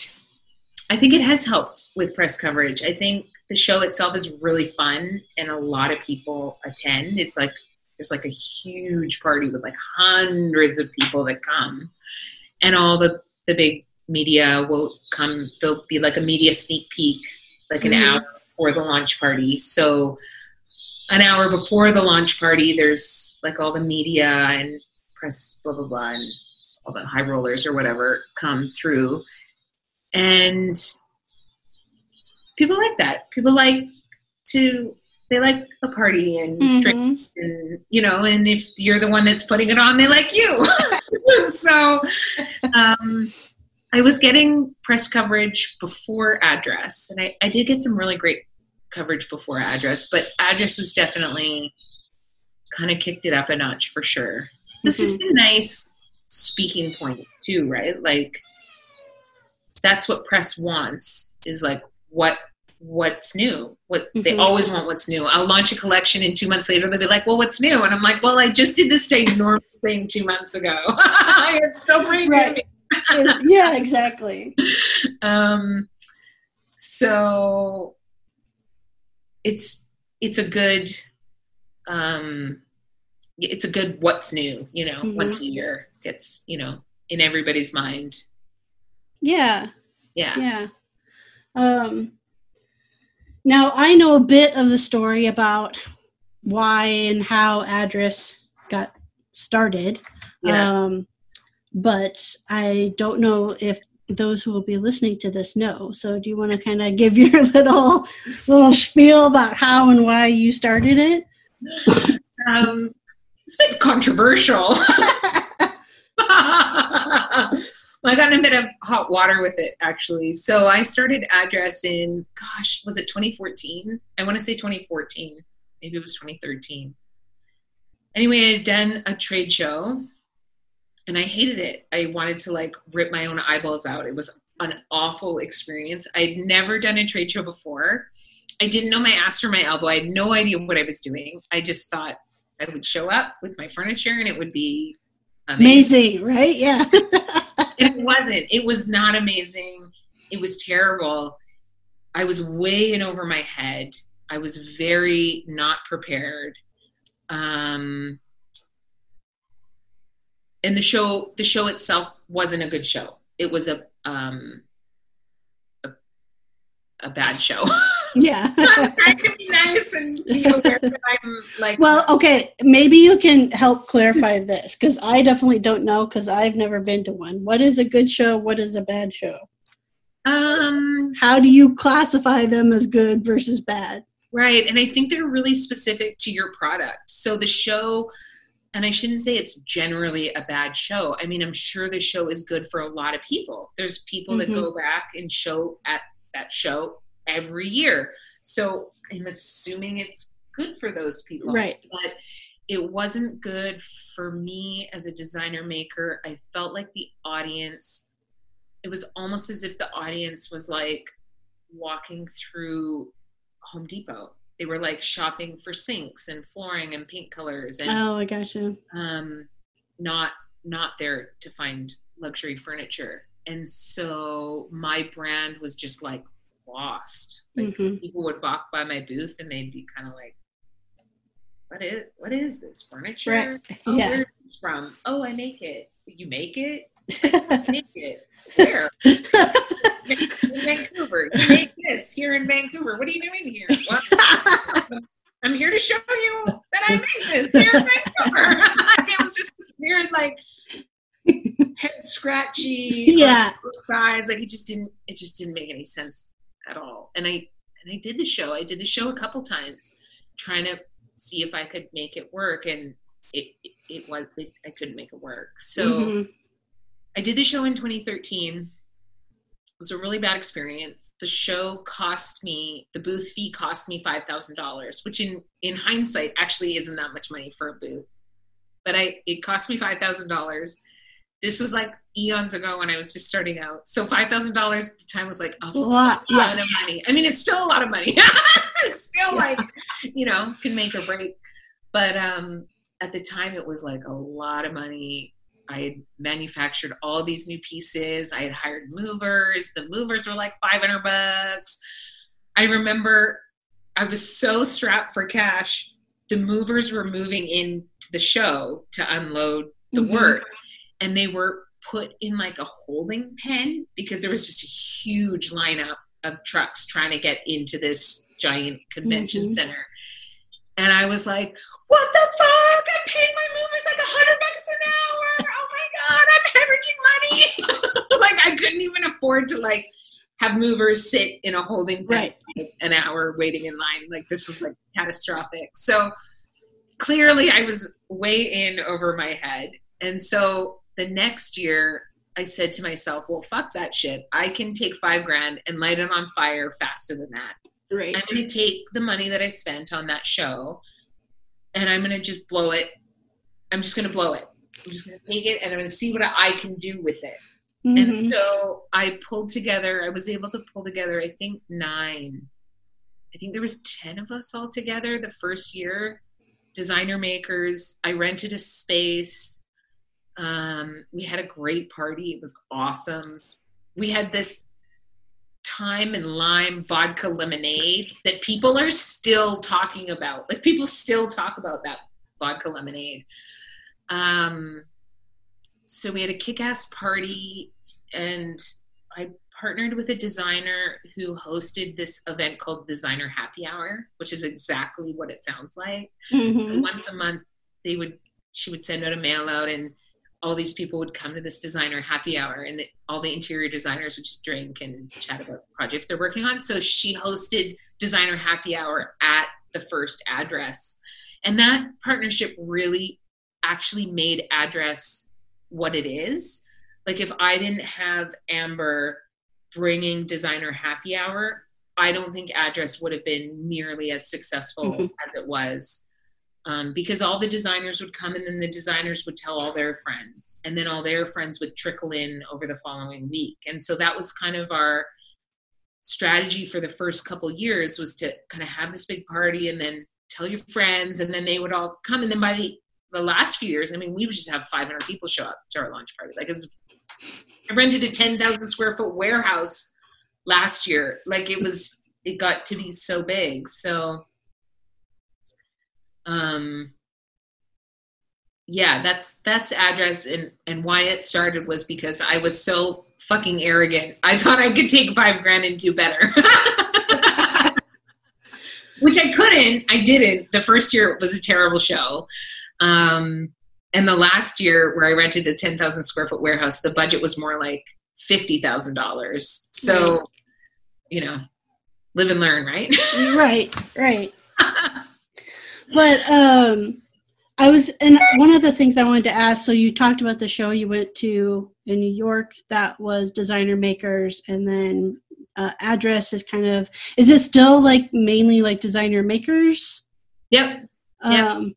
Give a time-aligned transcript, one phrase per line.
[0.90, 2.82] I think it has helped with press coverage.
[2.84, 7.20] I think the show itself is really fun and a lot of people attend.
[7.20, 7.54] It's like
[8.00, 11.92] there's like a huge party with like hundreds of people that come.
[12.62, 15.44] And all the, the big media will come.
[15.60, 17.20] There'll be like a media sneak peek
[17.70, 18.04] like an Mhm.
[18.08, 19.60] hour before the launch party.
[19.60, 20.18] So
[21.12, 24.82] an hour before the launch party, there's like all the media and
[25.14, 26.24] press, blah blah blah, and
[26.86, 29.22] all the high rollers or whatever come through,
[30.14, 30.76] and
[32.58, 33.30] people like that.
[33.32, 33.84] People like
[34.48, 34.96] to
[35.30, 37.26] they like a party and drink Mhm.
[37.38, 40.66] and you know and if you're the one that's putting it on they like you.
[41.50, 42.02] So
[42.74, 43.32] um,
[43.94, 48.44] i was getting press coverage before address and I, I did get some really great
[48.92, 51.74] coverage before address but address was definitely
[52.76, 54.48] kind of kicked it up a notch for sure.
[54.84, 55.90] This is a nice
[56.30, 58.02] speaking point too right?
[58.02, 58.40] Like
[59.82, 62.38] that's what press wants is like what
[62.82, 64.40] what's new what they Mhm.
[64.40, 67.28] always want what's new i'll launch a collection and two months later they'll be like
[67.28, 70.56] well what's new and i'm like well i just did this ginormous thing two months
[70.56, 72.66] ago it's still pretty new Right.
[73.12, 74.56] Yes, yeah, exactly.
[75.22, 75.90] um
[76.78, 77.96] so
[79.44, 79.86] it's
[80.22, 80.90] it's a good
[81.88, 82.62] um
[83.38, 85.16] it's a good what's new you know Mhm.
[85.16, 88.24] once a year it's you know in everybody's mind
[89.22, 89.68] Yeah.
[90.16, 90.68] yeah Yeah.
[91.56, 92.14] Um,
[93.44, 95.80] now I know a bit of the story about
[96.42, 98.96] why and how address got
[99.32, 100.00] started.
[100.44, 101.08] yeah Um,
[101.74, 105.92] but I don't know if those who will be listening to this know.
[105.92, 108.08] So do you want to kind of give your little
[108.48, 111.26] little spiel about how and why you started it?
[112.48, 112.94] um
[113.46, 114.70] it's been controversial
[118.06, 120.34] I got in a bit of hot water with it actually.
[120.34, 124.00] So I started address in gosh, was it 2014?
[124.18, 125.38] I want to say 2014.
[125.82, 126.96] Maybe it was 2013.
[128.16, 130.02] Anyway, I had done a trade show
[131.08, 131.88] and I hated it.
[131.92, 134.06] I wanted to like rip my own eyeballs out.
[134.06, 136.08] It was an awful experience.
[136.16, 138.08] I'd never done a trade show before.
[138.62, 139.88] I didn't know my ass from my elbow.
[139.88, 141.42] I had no idea what I was doing.
[141.52, 142.16] I just thought
[142.60, 144.96] I would show up with my furniture and it would be
[145.48, 146.56] amazing Amazing, right?
[146.56, 146.86] Yeah.
[148.00, 148.46] wasn't.
[148.52, 149.92] It was not amazing.
[150.32, 151.38] It was terrible.
[152.16, 153.96] I was way in over my head.
[154.30, 156.54] I was very not prepared.
[157.30, 158.20] Um,
[160.64, 163.18] and the show the show itself wasn't a good show.
[163.38, 164.64] It was a um
[167.02, 167.64] a bad show.
[168.16, 168.52] Yeah.
[168.58, 173.18] I'm trying to be nice and be aware that I'm like well, okay, maybe you
[173.20, 177.46] can help clarify this because I definitely don't know because I've never been to one.
[177.46, 178.38] What is a good show?
[178.38, 179.38] What is a bad show?
[180.26, 184.06] um How do you classify them as good versus bad?
[184.32, 184.68] Right.
[184.68, 187.10] And I think they're really specific to your product.
[187.10, 188.10] So the show,
[188.74, 191.16] and I shouldn't say it's generally a bad show.
[191.20, 193.72] I mean, I'm sure the show is good for a lot of people.
[193.78, 194.40] There's people Mhm.
[194.40, 196.02] that go back and show at
[196.34, 198.14] that show every year.
[198.44, 201.54] So I'm assuming it's good for those people.
[201.54, 201.78] Right.
[201.92, 202.14] But
[202.68, 203.82] it wasn't good
[204.16, 206.22] for me as a designer maker.
[206.26, 208.08] I felt like the audience,
[208.84, 211.10] it was almost as if the audience was like
[211.74, 213.12] walking through
[213.72, 214.34] Home Depot.
[214.60, 218.76] They were like shopping for sinks and flooring and paint colors and Oh, I gotcha.
[218.94, 219.48] um,
[220.00, 220.32] not
[220.66, 223.24] not there to find luxury furniture.
[223.50, 226.24] And so my brand was just like
[226.68, 227.42] lost.
[227.58, 230.36] Like hmm people would walk by my booth and they'd be kind of like,
[231.70, 233.32] "What is what is this furniture?
[233.32, 233.80] Right.
[233.88, 234.24] Oh, Yeah.
[234.62, 234.96] from?
[235.06, 235.92] Oh, I make it.
[236.06, 236.92] You make it?
[237.24, 238.28] I make it.
[238.56, 238.88] Where?
[239.04, 241.30] in Vancouver.
[241.34, 242.98] You make this here in Vancouver.
[242.98, 243.68] What are you doing here?
[245.44, 248.64] I'm here to show you that I made this here in Vancouver.
[249.08, 250.38] it was just this weird, like
[251.78, 253.52] head scratchy Yeah.
[253.88, 254.30] sides.
[254.30, 254.92] Like it just didn't.
[255.08, 256.34] It just didn't make any sense
[256.70, 257.12] at all.
[257.16, 257.48] And I
[257.84, 258.54] and I did the show.
[258.54, 259.96] I did the show a couple times,
[260.38, 260.80] trying to
[261.16, 262.94] see if I could make it work, and
[263.34, 265.50] it it, it was it, I couldn't make it work.
[265.60, 265.84] So.
[266.02, 266.30] Mhm.
[267.18, 268.58] I did the show in 2013.
[268.60, 268.70] It
[269.80, 271.12] was a really bad experience.
[271.20, 275.76] The show cost me the booth fee cost me five thousand dollars, which in in
[275.76, 278.06] hindsight actually isn't that much money for a booth.
[278.86, 280.80] But I it cost me five thousand dollars.
[281.42, 283.88] This was like eons ago when I was just starting out.
[283.88, 286.24] So five thousand dollars at the time was like a lot.
[286.30, 286.64] lot Yeah.
[286.64, 287.04] of money.
[287.08, 288.18] I mean, it's still a lot of money.
[288.84, 289.60] it's still like,
[290.04, 291.38] you know, can make or break.
[291.94, 292.66] But um,
[293.02, 295.34] at the time, it was like a lot of money.
[295.70, 298.34] I had manufactured all these new pieces.
[298.34, 299.72] I had hired movers.
[299.76, 301.80] The movers were like 500 bucks.
[302.58, 303.40] I remember
[303.96, 305.90] I was so strapped for cash.
[306.30, 310.12] The movers were moving into the show to unload the Mhm.
[310.12, 310.46] work
[311.02, 315.52] and they were put in like a holding pen because there was just a huge
[315.52, 319.54] lineup of trucks trying to get into this giant convention Mhm.
[319.54, 319.86] center.
[320.78, 321.56] And I was like,
[321.88, 322.86] what the fuck?
[322.88, 325.50] I paid my movers like a hundred bucks an hour.
[325.56, 328.20] Oh my god, I'm hemorrhaging money.
[328.20, 329.86] like I couldn't even afford to like
[330.42, 332.74] have movers sit in a holding pen Right.
[332.82, 334.10] an hour waiting in line.
[334.10, 335.72] Like this was like catastrophic.
[335.76, 336.12] So
[336.98, 339.72] clearly I was way in over my head.
[340.02, 342.04] And so the next year
[342.38, 344.28] I said to myself, well, fuck that shit.
[344.32, 347.54] I can take five grand and light it on fire faster than that.
[347.92, 348.16] Right.
[348.16, 350.82] I'm going to take the money that I spent on that show
[351.74, 352.92] and I'm going to just blow it.
[353.72, 354.46] I'm just going to blow it.
[354.86, 357.02] I'm just going to take it and I'm going to see what I can do
[357.02, 357.38] with it.
[357.86, 358.00] Mhm.
[358.00, 362.48] And so I pulled together, I was able to pull together, I think nine.
[363.34, 366.22] I think there was 10 of us all together the first year,
[366.74, 368.00] designer makers.
[368.04, 369.59] I rented a space.
[370.40, 372.32] Um, we had a great party.
[372.32, 373.42] It was awesome.
[373.96, 374.70] We had this
[375.66, 380.50] thyme and lime vodka lemonade that people are still talking about.
[380.50, 382.00] Like people still talk about that
[382.40, 383.26] vodka lemonade.
[384.10, 384.84] Um,
[385.86, 387.74] so we had a kick-ass party
[388.14, 388.64] and
[389.18, 389.30] I
[389.60, 395.12] partnered with a designer who hosted this event called Designer Happy Hour, which is exactly
[395.12, 396.12] what it sounds like.
[396.32, 396.82] Mhm.
[396.82, 397.44] Once a month,
[397.84, 398.18] they would
[398.54, 399.94] she would send out a mail out, and
[400.42, 403.70] all these people would come to this designer happy hour, and the, all the interior
[403.70, 406.62] designers would just drink and chat about projects they're working on.
[406.62, 411.00] So she hosted designer happy hour at the first address,
[411.44, 413.20] and that partnership really
[413.64, 415.30] actually made address
[415.70, 416.64] what it is.
[417.06, 419.18] Like if I didn't have Amber
[419.76, 421.64] bringing designer happy hour,
[421.98, 424.94] I don't think address would have been nearly as successful
[425.26, 426.06] as it was.
[426.70, 429.96] Um, because all the designers would come and then the designers would tell all their
[430.04, 433.58] friends and then all their friends would trickle in over the following week.
[433.66, 435.04] And so that was kind of our
[436.04, 439.82] strategy for the first couple years was to kind of have this big party and
[439.82, 442.22] then tell your friends and then they would all come.
[442.22, 442.78] And then by the
[443.12, 445.80] the last few years i mean we would just have 500 people show up to
[445.80, 446.36] our launch party.
[446.40, 446.84] Like it's
[447.72, 449.92] i rented a 10000 square foot warehouse
[450.46, 451.22] last year.
[451.26, 453.68] Like it was it got to be so big.
[453.68, 454.28] So
[456.30, 456.94] um
[458.72, 463.64] yeah, that's that's address and and why it started was because I was so fucking
[463.64, 464.18] arrogant.
[464.24, 466.20] I thought I could take five grand and do better.
[469.02, 469.86] Which I couldn't.
[469.90, 470.52] I didn't.
[470.52, 472.28] The first year was a terrible show.
[472.80, 473.54] Um,
[473.94, 477.40] and the last year where I rented a 10,000 square foot warehouse, the budget was
[477.40, 477.84] more like
[478.30, 479.68] $50,000.
[479.72, 480.28] So,
[481.10, 481.40] you know,
[482.14, 482.94] live and learn, right?
[483.36, 484.34] right, right.
[485.94, 487.02] but um
[487.60, 489.66] I was, and one of the things I wanted to ask.
[489.66, 492.54] So you talked about the show you went to in New York.
[492.70, 495.20] That was Designer Makers, and then
[495.58, 496.90] uh, address is kind of.
[497.18, 500.04] Is it still like mainly like Designer Makers?
[500.52, 500.88] Yep.
[501.22, 501.74] Um, yep.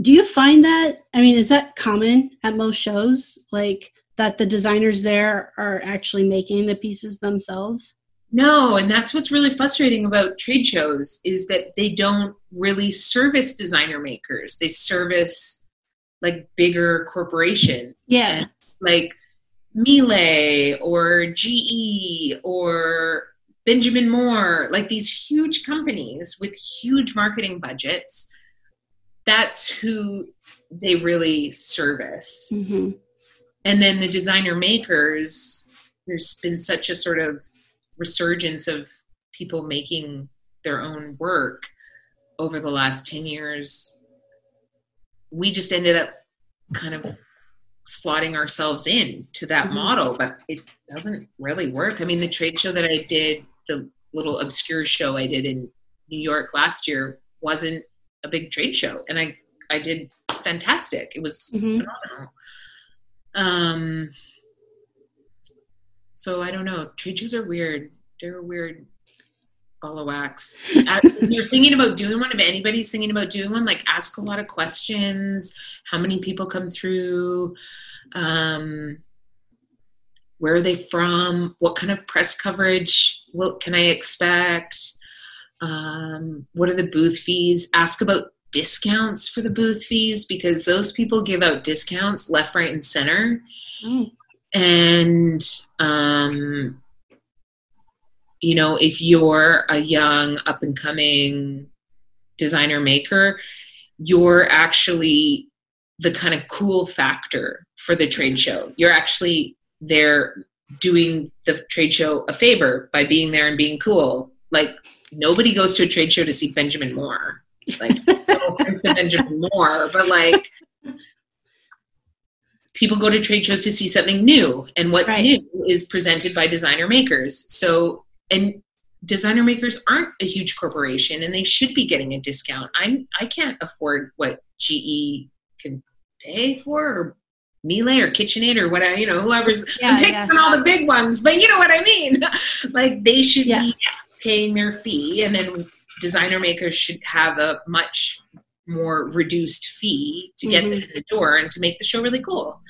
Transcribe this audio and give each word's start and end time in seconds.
Do 0.00 0.12
you 0.12 0.24
find 0.24 0.64
that? 0.64 0.98
I 1.14 1.20
mean, 1.20 1.36
is 1.36 1.48
that 1.48 1.76
common 1.76 2.30
at 2.42 2.56
most 2.56 2.76
shows? 2.76 3.38
Like 3.52 3.92
that 4.16 4.36
the 4.36 4.46
designers 4.46 5.00
there 5.00 5.52
are 5.58 5.80
actually 5.84 6.28
making 6.28 6.66
the 6.66 6.74
pieces 6.74 7.20
themselves? 7.20 7.94
No, 8.32 8.76
and 8.76 8.90
that's 8.90 9.12
what's 9.12 9.30
really 9.30 9.50
frustrating 9.50 10.06
about 10.06 10.38
trade 10.38 10.66
shows 10.66 11.20
is 11.24 11.46
that 11.48 11.74
they 11.76 11.90
don't 11.90 12.34
really 12.50 12.90
service 12.90 13.54
designer 13.54 13.98
makers. 13.98 14.56
They 14.58 14.68
service 14.68 15.64
like 16.22 16.48
bigger 16.56 17.04
corporations. 17.12 17.94
Yeah. 18.08 18.46
Like 18.80 19.14
Miele 19.74 20.78
or 20.80 21.26
GE 21.26 22.40
or 22.42 23.24
Benjamin 23.66 24.08
Moore, 24.08 24.68
like 24.72 24.88
these 24.88 25.26
huge 25.28 25.64
companies 25.64 26.38
with 26.40 26.54
huge 26.54 27.14
marketing 27.14 27.58
budgets. 27.58 28.32
That's 29.26 29.70
who 29.70 30.26
they 30.70 30.96
really 30.96 31.52
service. 31.52 32.50
Mm-hmm. 32.52 32.92
And 33.64 33.82
then 33.82 34.00
the 34.00 34.08
designer 34.08 34.54
makers, 34.54 35.68
there's 36.06 36.38
been 36.42 36.58
such 36.58 36.90
a 36.90 36.96
sort 36.96 37.20
of 37.20 37.44
resurgence 37.98 38.68
of 38.68 38.90
people 39.32 39.62
making 39.62 40.28
their 40.64 40.80
own 40.80 41.16
work 41.18 41.64
over 42.38 42.60
the 42.60 42.70
last 42.70 43.06
10 43.06 43.26
years 43.26 44.00
we 45.30 45.50
just 45.50 45.72
ended 45.72 45.96
up 45.96 46.10
kind 46.74 46.94
of 46.94 47.04
slotting 47.88 48.36
ourselves 48.36 48.86
in 48.86 49.26
to 49.32 49.46
that 49.46 49.66
mm-hmm. 49.66 49.74
model 49.74 50.16
but 50.16 50.40
it 50.48 50.60
doesn't 50.90 51.28
really 51.38 51.70
work 51.70 52.00
i 52.00 52.04
mean 52.04 52.18
the 52.18 52.28
trade 52.28 52.58
show 52.58 52.72
that 52.72 52.84
i 52.84 53.04
did 53.08 53.44
the 53.68 53.88
little 54.14 54.38
obscure 54.38 54.84
show 54.84 55.16
i 55.16 55.26
did 55.26 55.44
in 55.44 55.68
new 56.08 56.18
york 56.20 56.54
last 56.54 56.86
year 56.86 57.18
wasn't 57.40 57.82
a 58.24 58.28
big 58.28 58.50
trade 58.50 58.74
show 58.74 59.02
and 59.08 59.18
i 59.18 59.36
i 59.70 59.78
did 59.78 60.08
fantastic 60.42 61.12
it 61.14 61.22
was 61.22 61.50
mm-hmm. 61.54 61.80
phenomenal 61.80 62.32
um 63.34 64.10
so 66.22 66.40
I 66.40 66.52
don't 66.52 66.64
know. 66.64 66.88
Trade 66.94 67.18
shows 67.18 67.34
are 67.34 67.48
weird. 67.48 67.90
They're 68.20 68.38
a 68.38 68.44
weird 68.44 68.86
ball 69.80 69.98
of 69.98 70.06
wax. 70.06 70.62
if 70.72 71.28
you're 71.28 71.48
thinking 71.48 71.74
about 71.74 71.96
doing 71.96 72.20
one, 72.20 72.30
if 72.30 72.38
anybody's 72.38 72.92
thinking 72.92 73.10
about 73.10 73.28
doing 73.28 73.50
one, 73.50 73.64
like 73.64 73.82
ask 73.88 74.18
a 74.18 74.20
lot 74.20 74.38
of 74.38 74.46
questions. 74.46 75.52
How 75.90 75.98
many 75.98 76.20
people 76.20 76.46
come 76.46 76.70
through? 76.70 77.56
Um, 78.14 78.98
where 80.38 80.54
are 80.54 80.60
they 80.60 80.76
from? 80.76 81.56
What 81.58 81.74
kind 81.74 81.90
of 81.90 82.06
press 82.06 82.40
coverage 82.40 83.20
what 83.32 83.60
can 83.60 83.74
I 83.74 83.86
expect? 83.86 84.78
Um, 85.60 86.46
what 86.52 86.70
are 86.70 86.76
the 86.76 86.86
booth 86.86 87.18
fees? 87.18 87.68
Ask 87.74 88.00
about 88.00 88.28
discounts 88.52 89.26
for 89.26 89.40
the 89.40 89.50
booth 89.50 89.82
fees 89.82 90.24
because 90.24 90.64
those 90.64 90.92
people 90.92 91.20
give 91.20 91.42
out 91.42 91.64
discounts 91.64 92.30
left, 92.30 92.54
right, 92.54 92.70
and 92.70 92.84
center. 92.84 93.42
Mm 93.84 94.12
and 94.54 95.42
um, 95.78 96.82
you 98.40 98.54
know 98.54 98.76
if 98.76 99.00
you're 99.00 99.64
a 99.68 99.78
young 99.78 100.38
up 100.46 100.62
and 100.62 100.78
coming 100.78 101.68
designer 102.38 102.80
maker 102.80 103.38
you're 103.98 104.48
actually 104.50 105.48
the 105.98 106.10
kind 106.10 106.34
of 106.34 106.46
cool 106.48 106.86
factor 106.86 107.66
for 107.76 107.94
the 107.94 108.08
trade 108.08 108.38
show. 108.38 108.72
You're 108.76 108.92
actually 108.92 109.56
there 109.80 110.46
doing 110.80 111.30
the 111.46 111.64
trade 111.70 111.92
show 111.92 112.24
a 112.28 112.32
favor 112.32 112.88
by 112.92 113.04
being 113.04 113.30
there 113.30 113.48
and 113.48 113.56
being 113.56 113.78
cool. 113.78 114.30
Like 114.50 114.70
nobody 115.12 115.54
goes 115.54 115.74
to 115.74 115.84
a 115.84 115.88
trade 115.88 116.12
show 116.12 116.24
to 116.24 116.32
see 116.32 116.52
benjamin 116.52 116.94
moore. 116.94 117.42
Like 117.80 117.96
no 118.28 118.56
benjamin 118.82 119.40
moore 119.52 119.88
but 119.92 120.08
like 120.08 120.50
people 122.82 122.96
go 122.96 123.08
to 123.08 123.20
trade 123.20 123.46
shows 123.46 123.60
to 123.60 123.70
see 123.70 123.86
something 123.86 124.24
new 124.24 124.66
and 124.76 124.90
what's 124.90 125.10
right. 125.10 125.22
new 125.22 125.64
is 125.68 125.84
presented 125.84 126.34
by 126.34 126.48
designer 126.48 126.88
makers 126.88 127.46
so 127.48 128.04
and 128.32 128.60
designer 129.04 129.44
makers 129.44 129.84
aren't 129.88 130.08
a 130.20 130.24
huge 130.24 130.56
corporation 130.56 131.22
and 131.22 131.32
they 131.32 131.44
should 131.44 131.72
be 131.74 131.86
getting 131.86 132.14
a 132.14 132.18
discount 132.18 132.68
i'm 132.74 133.06
i 133.20 133.24
can't 133.24 133.56
afford 133.60 134.10
what 134.16 134.40
ge 134.58 135.28
can 135.60 135.80
pay 136.20 136.56
for 136.56 136.84
or 136.84 137.16
Miele 137.64 138.00
or 138.00 138.10
KitchenAid 138.10 138.56
or 138.56 138.68
whatever, 138.68 138.96
you 138.96 139.06
know, 139.06 139.20
whoever's 139.20 139.78
yeah, 139.80 139.90
I'm 139.90 139.98
picking 139.98 140.14
yeah. 140.14 140.26
on 140.28 140.36
all 140.36 140.56
the 140.56 140.64
big 140.64 140.88
ones, 140.88 141.20
but 141.20 141.36
you 141.36 141.46
know 141.46 141.58
what 141.58 141.70
I 141.70 141.80
mean. 141.84 142.20
like 142.72 143.04
they 143.04 143.22
should 143.22 143.46
yeah. 143.46 143.60
be 143.60 143.76
paying 144.20 144.52
their 144.52 144.72
fee, 144.72 145.22
and 145.22 145.32
then 145.32 145.70
designer 146.00 146.40
makers 146.40 146.74
should 146.74 146.98
have 147.04 147.38
a 147.38 147.60
much 147.68 148.20
more 148.66 149.10
reduced 149.10 149.66
fee 149.66 150.32
to 150.38 150.46
get 150.46 150.62
mm-hmm. 150.62 150.72
them 150.72 150.82
in 150.82 150.88
the 150.94 151.04
door 151.10 151.36
and 151.36 151.50
to 151.50 151.60
make 151.60 151.78
the 151.78 151.84
show 151.84 152.02
really 152.02 152.22
cool. 152.22 152.60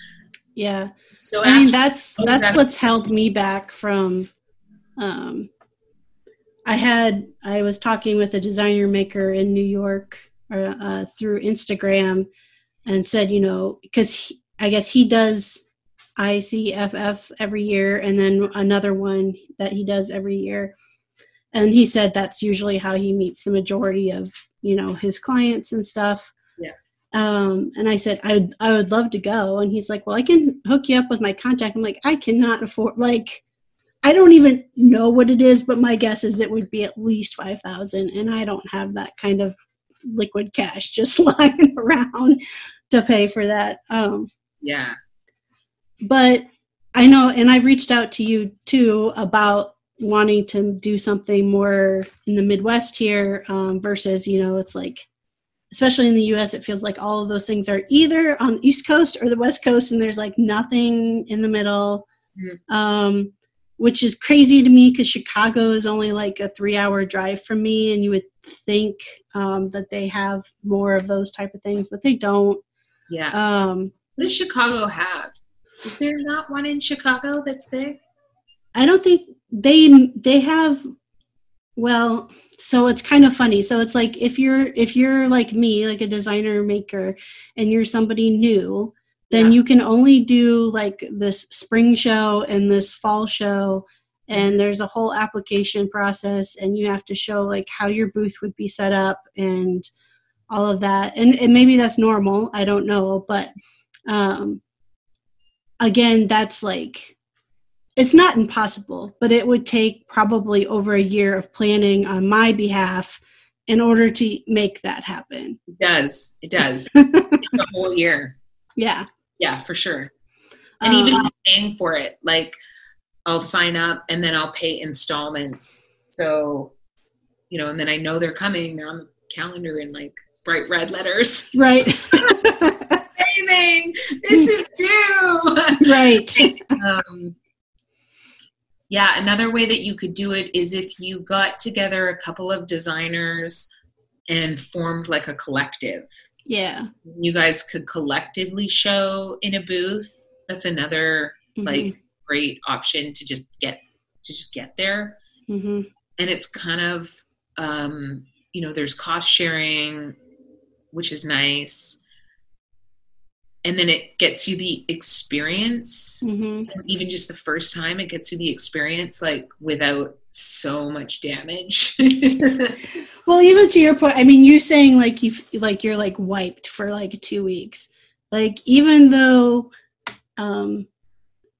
Yeah. 0.55 0.91
So 1.21 1.43
I 1.43 1.59
mean 1.59 1.71
that's 1.71 2.15
that's 2.25 2.43
that 2.43 2.57
what's 2.57 2.77
held 2.77 3.11
me 3.11 3.31
back 3.31 3.71
from 3.71 4.29
um 4.99 5.49
I 6.67 6.77
had 6.77 7.27
I 7.45 7.63
was 7.63 7.79
talking 7.79 8.17
with 8.17 8.35
a 8.35 8.41
designer 8.41 8.89
maker 8.89 9.33
in 9.33 9.53
New 9.53 9.65
York 9.65 10.19
uh, 10.53 10.75
uh, 10.81 11.05
through 11.19 11.41
Instagram 11.41 12.27
and 12.87 13.07
said, 13.07 13.31
you 13.31 13.41
know, 13.41 13.79
because 13.83 14.33
I 14.61 14.71
guess 14.71 14.89
he 14.89 15.07
does 15.07 15.67
ICFF 16.19 17.33
every 17.41 17.63
year 17.63 17.99
and 17.99 18.19
then 18.19 18.51
another 18.55 18.95
one 18.95 19.35
that 19.59 19.73
he 19.73 19.85
does 19.85 20.11
every 20.11 20.37
year. 20.37 20.75
And 21.55 21.73
he 21.73 21.87
said 21.87 22.15
that's 22.15 22.43
usually 22.43 22.79
how 22.79 22.95
he 22.95 23.13
meets 23.13 23.45
the 23.45 23.51
majority 23.51 24.11
of 24.11 24.33
you 24.63 24.75
know 24.75 24.95
his 24.95 25.19
clients 25.19 25.73
and 25.73 25.85
stuff 25.85 26.33
yeah 26.59 26.73
um, 27.15 27.71
and 27.77 27.89
I 27.89 27.97
said 27.97 28.21
I 28.25 28.35
would 28.35 28.55
I 28.59 28.73
would 28.73 28.91
love 28.91 29.11
to 29.11 29.19
go, 29.19 29.59
and 29.59 29.71
he's 29.71 29.91
like, 29.91 30.07
well, 30.07 30.17
I 30.17 30.23
can 30.23 30.61
hook 30.67 30.89
you 30.89 30.99
up 30.99 31.11
with 31.11 31.21
my 31.21 31.33
contact. 31.33 31.77
I'm 31.77 31.83
like, 31.83 32.01
I 32.05 32.17
cannot 32.17 32.63
afford 32.63 32.97
like, 32.97 33.45
I 34.03 34.13
don't 34.13 34.33
even 34.33 34.65
know 34.77 35.11
what 35.11 35.31
it 35.31 35.43
is, 35.43 35.63
but 35.63 35.79
my 35.79 35.95
guess 35.95 36.25
is 36.25 36.41
it 36.41 36.51
would 36.51 36.71
be 36.71 36.85
at 36.85 36.97
least 36.97 37.35
five 37.35 37.61
thousand, 37.61 38.11
and 38.11 38.33
I 38.33 38.45
don't 38.45 38.67
have 38.71 38.95
that 38.95 39.17
kind 39.19 39.43
of 39.43 39.55
liquid 40.05 40.55
cash 40.55 40.91
just 40.91 41.19
lying 41.39 41.75
around 41.77 42.43
to 42.91 43.03
pay 43.03 43.29
for 43.29 43.47
that. 43.47 43.81
Um, 43.91 44.29
yeah, 44.63 44.95
but 46.01 46.47
I 46.95 47.07
know, 47.07 47.29
and 47.29 47.51
I've 47.51 47.67
reached 47.67 47.91
out 47.91 48.11
to 48.13 48.23
you 48.23 48.53
too 48.65 49.13
about 49.17 49.72
wanting 50.01 50.47
to 50.47 50.73
do 50.73 50.99
something 50.99 51.49
more 51.49 52.05
in 52.27 52.35
the 52.35 52.43
Midwest 52.43 52.97
here 52.97 53.45
um, 53.49 53.81
versus, 53.81 54.27
you 54.27 54.43
know, 54.43 54.57
it's 54.57 54.75
like, 54.75 54.99
especially 55.73 56.09
in 56.09 56.15
the 56.15 56.35
US, 56.35 56.55
it 56.55 56.65
feels 56.65 56.83
like 56.83 57.01
all 57.01 57.23
of 57.23 57.29
those 57.29 57.47
things 57.47 57.69
are 57.69 57.83
either 57.89 58.41
on 58.43 58.57
the 58.57 58.69
East 58.69 58.87
Coast 58.87 59.17
or 59.21 59.29
the 59.29 59.39
West 59.39 59.65
Coast, 59.65 59.93
and 59.93 60.01
there's 60.01 60.19
like 60.19 60.35
nothing 60.37 61.27
in 61.29 61.41
the 61.41 61.49
middle, 61.49 62.07
mm-hmm. 62.39 62.75
um, 62.75 63.33
which 63.77 64.03
is 64.03 64.15
crazy 64.15 64.63
to 64.63 64.69
me 64.69 64.91
because 64.91 65.09
Chicago 65.09 65.71
is 65.71 65.87
only 65.87 66.13
like 66.13 66.41
a 66.41 66.51
three 66.51 66.77
hour 66.77 67.05
drive 67.05 67.43
from 67.45 67.63
me, 67.63 67.95
and 67.95 68.05
you 68.05 68.11
would 68.11 68.25
think 68.67 68.97
um, 69.35 69.71
that 69.71 69.89
they 69.91 70.09
have 70.09 70.43
more 70.63 70.95
of 70.95 71.07
those 71.07 71.31
type 71.31 71.55
of 71.55 71.63
things, 71.63 71.89
but 71.89 72.03
they 72.03 72.15
don't. 72.15 72.63
Yeah. 73.11 73.31
Um, 73.31 73.93
what 74.17 74.25
does 74.25 74.37
Chicago 74.37 74.87
have? 74.87 75.31
Is 75.85 75.99
there 75.99 76.19
not 76.19 76.51
one 76.51 76.67
in 76.67 76.81
Chicago 76.81 77.43
that's 77.45 77.65
big? 77.67 77.99
I 78.75 78.87
don't 78.87 79.03
think 79.03 79.29
they 79.51 80.13
they 80.17 80.41
have 80.41 80.85
well 81.77 82.31
so 82.59 82.87
it's 82.87 83.03
kind 83.03 83.25
of 83.25 83.35
funny. 83.35 83.61
So 83.61 83.81
it's 83.81 83.95
like 83.95 84.17
if 84.17 84.39
you're 84.39 84.69
if 84.77 84.95
you're 84.95 85.29
like 85.29 85.53
me 85.53 85.89
like 85.89 86.01
a 86.01 86.07
designer 86.07 86.63
maker 86.63 87.17
and 87.57 87.71
you're 87.71 87.85
somebody 87.85 88.31
new 88.31 88.95
then 89.33 89.47
yeah. 89.47 89.53
you 89.53 89.65
can 89.65 89.81
only 89.81 90.21
do 90.21 90.71
like 90.71 91.05
this 91.11 91.43
spring 91.51 91.95
show 91.95 92.45
and 92.49 92.71
this 92.71 92.95
fall 92.95 93.27
show 93.27 93.85
and 94.29 94.61
there's 94.61 94.81
a 94.81 94.87
whole 94.87 95.15
application 95.15 95.89
process 95.89 96.55
and 96.55 96.77
you 96.79 96.87
have 96.87 97.05
to 97.07 97.15
show 97.15 97.43
like 97.43 97.67
how 97.77 97.87
your 97.87 98.13
booth 98.13 98.37
would 98.43 98.55
be 98.57 98.69
set 98.69 98.93
up 98.93 99.23
and 99.37 99.83
all 100.51 100.71
of 100.71 100.81
that. 100.81 101.17
And, 101.17 101.35
and 101.41 101.53
maybe 101.53 101.79
that's 101.79 101.97
normal. 101.97 102.51
I 102.53 102.65
don't 102.65 102.87
know. 102.87 103.25
But 103.27 103.53
um 104.09 104.61
again 105.81 106.29
that's 106.29 106.63
like 106.63 107.17
it's 107.97 108.15
not 108.15 108.37
impossible 108.37 109.17
but 109.21 109.33
it 109.33 109.47
would 109.47 109.67
take 109.67 110.07
probably 110.09 110.67
over 110.67 110.95
a 110.95 111.03
year 111.03 111.37
of 111.37 111.53
planning 111.53 112.07
on 112.07 112.29
my 112.29 112.53
behalf 112.53 113.21
in 113.69 113.81
order 113.81 114.11
to 114.11 114.39
make 114.47 114.83
that 114.83 115.05
happen. 115.05 115.59
It 115.67 115.79
does. 115.79 116.37
It 116.43 116.51
does. 116.51 116.91
A 116.97 117.67
whole 117.73 117.95
year. 117.95 118.39
Yeah. 118.77 119.07
Yeah 119.39 119.61
for 119.61 119.75
sure. 119.75 120.13
And 120.81 120.95
even 120.95 121.15
um, 121.15 121.31
paying 121.47 121.77
for 121.77 121.95
it 121.95 122.19
like 122.25 122.53
i'll 123.25 123.39
sign 123.39 123.77
up 123.77 124.05
and 124.09 124.23
then 124.23 124.35
i'll 124.35 124.53
pay 124.53 124.81
installments. 124.81 125.87
So 126.11 126.73
you 127.51 127.59
know 127.59 127.69
and 127.69 127.79
then 127.79 127.89
i 127.89 127.97
know 127.97 128.19
they're 128.19 128.35
coming. 128.35 128.77
They're 128.77 128.89
on 128.89 128.99
the 128.99 129.09
calendar 129.35 129.79
in 129.79 129.93
like 129.93 130.15
bright 130.45 130.69
red 130.69 130.91
letters. 130.91 131.51
Right. 131.57 131.87
This 134.29 134.49
is 134.49 134.69
due 134.77 135.91
right. 135.91 136.39
Um, 136.71 137.35
yeah 138.93 139.19
another 139.21 139.51
way 139.51 139.67
that 139.67 139.81
you 139.81 139.97
could 139.97 140.15
do 140.15 140.33
it 140.33 140.49
is 140.55 140.73
if 140.73 141.01
you 141.01 141.19
got 141.21 141.59
together 141.59 142.09
a 142.09 142.23
couple 142.23 142.53
of 142.53 142.69
designers 142.69 143.69
and 144.29 144.59
formed 144.59 145.09
like 145.09 145.29
a 145.29 145.35
collective. 145.35 146.09
Yeah. 146.45 146.87
You 147.19 147.33
guys 147.33 147.63
could 147.63 147.87
collectively 147.87 148.69
show 148.69 149.39
in 149.43 149.55
a 149.55 149.63
booth. 149.63 150.31
That's 150.49 150.65
another 150.65 151.35
mm-hmm. 151.57 151.67
like 151.67 151.97
great 152.27 152.61
option 152.67 153.13
to 153.13 153.25
just 153.25 153.49
get 153.61 153.81
to 154.25 154.33
just 154.33 154.53
get 154.55 154.77
there. 154.77 155.19
Mm-hmm. 155.51 155.81
and 156.21 156.31
it's 156.31 156.47
kind 156.47 156.81
of 156.81 157.11
um 157.59 158.25
you 158.53 158.63
know 158.63 158.73
there's 158.73 158.95
cost 158.95 159.29
sharing 159.29 160.15
which 160.93 161.11
is 161.11 161.25
nice 161.25 162.02
and 163.65 163.79
then 163.79 163.89
it 163.89 164.19
gets 164.19 164.49
you 164.49 164.57
the 164.57 164.85
experience. 164.89 166.23
Mm-hmm. 166.25 166.71
even 166.87 167.09
just 167.09 167.29
the 167.29 167.35
first 167.35 167.75
time 167.75 168.01
it 168.01 168.09
gets 168.09 168.33
you 168.33 168.39
the 168.39 168.51
experience 168.51 169.23
like 169.23 169.49
without 169.61 170.17
so 170.33 170.91
much 170.91 171.21
damage. 171.21 171.97
Well 173.25 173.41
even 173.41 173.69
to 173.69 173.79
your 173.79 173.95
point 173.95 174.17
i 174.17 174.25
mean 174.25 174.43
you 174.43 174.59
saying 174.59 174.97
like 174.97 175.23
you 175.23 175.33
like 175.55 175.85
you're 175.85 175.97
like 175.97 176.17
wiped 176.19 176.67
for 176.67 176.91
like 176.91 177.21
two 177.21 177.45
weeks. 177.45 177.89
Like 178.33 178.59
even 178.65 179.11
though 179.11 179.71
um 180.39 180.89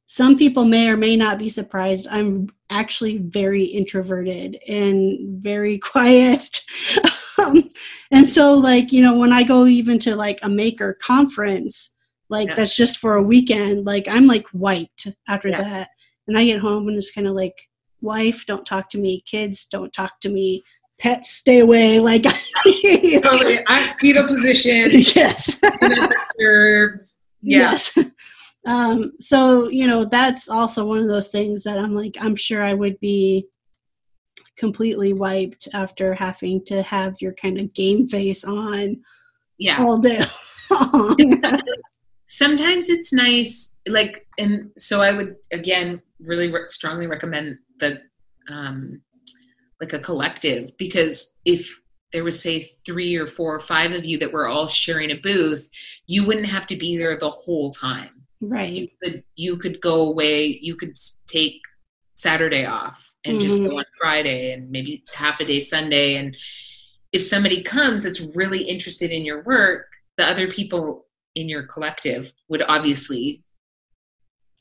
some 0.07 0.37
people 0.37 0.65
may 0.65 0.91
or 0.91 0.97
may 0.97 1.17
not 1.17 1.39
be 1.39 1.49
surprised 1.49 2.07
i'm 2.11 2.49
actually 2.69 3.17
very 3.19 3.65
introverted 3.65 4.59
and 4.69 5.43
very 5.43 5.79
quiet 5.93 6.63
and 8.11 8.29
so 8.29 8.55
like 8.55 8.93
you 8.93 9.03
know 9.03 9.17
when 9.17 9.33
i 9.33 9.43
go 9.43 9.67
even 9.67 9.99
to 9.99 10.17
like 10.17 10.39
a 10.43 10.49
maker 10.49 10.97
conference 11.03 11.93
like 12.29 12.49
yeah. 12.49 12.55
that's 12.55 12.75
just 12.75 12.99
for 12.99 13.17
a 13.17 13.23
weekend 13.23 13.85
like 13.85 14.09
i'm 14.09 14.27
like 14.27 14.47
wiped 14.53 15.09
after 15.29 15.49
yeah. 15.49 15.63
that. 15.63 15.89
And 16.27 16.39
i 16.39 16.45
get 16.45 16.61
home 16.61 16.89
and 16.89 16.97
it's 16.97 17.11
kind 17.11 17.27
of 17.27 17.35
like 17.35 17.69
wife 18.03 18.45
don't 18.47 18.67
talk 18.67 18.91
to 18.91 18.99
me. 18.99 19.23
Kids 19.27 19.67
don't 19.67 19.93
talk 19.93 20.21
to 20.21 20.29
me. 20.29 20.63
Pets 20.99 21.31
stay 21.31 21.61
away. 21.61 21.99
Like 22.01 22.25
totally. 22.25 23.61
I'm 23.69 23.99
fetal 23.99 24.27
position. 24.27 24.91
Yes. 24.93 25.59
Yeah. 27.41 27.73
yes. 27.73 27.99
Um 28.67 29.13
so 29.19 29.69
you 29.69 29.87
know 29.87 30.05
that's 30.05 30.49
also 30.49 30.85
one 30.85 30.99
of 30.99 31.09
those 31.09 31.29
things 31.29 31.65
that 31.65 31.79
i'm 31.79 31.97
like 31.97 32.17
i'm 32.21 32.37
sure 32.37 32.63
i 32.63 32.73
would 32.73 33.01
be 33.01 33.47
completely 34.63 35.13
wiped 35.13 35.67
after 35.75 36.15
having 36.15 36.65
to 36.65 36.83
have 36.83 37.17
your 37.21 37.35
kind 37.35 37.59
of 37.59 37.75
game 37.75 38.07
face 38.07 38.45
on 38.45 38.97
yeah. 39.59 39.75
all 39.81 39.99
day 39.99 40.23
long. 40.71 41.43
Sometimes 42.29 42.89
it's 42.89 43.13
nice 43.13 43.77
like 43.89 44.25
and 44.39 44.71
so 44.79 45.03
i 45.03 45.11
would 45.11 45.35
again 45.53 46.01
really 46.21 46.49
re- 46.53 46.61
strongly 46.65 47.09
recommend 47.09 47.57
the 47.81 47.99
um 48.49 49.03
like 49.81 49.93
a 49.95 49.99
collective 49.99 50.71
because 50.79 51.37
if 51.45 51.69
there 52.13 52.23
was 52.23 52.41
say 52.41 52.71
three 52.87 53.17
or 53.17 53.27
four 53.27 53.53
or 53.53 53.61
five 53.61 53.91
of 53.91 54.05
you 54.05 54.17
that 54.19 54.33
were 54.33 54.47
all 54.47 54.69
sharing 54.69 55.11
a 55.11 55.17
booth 55.17 55.69
you 56.07 56.25
wouldn't 56.25 56.47
have 56.47 56.69
to 56.69 56.77
be 56.77 56.97
there 56.97 57.19
the 57.19 57.29
whole 57.29 57.73
time. 57.73 58.23
Right. 58.41 58.73
You 58.73 58.89
could 59.03 59.25
you 59.35 59.57
could 59.57 59.81
go 59.81 60.03
away 60.03 60.47
you 60.63 60.77
could 60.77 60.95
take 61.27 61.61
saturday 62.15 62.65
off 62.65 63.12
and 63.25 63.39
mm-hmm. 63.39 63.47
just 63.47 63.63
go 63.63 63.79
on 63.79 63.85
friday 63.99 64.53
and 64.53 64.71
maybe 64.71 65.03
half 65.15 65.41
a 65.41 65.45
day 65.45 65.61
sunday 65.61 66.17
and 66.17 66.37
if 67.13 67.23
somebody 67.23 67.63
comes 67.63 68.03
that's 68.03 68.35
really 68.37 68.63
interested 68.63 69.11
in 69.11 69.25
your 69.25 69.43
work 69.43 69.87
the 70.17 70.25
other 70.25 70.49
people 70.49 71.07
in 71.35 71.49
your 71.49 71.65
collective 71.65 72.33
would 72.49 72.63
obviously 72.69 73.43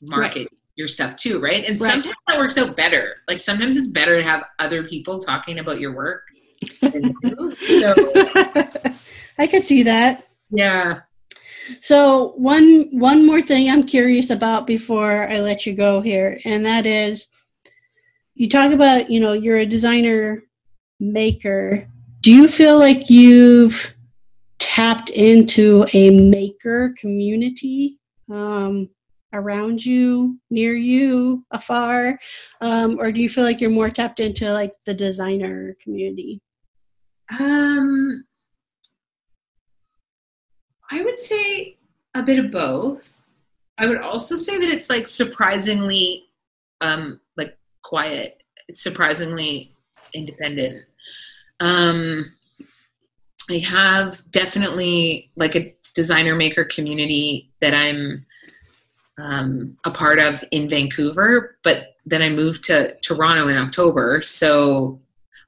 market 0.00 0.40
right. 0.40 0.48
your 0.74 0.88
stuff 0.88 1.16
too, 1.16 1.40
right? 1.40 1.64
And 1.64 1.80
right. 1.80 1.92
sometimes 1.92 2.16
that 2.26 2.38
works 2.38 2.58
out 2.58 2.76
better. 2.76 3.16
Like 3.28 3.40
sometimes 3.40 3.76
it's 3.76 3.88
better 3.88 4.18
to 4.18 4.24
have 4.24 4.44
other 4.58 4.84
people 4.84 5.20
talking 5.20 5.58
about 5.58 5.80
your 5.80 5.94
work. 5.94 6.22
so, 6.80 7.94
I 9.38 9.46
could 9.46 9.64
see 9.64 9.82
that. 9.82 10.28
Yeah. 10.50 11.00
So 11.80 12.34
one 12.36 12.88
one 12.90 13.26
more 13.26 13.42
thing 13.42 13.70
I'm 13.70 13.84
curious 13.84 14.30
about 14.30 14.66
before 14.66 15.28
I 15.28 15.40
let 15.40 15.64
you 15.64 15.74
go 15.74 16.00
here, 16.00 16.38
and 16.44 16.66
that 16.66 16.86
is 16.86 17.26
you 18.42 18.48
talk 18.48 18.72
about, 18.72 19.08
you 19.08 19.20
know, 19.20 19.34
you're 19.34 19.58
a 19.58 19.64
designer 19.64 20.42
maker. 20.98 21.88
Do 22.22 22.32
you 22.32 22.48
feel 22.48 22.76
like 22.76 23.08
you've 23.08 23.94
tapped 24.58 25.10
into 25.10 25.86
a 25.92 26.10
maker 26.10 26.92
community 26.98 28.00
um, 28.28 28.88
around 29.32 29.86
you, 29.86 30.40
near 30.50 30.74
you, 30.74 31.44
afar? 31.52 32.18
Um, 32.60 32.98
or 32.98 33.12
do 33.12 33.20
you 33.20 33.28
feel 33.28 33.44
like 33.44 33.60
you're 33.60 33.70
more 33.70 33.90
tapped 33.90 34.18
into 34.18 34.52
like 34.52 34.72
the 34.86 34.94
designer 34.94 35.76
community? 35.80 36.40
Um, 37.38 38.24
I 40.90 41.00
would 41.02 41.20
say 41.20 41.76
a 42.14 42.24
bit 42.24 42.40
of 42.40 42.50
both. 42.50 43.22
I 43.78 43.86
would 43.86 43.98
also 43.98 44.34
say 44.34 44.58
that 44.58 44.68
it's 44.68 44.90
like 44.90 45.06
surprisingly 45.06 46.24
um, 46.80 47.20
quiet. 47.92 48.42
It's 48.68 48.82
surprisingly 48.82 49.70
independent. 50.14 50.82
Um, 51.60 52.32
I 53.50 53.58
have 53.58 54.22
definitely 54.30 55.28
like 55.36 55.54
a 55.56 55.74
designer 55.94 56.34
maker 56.34 56.64
community 56.64 57.50
that 57.60 57.74
I'm 57.74 58.24
um, 59.20 59.76
a 59.84 59.90
part 59.90 60.18
of 60.18 60.42
in 60.52 60.70
Vancouver, 60.70 61.58
but 61.62 61.96
then 62.06 62.22
I 62.22 62.30
moved 62.30 62.64
to 62.64 62.96
Toronto 63.02 63.48
in 63.48 63.58
October, 63.58 64.22
so 64.22 64.98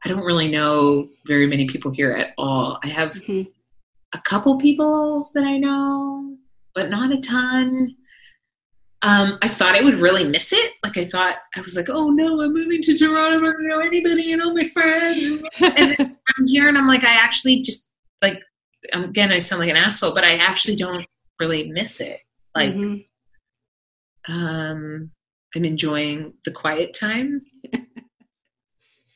I 0.04 0.10
don't 0.10 0.26
really 0.26 0.48
know 0.48 1.08
very 1.26 1.46
many 1.46 1.66
people 1.66 1.92
here 1.92 2.12
at 2.12 2.34
all. 2.36 2.78
I 2.84 2.88
have 2.88 3.12
mm-hmm. 3.12 3.48
a 4.12 4.20
couple 4.20 4.58
people 4.58 5.30
that 5.32 5.44
I 5.44 5.56
know, 5.56 6.36
but 6.74 6.90
not 6.90 7.10
a 7.10 7.22
ton. 7.22 7.96
Um, 9.04 9.38
I 9.42 9.48
thought 9.48 9.76
I 9.76 9.82
would 9.82 9.96
really 9.96 10.24
miss 10.24 10.52
it. 10.54 10.72
Like 10.82 10.96
I 10.96 11.04
thought 11.04 11.36
I 11.54 11.60
was 11.60 11.76
like, 11.76 11.90
oh 11.90 12.08
no, 12.08 12.40
I'm 12.40 12.54
moving 12.54 12.80
to 12.80 12.96
Toronto. 12.96 13.38
I 13.38 13.52
don't 13.52 13.68
know 13.68 13.80
anybody 13.80 14.32
and 14.32 14.40
all 14.40 14.54
my 14.54 14.64
friends. 14.64 15.42
and 15.60 15.96
I'm 16.00 16.46
here 16.46 16.68
and 16.68 16.78
I'm 16.78 16.88
like, 16.88 17.04
I 17.04 17.14
actually 17.14 17.60
just 17.60 17.90
like 18.22 18.42
again, 18.94 19.30
I 19.30 19.40
sound 19.40 19.60
like 19.60 19.68
an 19.68 19.76
asshole, 19.76 20.14
but 20.14 20.24
I 20.24 20.36
actually 20.36 20.76
don't 20.76 21.06
really 21.38 21.70
miss 21.70 22.00
it. 22.00 22.20
Like, 22.54 22.74
mm-hmm. 22.74 24.32
um, 24.32 25.10
I'm 25.54 25.64
enjoying 25.64 26.32
the 26.46 26.52
quiet 26.52 26.94
time. 26.94 27.40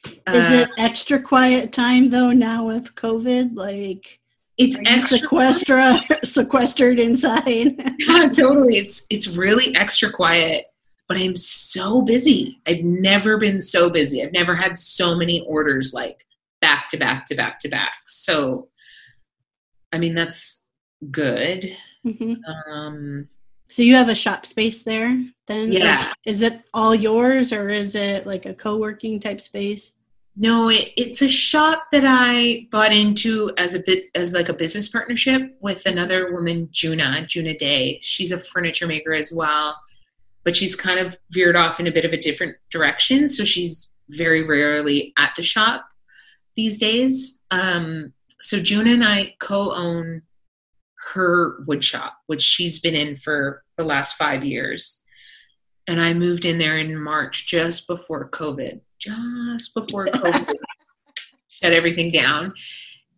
Is 0.07 0.51
uh, 0.51 0.67
it 0.67 0.71
extra 0.77 1.21
quiet 1.21 1.73
time 1.73 2.11
though 2.11 2.33
now 2.33 2.67
with 2.67 2.95
COVID? 2.95 3.57
Like, 3.57 4.18
it's 4.59 4.79
extra 4.87 5.19
sequestra 5.19 5.99
sequestered 6.25 6.99
inside. 6.99 7.45
yeah, 7.99 8.29
totally. 8.29 8.77
It's 8.77 9.07
it's 9.09 9.37
really 9.37 9.75
extra 9.77 10.11
quiet, 10.11 10.65
but 11.07 11.17
I'm 11.17 11.37
so 11.37 12.03
busy. 12.03 12.61
I've 12.67 12.83
never 12.83 13.39
been 13.39 13.61
so 13.61 13.89
busy. 13.89 14.23
I've 14.23 14.33
never 14.33 14.55
had 14.55 14.77
so 14.77 15.17
many 15.17 15.45
orders 15.47 15.95
like 15.95 16.25
back 16.61 16.89
to 16.91 16.97
back 16.97 17.27
to 17.27 17.35
back 17.35 17.61
to 17.61 17.69
back. 17.69 17.93
So 18.07 18.69
I 19.93 19.99
mean, 19.99 20.15
that's 20.15 20.67
good. 21.11 21.65
Mm-hmm. 22.05 22.35
Um, 22.71 23.29
so 23.69 23.83
you 23.83 23.95
have 23.95 24.09
a 24.09 24.15
shop 24.15 24.47
space 24.47 24.83
there 24.83 25.25
then? 25.47 25.71
Yeah. 25.71 26.07
Like, 26.07 26.15
is 26.25 26.43
it 26.43 26.63
all 26.73 26.95
yours 26.95 27.53
or 27.53 27.69
is 27.69 27.95
it 27.95 28.27
like 28.27 28.47
a 28.47 28.55
co-working 28.55 29.21
type 29.21 29.41
space? 29.41 29.93
No, 30.41 30.69
it, 30.69 30.93
it's 30.97 31.21
a 31.21 31.29
shop 31.29 31.89
that 31.91 32.05
I 32.07 32.69
bought 32.71 32.93
into 32.93 33.51
as 33.59 33.75
a 33.75 33.81
bit 33.81 34.05
as 34.15 34.33
like 34.33 34.49
a 34.49 34.55
business 34.55 34.89
partnership 34.89 35.57
with 35.61 35.85
another 35.85 36.33
woman, 36.33 36.69
Juna, 36.71 37.27
Juna 37.27 37.57
Day. 37.57 37.99
She's 38.03 38.31
a 38.31 38.39
furniture 38.39 38.87
maker 38.87 39.13
as 39.13 39.33
well, 39.33 39.77
but 40.45 40.55
she's 40.55 40.77
kind 40.77 41.01
of 41.01 41.17
veered 41.33 41.57
off 41.57 41.81
in 41.81 41.89
a 41.89 41.93
bit 41.93 42.05
of 42.05 42.13
a 42.13 42.17
different 42.17 42.57
direction. 42.71 43.29
So 43.29 43.45
she's 43.45 43.89
very 44.11 44.45
rarely 44.45 45.13
at 45.19 45.35
the 45.35 45.43
shop 45.43 45.89
these 46.55 46.79
days. 46.79 47.43
Um, 47.51 48.13
so 48.39 48.61
Juna 48.61 48.93
and 48.93 49.05
I 49.05 49.35
co-own 49.41 50.23
her 51.15 51.65
wood 51.67 51.83
shop, 51.83 52.15
which 52.29 52.43
she's 52.43 52.79
been 52.79 52.95
in 52.95 53.17
for 53.17 53.65
the 53.77 53.83
last 53.83 54.17
five 54.17 54.45
years. 54.45 55.05
And 55.89 56.01
I 56.01 56.15
moved 56.15 56.45
in 56.45 56.59
there 56.59 56.79
in 56.79 56.97
March 56.97 57.49
just 57.49 57.89
before 57.89 58.31
COVID, 58.31 58.83
just 58.99 59.75
before 59.75 60.07
COVID 60.07 60.55
shut 61.49 61.73
everything 61.73 62.11
down. 62.13 62.53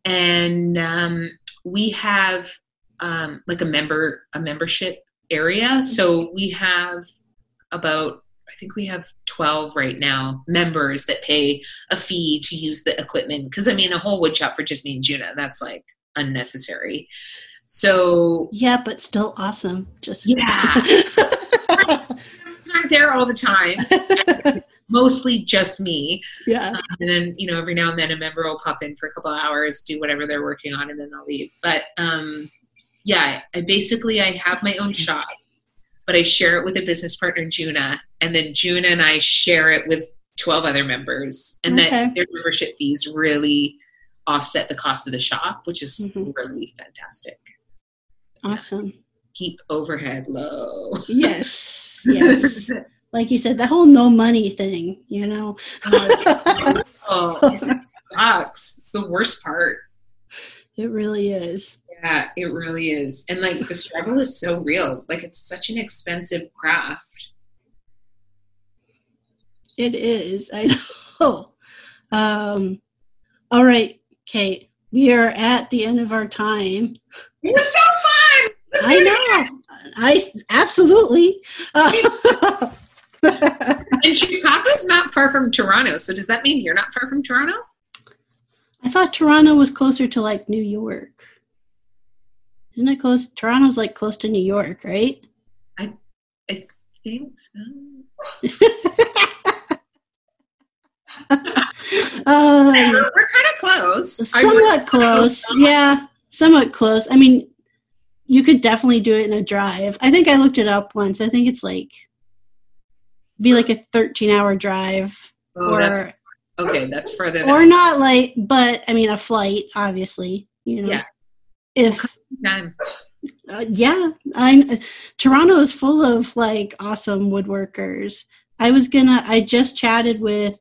And 0.05 0.79
um, 0.79 1.31
we 1.65 1.91
have 1.91 2.51
um, 3.01 3.43
like 3.47 3.61
a 3.61 3.67
member 3.67 4.23
a 4.35 4.41
membership 4.41 5.03
area. 5.31 5.83
So 5.83 6.31
we 6.35 6.51
have 6.51 7.05
about 7.73 8.25
I 8.49 8.53
think 8.59 8.75
we 8.75 8.87
have 8.87 9.07
12 9.27 9.77
right 9.77 9.99
now 9.99 10.43
members 10.49 11.07
that 11.07 11.23
pay 11.23 11.63
a 11.91 11.97
fee 11.97 12.41
to 12.47 12.57
use 12.57 12.83
the 12.83 13.01
equipment. 13.01 13.45
Because 13.45 13.69
I 13.69 13.75
mean, 13.75 13.93
a 13.93 13.99
whole 13.99 14.21
wood 14.21 14.37
shop 14.37 14.57
for 14.57 14.63
just 14.63 14.85
me 14.85 14.97
and 14.97 15.05
Juna, 15.05 15.35
that's 15.37 15.63
like 15.63 15.85
unnecessary. 16.17 17.09
So 17.67 18.49
yeah, 18.51 18.83
but 18.85 19.01
still 19.01 19.35
awesome. 19.37 19.87
Just 20.03 20.25
yeah, 20.27 20.75
aren't 22.75 22.91
there 22.91 23.13
all 23.13 23.27
the 23.27 23.35
time. 23.35 24.63
Mostly 24.91 25.41
just 25.41 25.81
me. 25.81 26.23
Yeah, 26.47 26.69
um, 26.69 26.81
and 27.01 27.09
then 27.09 27.35
you 27.39 27.51
know 27.51 27.59
every 27.59 27.75
now 27.75 27.91
and 27.91 27.99
then 27.99 28.11
a 28.11 28.17
member 28.17 28.45
will 28.45 28.61
pop 28.63 28.83
in 28.83 28.97
for 28.97 29.09
a 29.09 29.13
couple 29.13 29.33
of 29.33 29.41
hours, 29.41 29.83
do 29.83 30.01
whatever 30.01 30.27
they're 30.27 30.43
working 30.43 30.75
on, 30.75 30.91
and 30.91 30.99
then 30.99 31.11
they'll 31.11 31.25
leave. 31.25 31.51
But 31.63 31.83
um, 31.97 32.51
yeah, 33.05 33.43
I 33.55 33.63
basically 33.63 34.21
I 34.21 34.33
have 34.33 34.63
my 34.63 34.77
own 34.77 34.93
shop, 34.93 35.29
but 36.07 36.17
I 36.17 36.23
share 36.23 36.59
it 36.59 36.65
with 36.65 36.77
a 36.77 36.85
business 36.85 37.17
partner, 37.17 37.47
Juna, 37.47 38.01
and 38.21 38.35
then 38.35 38.53
Juna 38.55 38.89
and 38.89 39.03
I 39.03 39.19
share 39.21 39.71
it 39.71 39.87
with 39.89 40.11
twelve 40.37 40.65
other 40.65 40.85
members, 40.85 41.61
and 41.65 41.79
okay. 41.79 41.91
that 41.91 42.15
their 42.15 42.27
membership 42.33 42.77
fees 42.77 43.09
really 43.15 43.77
offset 44.27 44.69
the 44.69 44.75
cost 44.75 45.07
of 45.07 45.13
the 45.13 45.19
shop, 45.19 45.63
which 45.65 45.83
is 45.83 45.99
mm-hmm. 45.99 46.31
really 46.37 46.75
fantastic. 46.79 47.39
Awesome. 48.45 48.93
Keep 49.35 49.61
overhead 49.69 50.27
low. 50.29 50.93
Yes. 51.09 52.03
Yes. 52.05 52.71
like 53.13 53.31
you 53.31 53.39
said, 53.39 53.59
the 53.59 53.67
whole 53.67 53.87
no 53.87 54.09
money 54.09 54.51
thing, 54.51 55.03
you 55.09 55.27
know. 55.27 55.57
oh, 55.87 57.39
it 57.43 57.61
sucks. 58.05 58.79
It's 58.79 58.93
the 58.93 59.09
worst 59.09 59.43
part. 59.43 59.79
It 60.77 60.91
really 60.91 61.33
is. 61.33 61.79
Yeah, 62.03 62.29
it 62.37 62.47
really 62.47 62.93
is. 62.93 63.27
And 63.29 63.41
like 63.41 63.59
the 63.67 63.75
struggle 63.75 64.19
is 64.21 64.39
so 64.39 64.61
real. 64.61 65.05
Like 65.09 65.23
it's 65.23 65.39
such 65.39 65.71
an 65.71 65.79
expensive 65.79 66.53
craft. 66.55 67.31
It 69.77 69.95
is. 69.95 70.51
I 70.55 70.79
know. 71.21 71.53
Um 72.13 72.81
all 73.51 73.65
right, 73.65 74.01
Kate. 74.27 74.71
We 74.93 75.13
are 75.13 75.33
at 75.37 75.69
the 75.71 75.85
end 75.85 76.01
of 76.01 76.13
our 76.13 76.27
time. 76.27 76.95
It 77.43 77.57
was 77.57 77.73
so 77.73 77.81
fun. 77.81 78.53
Let's 78.73 78.87
I 78.87 78.99
know. 79.01 79.61
I 79.97 80.23
absolutely. 80.51 81.43
Uh, 81.75 82.71
and 84.03 84.17
Chicago's 84.17 84.87
not 84.87 85.13
far 85.13 85.31
from 85.31 85.51
Toronto, 85.51 85.97
so 85.97 86.15
does 86.15 86.27
that 86.27 86.45
mean 86.45 86.63
you're 86.63 86.75
not 86.75 86.93
far 86.93 87.09
from 87.09 87.23
Toronto? 87.23 87.55
I 88.83 88.89
thought 88.89 89.13
Toronto 89.13 89.55
was 89.55 89.71
closer 89.71 90.07
to 90.09 90.21
like 90.21 90.49
New 90.49 90.63
York. 90.63 91.25
Isn't 92.75 92.89
it 92.89 93.01
close? 93.01 93.29
Toronto's 93.29 93.77
like 93.77 93.95
close 93.95 94.17
to 94.19 94.29
New 94.29 94.43
York, 94.43 94.85
right? 94.85 95.23
I 95.79 95.93
I 96.51 96.65
think 97.05 97.39
so. 97.39 97.59
um, 102.27 102.75
yeah, 102.75 102.93
we're, 102.93 103.11
we're 103.15 103.29
kind 103.29 103.47
of 103.53 103.59
close. 103.59 104.31
Somewhat 104.31 104.87
close. 104.87 105.45
Yeah, 105.57 106.07
somewhat 106.31 106.73
close. 106.73 107.07
I 107.11 107.17
mean, 107.17 107.49
you 108.27 108.43
could 108.43 108.61
definitely 108.61 109.01
do 109.01 109.15
it 109.15 109.27
in 109.27 109.33
a 109.33 109.43
drive. 109.43 109.99
I 110.01 110.11
think 110.11 110.29
I 110.29 110.37
looked 110.37 110.59
it 110.59 110.69
up 110.69 110.95
once. 110.95 111.21
I 111.21 111.29
think 111.29 111.49
it's 111.49 111.63
like 111.63 111.91
be 113.41 113.55
like 113.55 113.71
a 113.71 113.85
13 113.93 114.31
hour 114.31 114.55
drive. 114.57 115.33
Oh, 115.57 115.75
or, 115.75 115.81
that's 115.81 116.01
okay. 116.59 116.91
That's 116.91 117.15
further. 117.15 117.45
Or 117.49 117.67
not 117.67 117.99
like, 117.99 118.35
but 118.37 118.85
I 118.89 118.93
mean, 118.93 119.11
a 119.11 119.17
flight, 119.17 119.65
obviously. 119.75 120.49
You 120.65 120.83
know, 120.83 120.89
yeah. 120.89 121.03
If 121.75 122.05
uh, 123.49 123.65
yeah, 123.69 124.11
I 124.35 124.81
Toronto 125.19 125.57
is 125.57 125.73
full 125.73 126.05
of 126.05 126.35
like 126.37 126.75
awesome 126.81 127.31
woodworkers. 127.31 128.25
I 128.59 128.71
was 128.71 128.89
gonna. 128.89 129.23
I 129.27 129.41
just 129.41 129.77
chatted 129.77 130.21
with, 130.21 130.61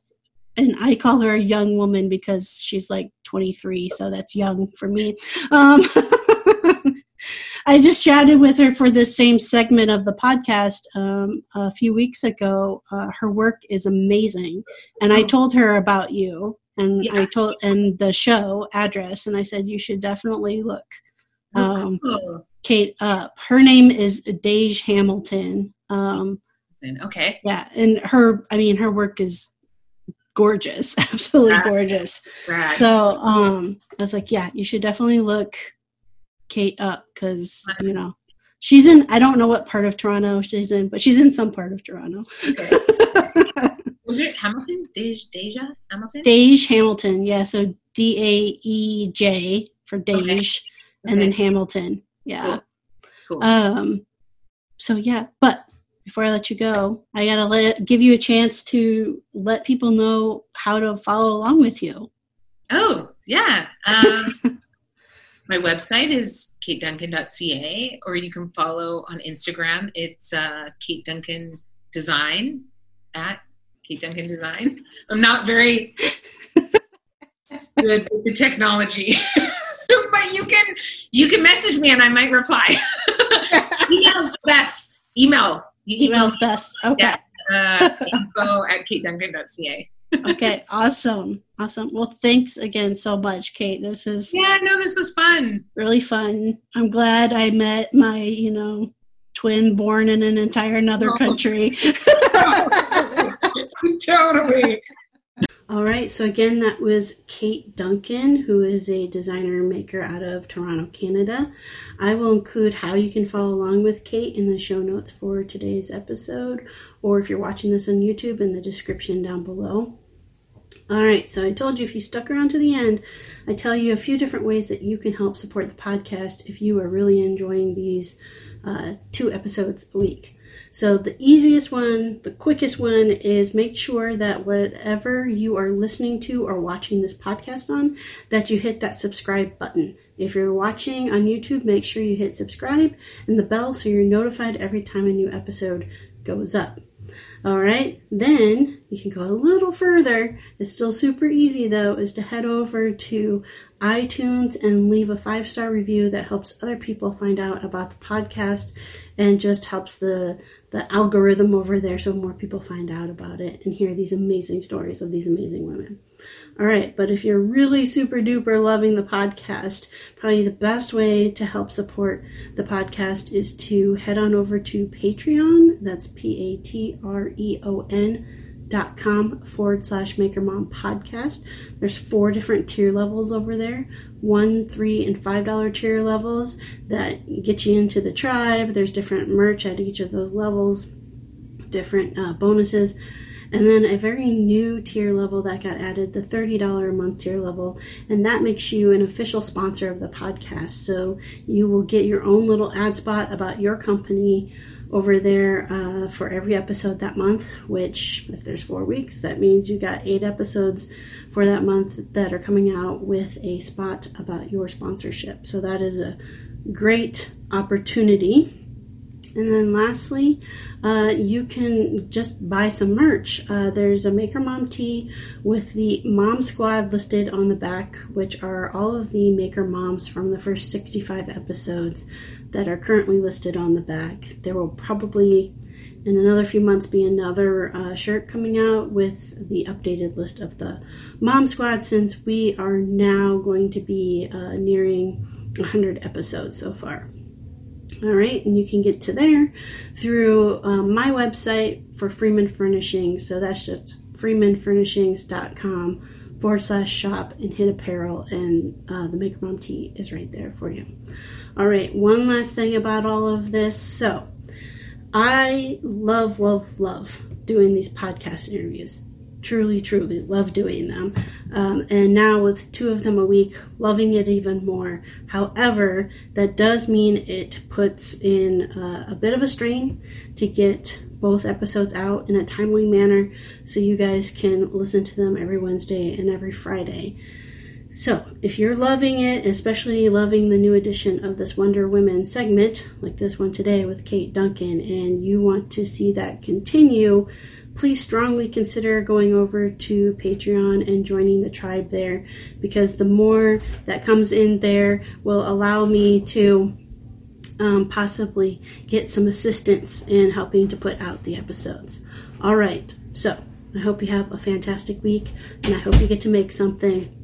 and 0.56 0.74
I 0.80 0.94
call 0.94 1.20
her 1.20 1.34
a 1.34 1.40
young 1.40 1.76
woman 1.76 2.08
because 2.08 2.58
she's 2.62 2.90
like 2.90 3.10
23, 3.24 3.88
so 3.90 4.10
that's 4.10 4.34
young 4.34 4.68
for 4.76 4.88
me. 4.88 5.16
Um, 5.50 5.84
I 7.66 7.80
just 7.80 8.02
chatted 8.02 8.40
with 8.40 8.58
her 8.58 8.72
for 8.72 8.90
this 8.90 9.16
same 9.16 9.38
segment 9.38 9.90
of 9.90 10.04
the 10.04 10.14
podcast 10.14 10.82
um, 10.94 11.42
a 11.54 11.70
few 11.70 11.94
weeks 11.94 12.24
ago. 12.24 12.82
Uh, 12.90 13.08
her 13.18 13.30
work 13.30 13.60
is 13.68 13.86
amazing, 13.86 14.62
and 15.00 15.12
I 15.12 15.22
oh. 15.22 15.26
told 15.26 15.54
her 15.54 15.76
about 15.76 16.12
you, 16.12 16.58
and 16.76 17.04
yeah. 17.04 17.22
I 17.22 17.24
told 17.26 17.56
and 17.62 17.98
the 17.98 18.12
show 18.12 18.68
address, 18.72 19.26
and 19.26 19.36
I 19.36 19.42
said 19.42 19.68
you 19.68 19.78
should 19.78 20.00
definitely 20.00 20.62
look 20.62 20.84
oh, 21.54 21.76
um, 21.76 21.98
cool. 21.98 22.46
Kate 22.62 22.96
up. 23.00 23.34
Her 23.48 23.62
name 23.62 23.90
is 23.90 24.22
Daej 24.22 24.82
Hamilton. 24.82 25.74
Um, 25.88 26.40
okay. 27.04 27.40
Yeah, 27.44 27.68
and 27.74 27.98
her, 28.00 28.44
I 28.50 28.56
mean, 28.56 28.76
her 28.76 28.90
work 28.90 29.20
is 29.20 29.46
gorgeous, 30.34 30.96
absolutely 31.12 31.58
gorgeous. 31.62 32.22
So 32.76 33.16
um, 33.16 33.78
I 33.98 34.02
was 34.02 34.12
like, 34.12 34.30
yeah, 34.30 34.50
you 34.54 34.64
should 34.64 34.82
definitely 34.82 35.20
look 35.20 35.56
Kate 36.50 36.78
up 36.80 37.06
because 37.14 37.64
you 37.80 37.94
know 37.94 38.14
she's 38.58 38.86
in. 38.86 39.06
I 39.08 39.18
don't 39.18 39.38
know 39.38 39.46
what 39.46 39.66
part 39.66 39.86
of 39.86 39.96
Toronto 39.96 40.42
she's 40.42 40.72
in, 40.72 40.88
but 40.88 41.00
she's 41.00 41.18
in 41.18 41.32
some 41.32 41.50
part 41.50 41.72
of 41.72 41.82
Toronto. 41.82 42.24
Okay. 42.48 42.76
Was 44.04 44.18
it 44.18 44.36
Hamilton? 44.36 44.88
Dej, 44.96 45.30
Deja 45.30 45.68
Hamilton? 45.90 46.22
Daej 46.22 46.66
Hamilton, 46.66 47.26
yeah. 47.26 47.44
So 47.44 47.74
D 47.94 48.18
A 48.18 48.58
E 48.68 49.12
J 49.12 49.68
for 49.86 49.98
Daej, 49.98 50.22
okay. 50.22 50.34
Okay. 50.34 50.52
and 51.06 51.20
then 51.20 51.32
Hamilton, 51.32 52.02
yeah. 52.24 52.58
Cool. 53.28 53.40
Cool. 53.40 53.44
Um. 53.44 54.06
So 54.78 54.96
yeah, 54.96 55.26
but 55.40 55.64
before 56.04 56.24
I 56.24 56.30
let 56.30 56.50
you 56.50 56.56
go, 56.56 57.04
I 57.14 57.24
gotta 57.26 57.44
let 57.44 57.84
give 57.84 58.02
you 58.02 58.14
a 58.14 58.18
chance 58.18 58.64
to 58.64 59.22
let 59.32 59.64
people 59.64 59.92
know 59.92 60.44
how 60.54 60.80
to 60.80 60.96
follow 60.96 61.36
along 61.36 61.60
with 61.60 61.82
you. 61.82 62.10
Oh 62.70 63.10
yeah. 63.26 63.68
Um, 63.86 64.60
my 65.50 65.56
website 65.56 66.10
is 66.10 66.56
kateduncan.ca, 66.64 68.00
or 68.06 68.14
you 68.14 68.30
can 68.30 68.50
follow 68.50 69.04
on 69.08 69.18
Instagram. 69.28 69.90
It's 69.96 70.32
uh, 70.32 70.70
Kate 70.78 71.04
Duncan 71.04 71.60
Design 71.92 72.62
at 73.14 73.40
Kate 73.86 74.00
Duncan 74.00 74.28
Design. 74.28 74.80
I'm 75.10 75.20
not 75.20 75.46
very 75.46 75.96
good 77.76 78.08
with 78.12 78.24
the 78.24 78.32
technology, 78.32 79.14
but 79.36 80.32
you 80.32 80.44
can 80.44 80.64
you 81.10 81.28
can 81.28 81.42
message 81.42 81.80
me 81.80 81.90
and 81.90 82.00
I 82.00 82.08
might 82.08 82.30
reply. 82.30 82.76
Email's 83.90 84.36
best. 84.44 85.06
Email. 85.18 85.64
Email's 85.90 86.36
best. 86.38 86.72
Okay. 86.84 87.12
Yeah. 87.50 87.98
Uh, 88.00 88.06
info 88.12 88.62
at 88.70 88.86
kateduncan.ca 88.88 89.90
okay, 90.14 90.64
awesome. 90.70 91.42
Awesome. 91.58 91.90
Well, 91.92 92.14
thanks 92.22 92.56
again 92.56 92.94
so 92.94 93.16
much, 93.16 93.54
Kate. 93.54 93.82
This 93.82 94.06
is 94.06 94.32
Yeah, 94.32 94.58
no, 94.62 94.78
this 94.78 94.96
is 94.96 95.12
fun. 95.12 95.64
Really 95.74 96.00
fun. 96.00 96.58
I'm 96.74 96.90
glad 96.90 97.32
I 97.32 97.50
met 97.50 97.92
my, 97.92 98.18
you 98.18 98.50
know, 98.50 98.94
twin 99.34 99.76
born 99.76 100.08
in 100.08 100.22
an 100.22 100.38
entire 100.38 100.76
another 100.76 101.10
oh. 101.10 101.16
country. 101.16 101.70
totally. 104.04 104.80
All 105.70 105.84
right, 105.84 106.10
so 106.10 106.24
again, 106.24 106.58
that 106.60 106.80
was 106.80 107.20
Kate 107.28 107.76
Duncan, 107.76 108.34
who 108.34 108.64
is 108.64 108.90
a 108.90 109.06
designer 109.06 109.62
maker 109.62 110.02
out 110.02 110.24
of 110.24 110.48
Toronto, 110.48 110.86
Canada. 110.86 111.52
I 112.00 112.16
will 112.16 112.32
include 112.32 112.74
how 112.74 112.94
you 112.94 113.12
can 113.12 113.24
follow 113.24 113.54
along 113.54 113.84
with 113.84 114.02
Kate 114.02 114.34
in 114.34 114.50
the 114.50 114.58
show 114.58 114.80
notes 114.80 115.12
for 115.12 115.44
today's 115.44 115.88
episode, 115.88 116.66
or 117.02 117.20
if 117.20 117.30
you're 117.30 117.38
watching 117.38 117.70
this 117.70 117.88
on 117.88 118.00
YouTube, 118.00 118.40
in 118.40 118.52
the 118.52 118.60
description 118.60 119.22
down 119.22 119.44
below. 119.44 119.99
All 120.90 121.04
right, 121.04 121.30
so 121.30 121.46
I 121.46 121.52
told 121.52 121.78
you 121.78 121.84
if 121.84 121.94
you 121.94 122.00
stuck 122.00 122.32
around 122.32 122.50
to 122.50 122.58
the 122.58 122.74
end, 122.74 123.00
I 123.46 123.54
tell 123.54 123.76
you 123.76 123.92
a 123.92 123.96
few 123.96 124.18
different 124.18 124.44
ways 124.44 124.70
that 124.70 124.82
you 124.82 124.98
can 124.98 125.12
help 125.12 125.36
support 125.36 125.68
the 125.68 125.80
podcast 125.80 126.46
if 126.46 126.60
you 126.60 126.80
are 126.80 126.88
really 126.88 127.24
enjoying 127.24 127.76
these 127.76 128.16
uh, 128.64 128.94
two 129.12 129.30
episodes 129.30 129.86
a 129.94 129.98
week. 129.98 130.36
So 130.72 130.98
the 130.98 131.14
easiest 131.20 131.70
one, 131.70 132.20
the 132.24 132.32
quickest 132.32 132.80
one 132.80 133.08
is 133.08 133.54
make 133.54 133.76
sure 133.76 134.16
that 134.16 134.44
whatever 134.44 135.28
you 135.28 135.56
are 135.56 135.70
listening 135.70 136.18
to 136.22 136.44
or 136.44 136.60
watching 136.60 137.02
this 137.02 137.16
podcast 137.16 137.70
on, 137.70 137.96
that 138.30 138.50
you 138.50 138.58
hit 138.58 138.80
that 138.80 138.98
subscribe 138.98 139.60
button. 139.60 139.96
If 140.18 140.34
you're 140.34 140.52
watching 140.52 141.12
on 141.12 141.26
YouTube, 141.26 141.64
make 141.64 141.84
sure 141.84 142.02
you 142.02 142.16
hit 142.16 142.36
subscribe 142.36 142.96
and 143.28 143.38
the 143.38 143.44
bell 143.44 143.74
so 143.74 143.88
you're 143.88 144.02
notified 144.02 144.56
every 144.56 144.82
time 144.82 145.06
a 145.06 145.10
new 145.10 145.30
episode 145.30 145.88
goes 146.24 146.52
up. 146.52 146.80
All 147.42 147.58
right, 147.58 148.02
then 148.10 148.82
you 148.90 149.00
can 149.00 149.10
go 149.10 149.22
a 149.22 149.32
little 149.32 149.72
further. 149.72 150.38
It's 150.58 150.72
still 150.72 150.92
super 150.92 151.24
easy 151.24 151.68
though, 151.68 151.94
is 151.94 152.12
to 152.14 152.22
head 152.22 152.44
over 152.44 152.90
to 152.90 153.42
iTunes 153.80 154.62
and 154.62 154.90
leave 154.90 155.08
a 155.08 155.16
five 155.16 155.48
star 155.48 155.70
review 155.70 156.10
that 156.10 156.28
helps 156.28 156.62
other 156.62 156.76
people 156.76 157.12
find 157.12 157.40
out 157.40 157.64
about 157.64 157.90
the 157.90 158.04
podcast 158.04 158.72
and 159.16 159.40
just 159.40 159.64
helps 159.64 159.98
the 159.98 160.38
the 160.70 160.92
algorithm 160.92 161.54
over 161.54 161.80
there 161.80 161.98
so 161.98 162.12
more 162.12 162.32
people 162.32 162.60
find 162.60 162.90
out 162.90 163.10
about 163.10 163.40
it 163.40 163.60
and 163.64 163.74
hear 163.74 163.94
these 163.94 164.12
amazing 164.12 164.62
stories 164.62 165.02
of 165.02 165.10
these 165.10 165.26
amazing 165.26 165.66
women. 165.66 165.98
All 166.58 166.66
right, 166.66 166.96
but 166.96 167.10
if 167.10 167.24
you're 167.24 167.40
really 167.40 167.86
super 167.86 168.18
duper 168.18 168.62
loving 168.62 168.94
the 168.94 169.02
podcast, 169.02 169.88
probably 170.16 170.44
the 170.44 170.50
best 170.50 170.92
way 170.92 171.30
to 171.30 171.44
help 171.44 171.72
support 171.72 172.24
the 172.54 172.62
podcast 172.62 173.32
is 173.32 173.56
to 173.56 173.94
head 173.94 174.18
on 174.18 174.34
over 174.34 174.58
to 174.58 174.86
Patreon. 174.86 175.78
That's 175.80 176.06
P 176.06 176.54
A 176.54 176.62
T 176.64 176.98
R 177.02 177.32
E 177.36 177.58
O 177.62 177.86
N 177.90 178.49
dot 178.70 178.96
com 178.96 179.42
forward 179.42 179.84
slash 179.84 180.16
maker 180.16 180.40
mom 180.40 180.66
podcast. 180.66 181.44
There's 181.78 181.98
four 181.98 182.30
different 182.30 182.66
tier 182.68 182.92
levels 182.92 183.30
over 183.30 183.58
there. 183.58 183.86
One 184.22 184.66
three 184.66 185.04
and 185.04 185.22
five 185.22 185.44
dollar 185.44 185.68
tier 185.68 186.02
levels 186.02 186.56
that 186.88 187.42
get 187.42 187.66
you 187.66 187.78
into 187.78 188.00
the 188.00 188.12
tribe. 188.12 188.72
There's 188.72 188.92
different 188.92 189.28
merch 189.28 189.66
at 189.66 189.78
each 189.78 190.00
of 190.00 190.12
those 190.12 190.32
levels 190.32 190.88
different 191.70 192.18
uh, 192.18 192.32
bonuses. 192.34 192.94
And 193.52 193.66
then 193.66 193.84
a 193.84 193.96
very 193.96 194.26
new 194.30 194.80
tier 194.80 195.12
level 195.12 195.42
that 195.42 195.62
got 195.64 195.80
added, 195.80 196.12
the 196.12 196.22
$30 196.22 196.88
a 196.88 196.92
month 196.92 197.18
tier 197.18 197.40
level, 197.40 197.80
and 198.08 198.24
that 198.24 198.42
makes 198.42 198.70
you 198.70 198.92
an 198.92 199.02
official 199.02 199.42
sponsor 199.42 199.90
of 199.90 199.98
the 199.98 200.08
podcast. 200.08 200.70
So 200.70 201.18
you 201.48 201.68
will 201.68 201.82
get 201.82 202.04
your 202.04 202.22
own 202.22 202.46
little 202.46 202.72
ad 202.74 202.94
spot 202.94 203.32
about 203.32 203.60
your 203.60 203.76
company 203.76 204.54
over 204.92 205.20
there 205.20 205.66
uh, 205.70 206.08
for 206.08 206.28
every 206.28 206.54
episode 206.54 206.98
that 206.98 207.16
month, 207.16 207.46
which, 207.68 208.28
if 208.28 208.44
there's 208.44 208.62
four 208.62 208.84
weeks, 208.84 209.20
that 209.22 209.38
means 209.38 209.70
you 209.70 209.78
got 209.78 210.06
eight 210.06 210.22
episodes 210.22 210.88
for 211.32 211.46
that 211.46 211.62
month 211.62 212.12
that 212.12 212.32
are 212.32 212.38
coming 212.38 212.74
out 212.74 213.00
with 213.00 213.38
a 213.42 213.60
spot 213.60 214.08
about 214.18 214.50
your 214.50 214.68
sponsorship. 214.68 215.46
So 215.46 215.60
that 215.60 215.80
is 215.80 216.00
a 216.00 216.18
great 216.72 217.32
opportunity 217.52 218.60
and 219.34 219.52
then 219.52 219.72
lastly, 219.72 220.40
uh, 220.82 221.12
you 221.16 221.44
can 221.44 222.10
just 222.10 222.48
buy 222.48 222.68
some 222.68 222.94
merch. 222.94 223.44
Uh, 223.48 223.70
there's 223.70 224.04
a 224.04 224.10
Maker 224.10 224.40
Mom 224.40 224.68
tee 224.68 225.12
with 225.44 225.72
the 225.72 226.02
Mom 226.04 226.42
Squad 226.42 226.92
listed 226.92 227.28
on 227.28 227.48
the 227.48 227.56
back, 227.56 227.96
which 228.12 228.42
are 228.42 228.70
all 228.70 228.94
of 228.94 229.12
the 229.12 229.30
Maker 229.30 229.64
Moms 229.64 230.08
from 230.08 230.32
the 230.32 230.38
first 230.38 230.72
65 230.72 231.28
episodes 231.28 232.04
that 232.50 232.68
are 232.68 232.76
currently 232.76 233.18
listed 233.18 233.56
on 233.56 233.74
the 233.74 233.80
back. 233.80 234.36
There 234.42 234.54
will 234.54 234.68
probably 234.68 235.54
in 236.04 236.18
another 236.18 236.44
few 236.44 236.60
months 236.60 236.86
be 236.86 237.04
another 237.04 237.74
uh, 237.76 237.94
shirt 237.94 238.26
coming 238.26 238.58
out 238.58 238.90
with 238.90 239.48
the 239.50 239.66
updated 239.68 240.16
list 240.16 240.40
of 240.40 240.58
the 240.58 240.80
Mom 241.20 241.46
Squad 241.46 241.84
since 241.84 242.24
we 242.24 242.56
are 242.56 242.78
now 242.78 243.38
going 243.38 243.70
to 243.70 243.80
be 243.80 244.28
uh, 244.32 244.54
nearing 244.54 245.52
100 245.56 246.04
episodes 246.04 246.58
so 246.58 246.72
far. 246.72 247.10
All 248.02 248.14
right, 248.14 248.42
and 248.46 248.56
you 248.56 248.66
can 248.66 248.80
get 248.80 249.02
to 249.02 249.12
there 249.12 249.52
through 249.96 250.62
um, 250.62 250.94
my 250.94 251.10
website 251.10 251.98
for 251.98 252.08
Freeman 252.08 252.48
Furnishings. 252.48 253.28
So 253.28 253.38
that's 253.40 253.66
just 253.66 253.96
freemanfurnishings.com 254.12 256.38
forward 256.40 256.62
slash 256.62 256.90
shop 256.90 257.34
and 257.38 257.52
hit 257.52 257.68
apparel, 257.68 258.22
and 258.30 258.82
uh, 258.88 259.06
the 259.08 259.18
Maker 259.18 259.36
Mom 259.42 259.58
tee 259.58 259.92
is 259.96 260.12
right 260.12 260.32
there 260.32 260.54
for 260.58 260.70
you. 260.70 260.86
All 261.56 261.68
right, 261.68 261.94
one 261.94 262.26
last 262.26 262.54
thing 262.54 262.74
about 262.76 263.06
all 263.06 263.26
of 263.26 263.52
this. 263.52 263.80
So 263.80 264.28
I 265.12 265.78
love, 265.82 266.40
love, 266.40 266.78
love 266.78 267.22
doing 267.44 267.74
these 267.74 267.88
podcast 267.88 268.48
interviews 268.48 269.02
truly, 269.42 269.80
truly 269.80 270.20
love 270.20 270.52
doing 270.52 270.88
them. 270.88 271.14
Um, 271.52 271.86
and 271.90 272.14
now 272.14 272.42
with 272.42 272.70
two 272.72 272.90
of 272.90 273.02
them 273.02 273.18
a 273.18 273.26
week, 273.26 273.56
loving 273.78 274.14
it 274.14 274.28
even 274.28 274.64
more. 274.64 275.02
However, 275.28 276.10
that 276.34 276.56
does 276.56 276.88
mean 276.88 277.28
it 277.28 277.60
puts 277.68 278.14
in 278.14 278.72
uh, 278.72 279.06
a 279.08 279.14
bit 279.14 279.34
of 279.34 279.42
a 279.42 279.48
strain 279.48 280.02
to 280.36 280.46
get 280.46 281.02
both 281.12 281.44
episodes 281.44 281.94
out 281.94 282.28
in 282.28 282.36
a 282.36 282.44
timely 282.44 282.86
manner 282.86 283.30
so 283.64 283.80
you 283.80 283.96
guys 283.96 284.30
can 284.30 284.72
listen 284.72 285.04
to 285.04 285.16
them 285.16 285.36
every 285.36 285.58
Wednesday 285.58 286.16
and 286.18 286.28
every 286.30 286.52
Friday. 286.52 287.16
So, 287.92 288.24
if 288.40 288.56
you're 288.58 288.76
loving 288.76 289.18
it, 289.18 289.44
especially 289.44 290.08
loving 290.08 290.48
the 290.48 290.58
new 290.58 290.74
edition 290.74 291.24
of 291.24 291.36
this 291.36 291.56
Wonder 291.56 291.88
Women 291.88 292.24
segment, 292.24 292.88
like 293.00 293.16
this 293.16 293.36
one 293.36 293.50
today 293.50 293.84
with 293.84 294.04
Kate 294.04 294.32
Duncan, 294.32 294.80
and 294.80 295.24
you 295.24 295.42
want 295.42 295.72
to 295.72 295.84
see 295.84 296.12
that 296.12 296.40
continue, 296.40 297.28
please 297.74 298.02
strongly 298.02 298.48
consider 298.48 299.00
going 299.00 299.34
over 299.34 299.70
to 299.70 300.12
Patreon 300.14 300.86
and 300.86 301.04
joining 301.04 301.42
the 301.42 301.50
tribe 301.50 301.90
there 301.90 302.26
because 302.60 302.96
the 302.96 303.04
more 303.04 303.60
that 303.86 304.04
comes 304.04 304.32
in 304.32 304.60
there 304.60 305.04
will 305.24 305.48
allow 305.48 305.84
me 305.84 306.20
to 306.26 306.76
um, 307.58 307.88
possibly 307.88 308.60
get 308.86 309.10
some 309.10 309.26
assistance 309.26 310.02
in 310.06 310.30
helping 310.30 310.68
to 310.68 310.76
put 310.76 311.00
out 311.00 311.24
the 311.24 311.36
episodes. 311.36 312.00
All 312.40 312.56
right, 312.56 312.94
so 313.12 313.42
I 313.74 313.80
hope 313.80 314.00
you 314.02 314.08
have 314.08 314.30
a 314.32 314.38
fantastic 314.38 315.02
week 315.02 315.32
and 315.64 315.74
I 315.74 315.78
hope 315.78 316.00
you 316.00 316.06
get 316.06 316.20
to 316.22 316.28
make 316.28 316.52
something, 316.52 317.08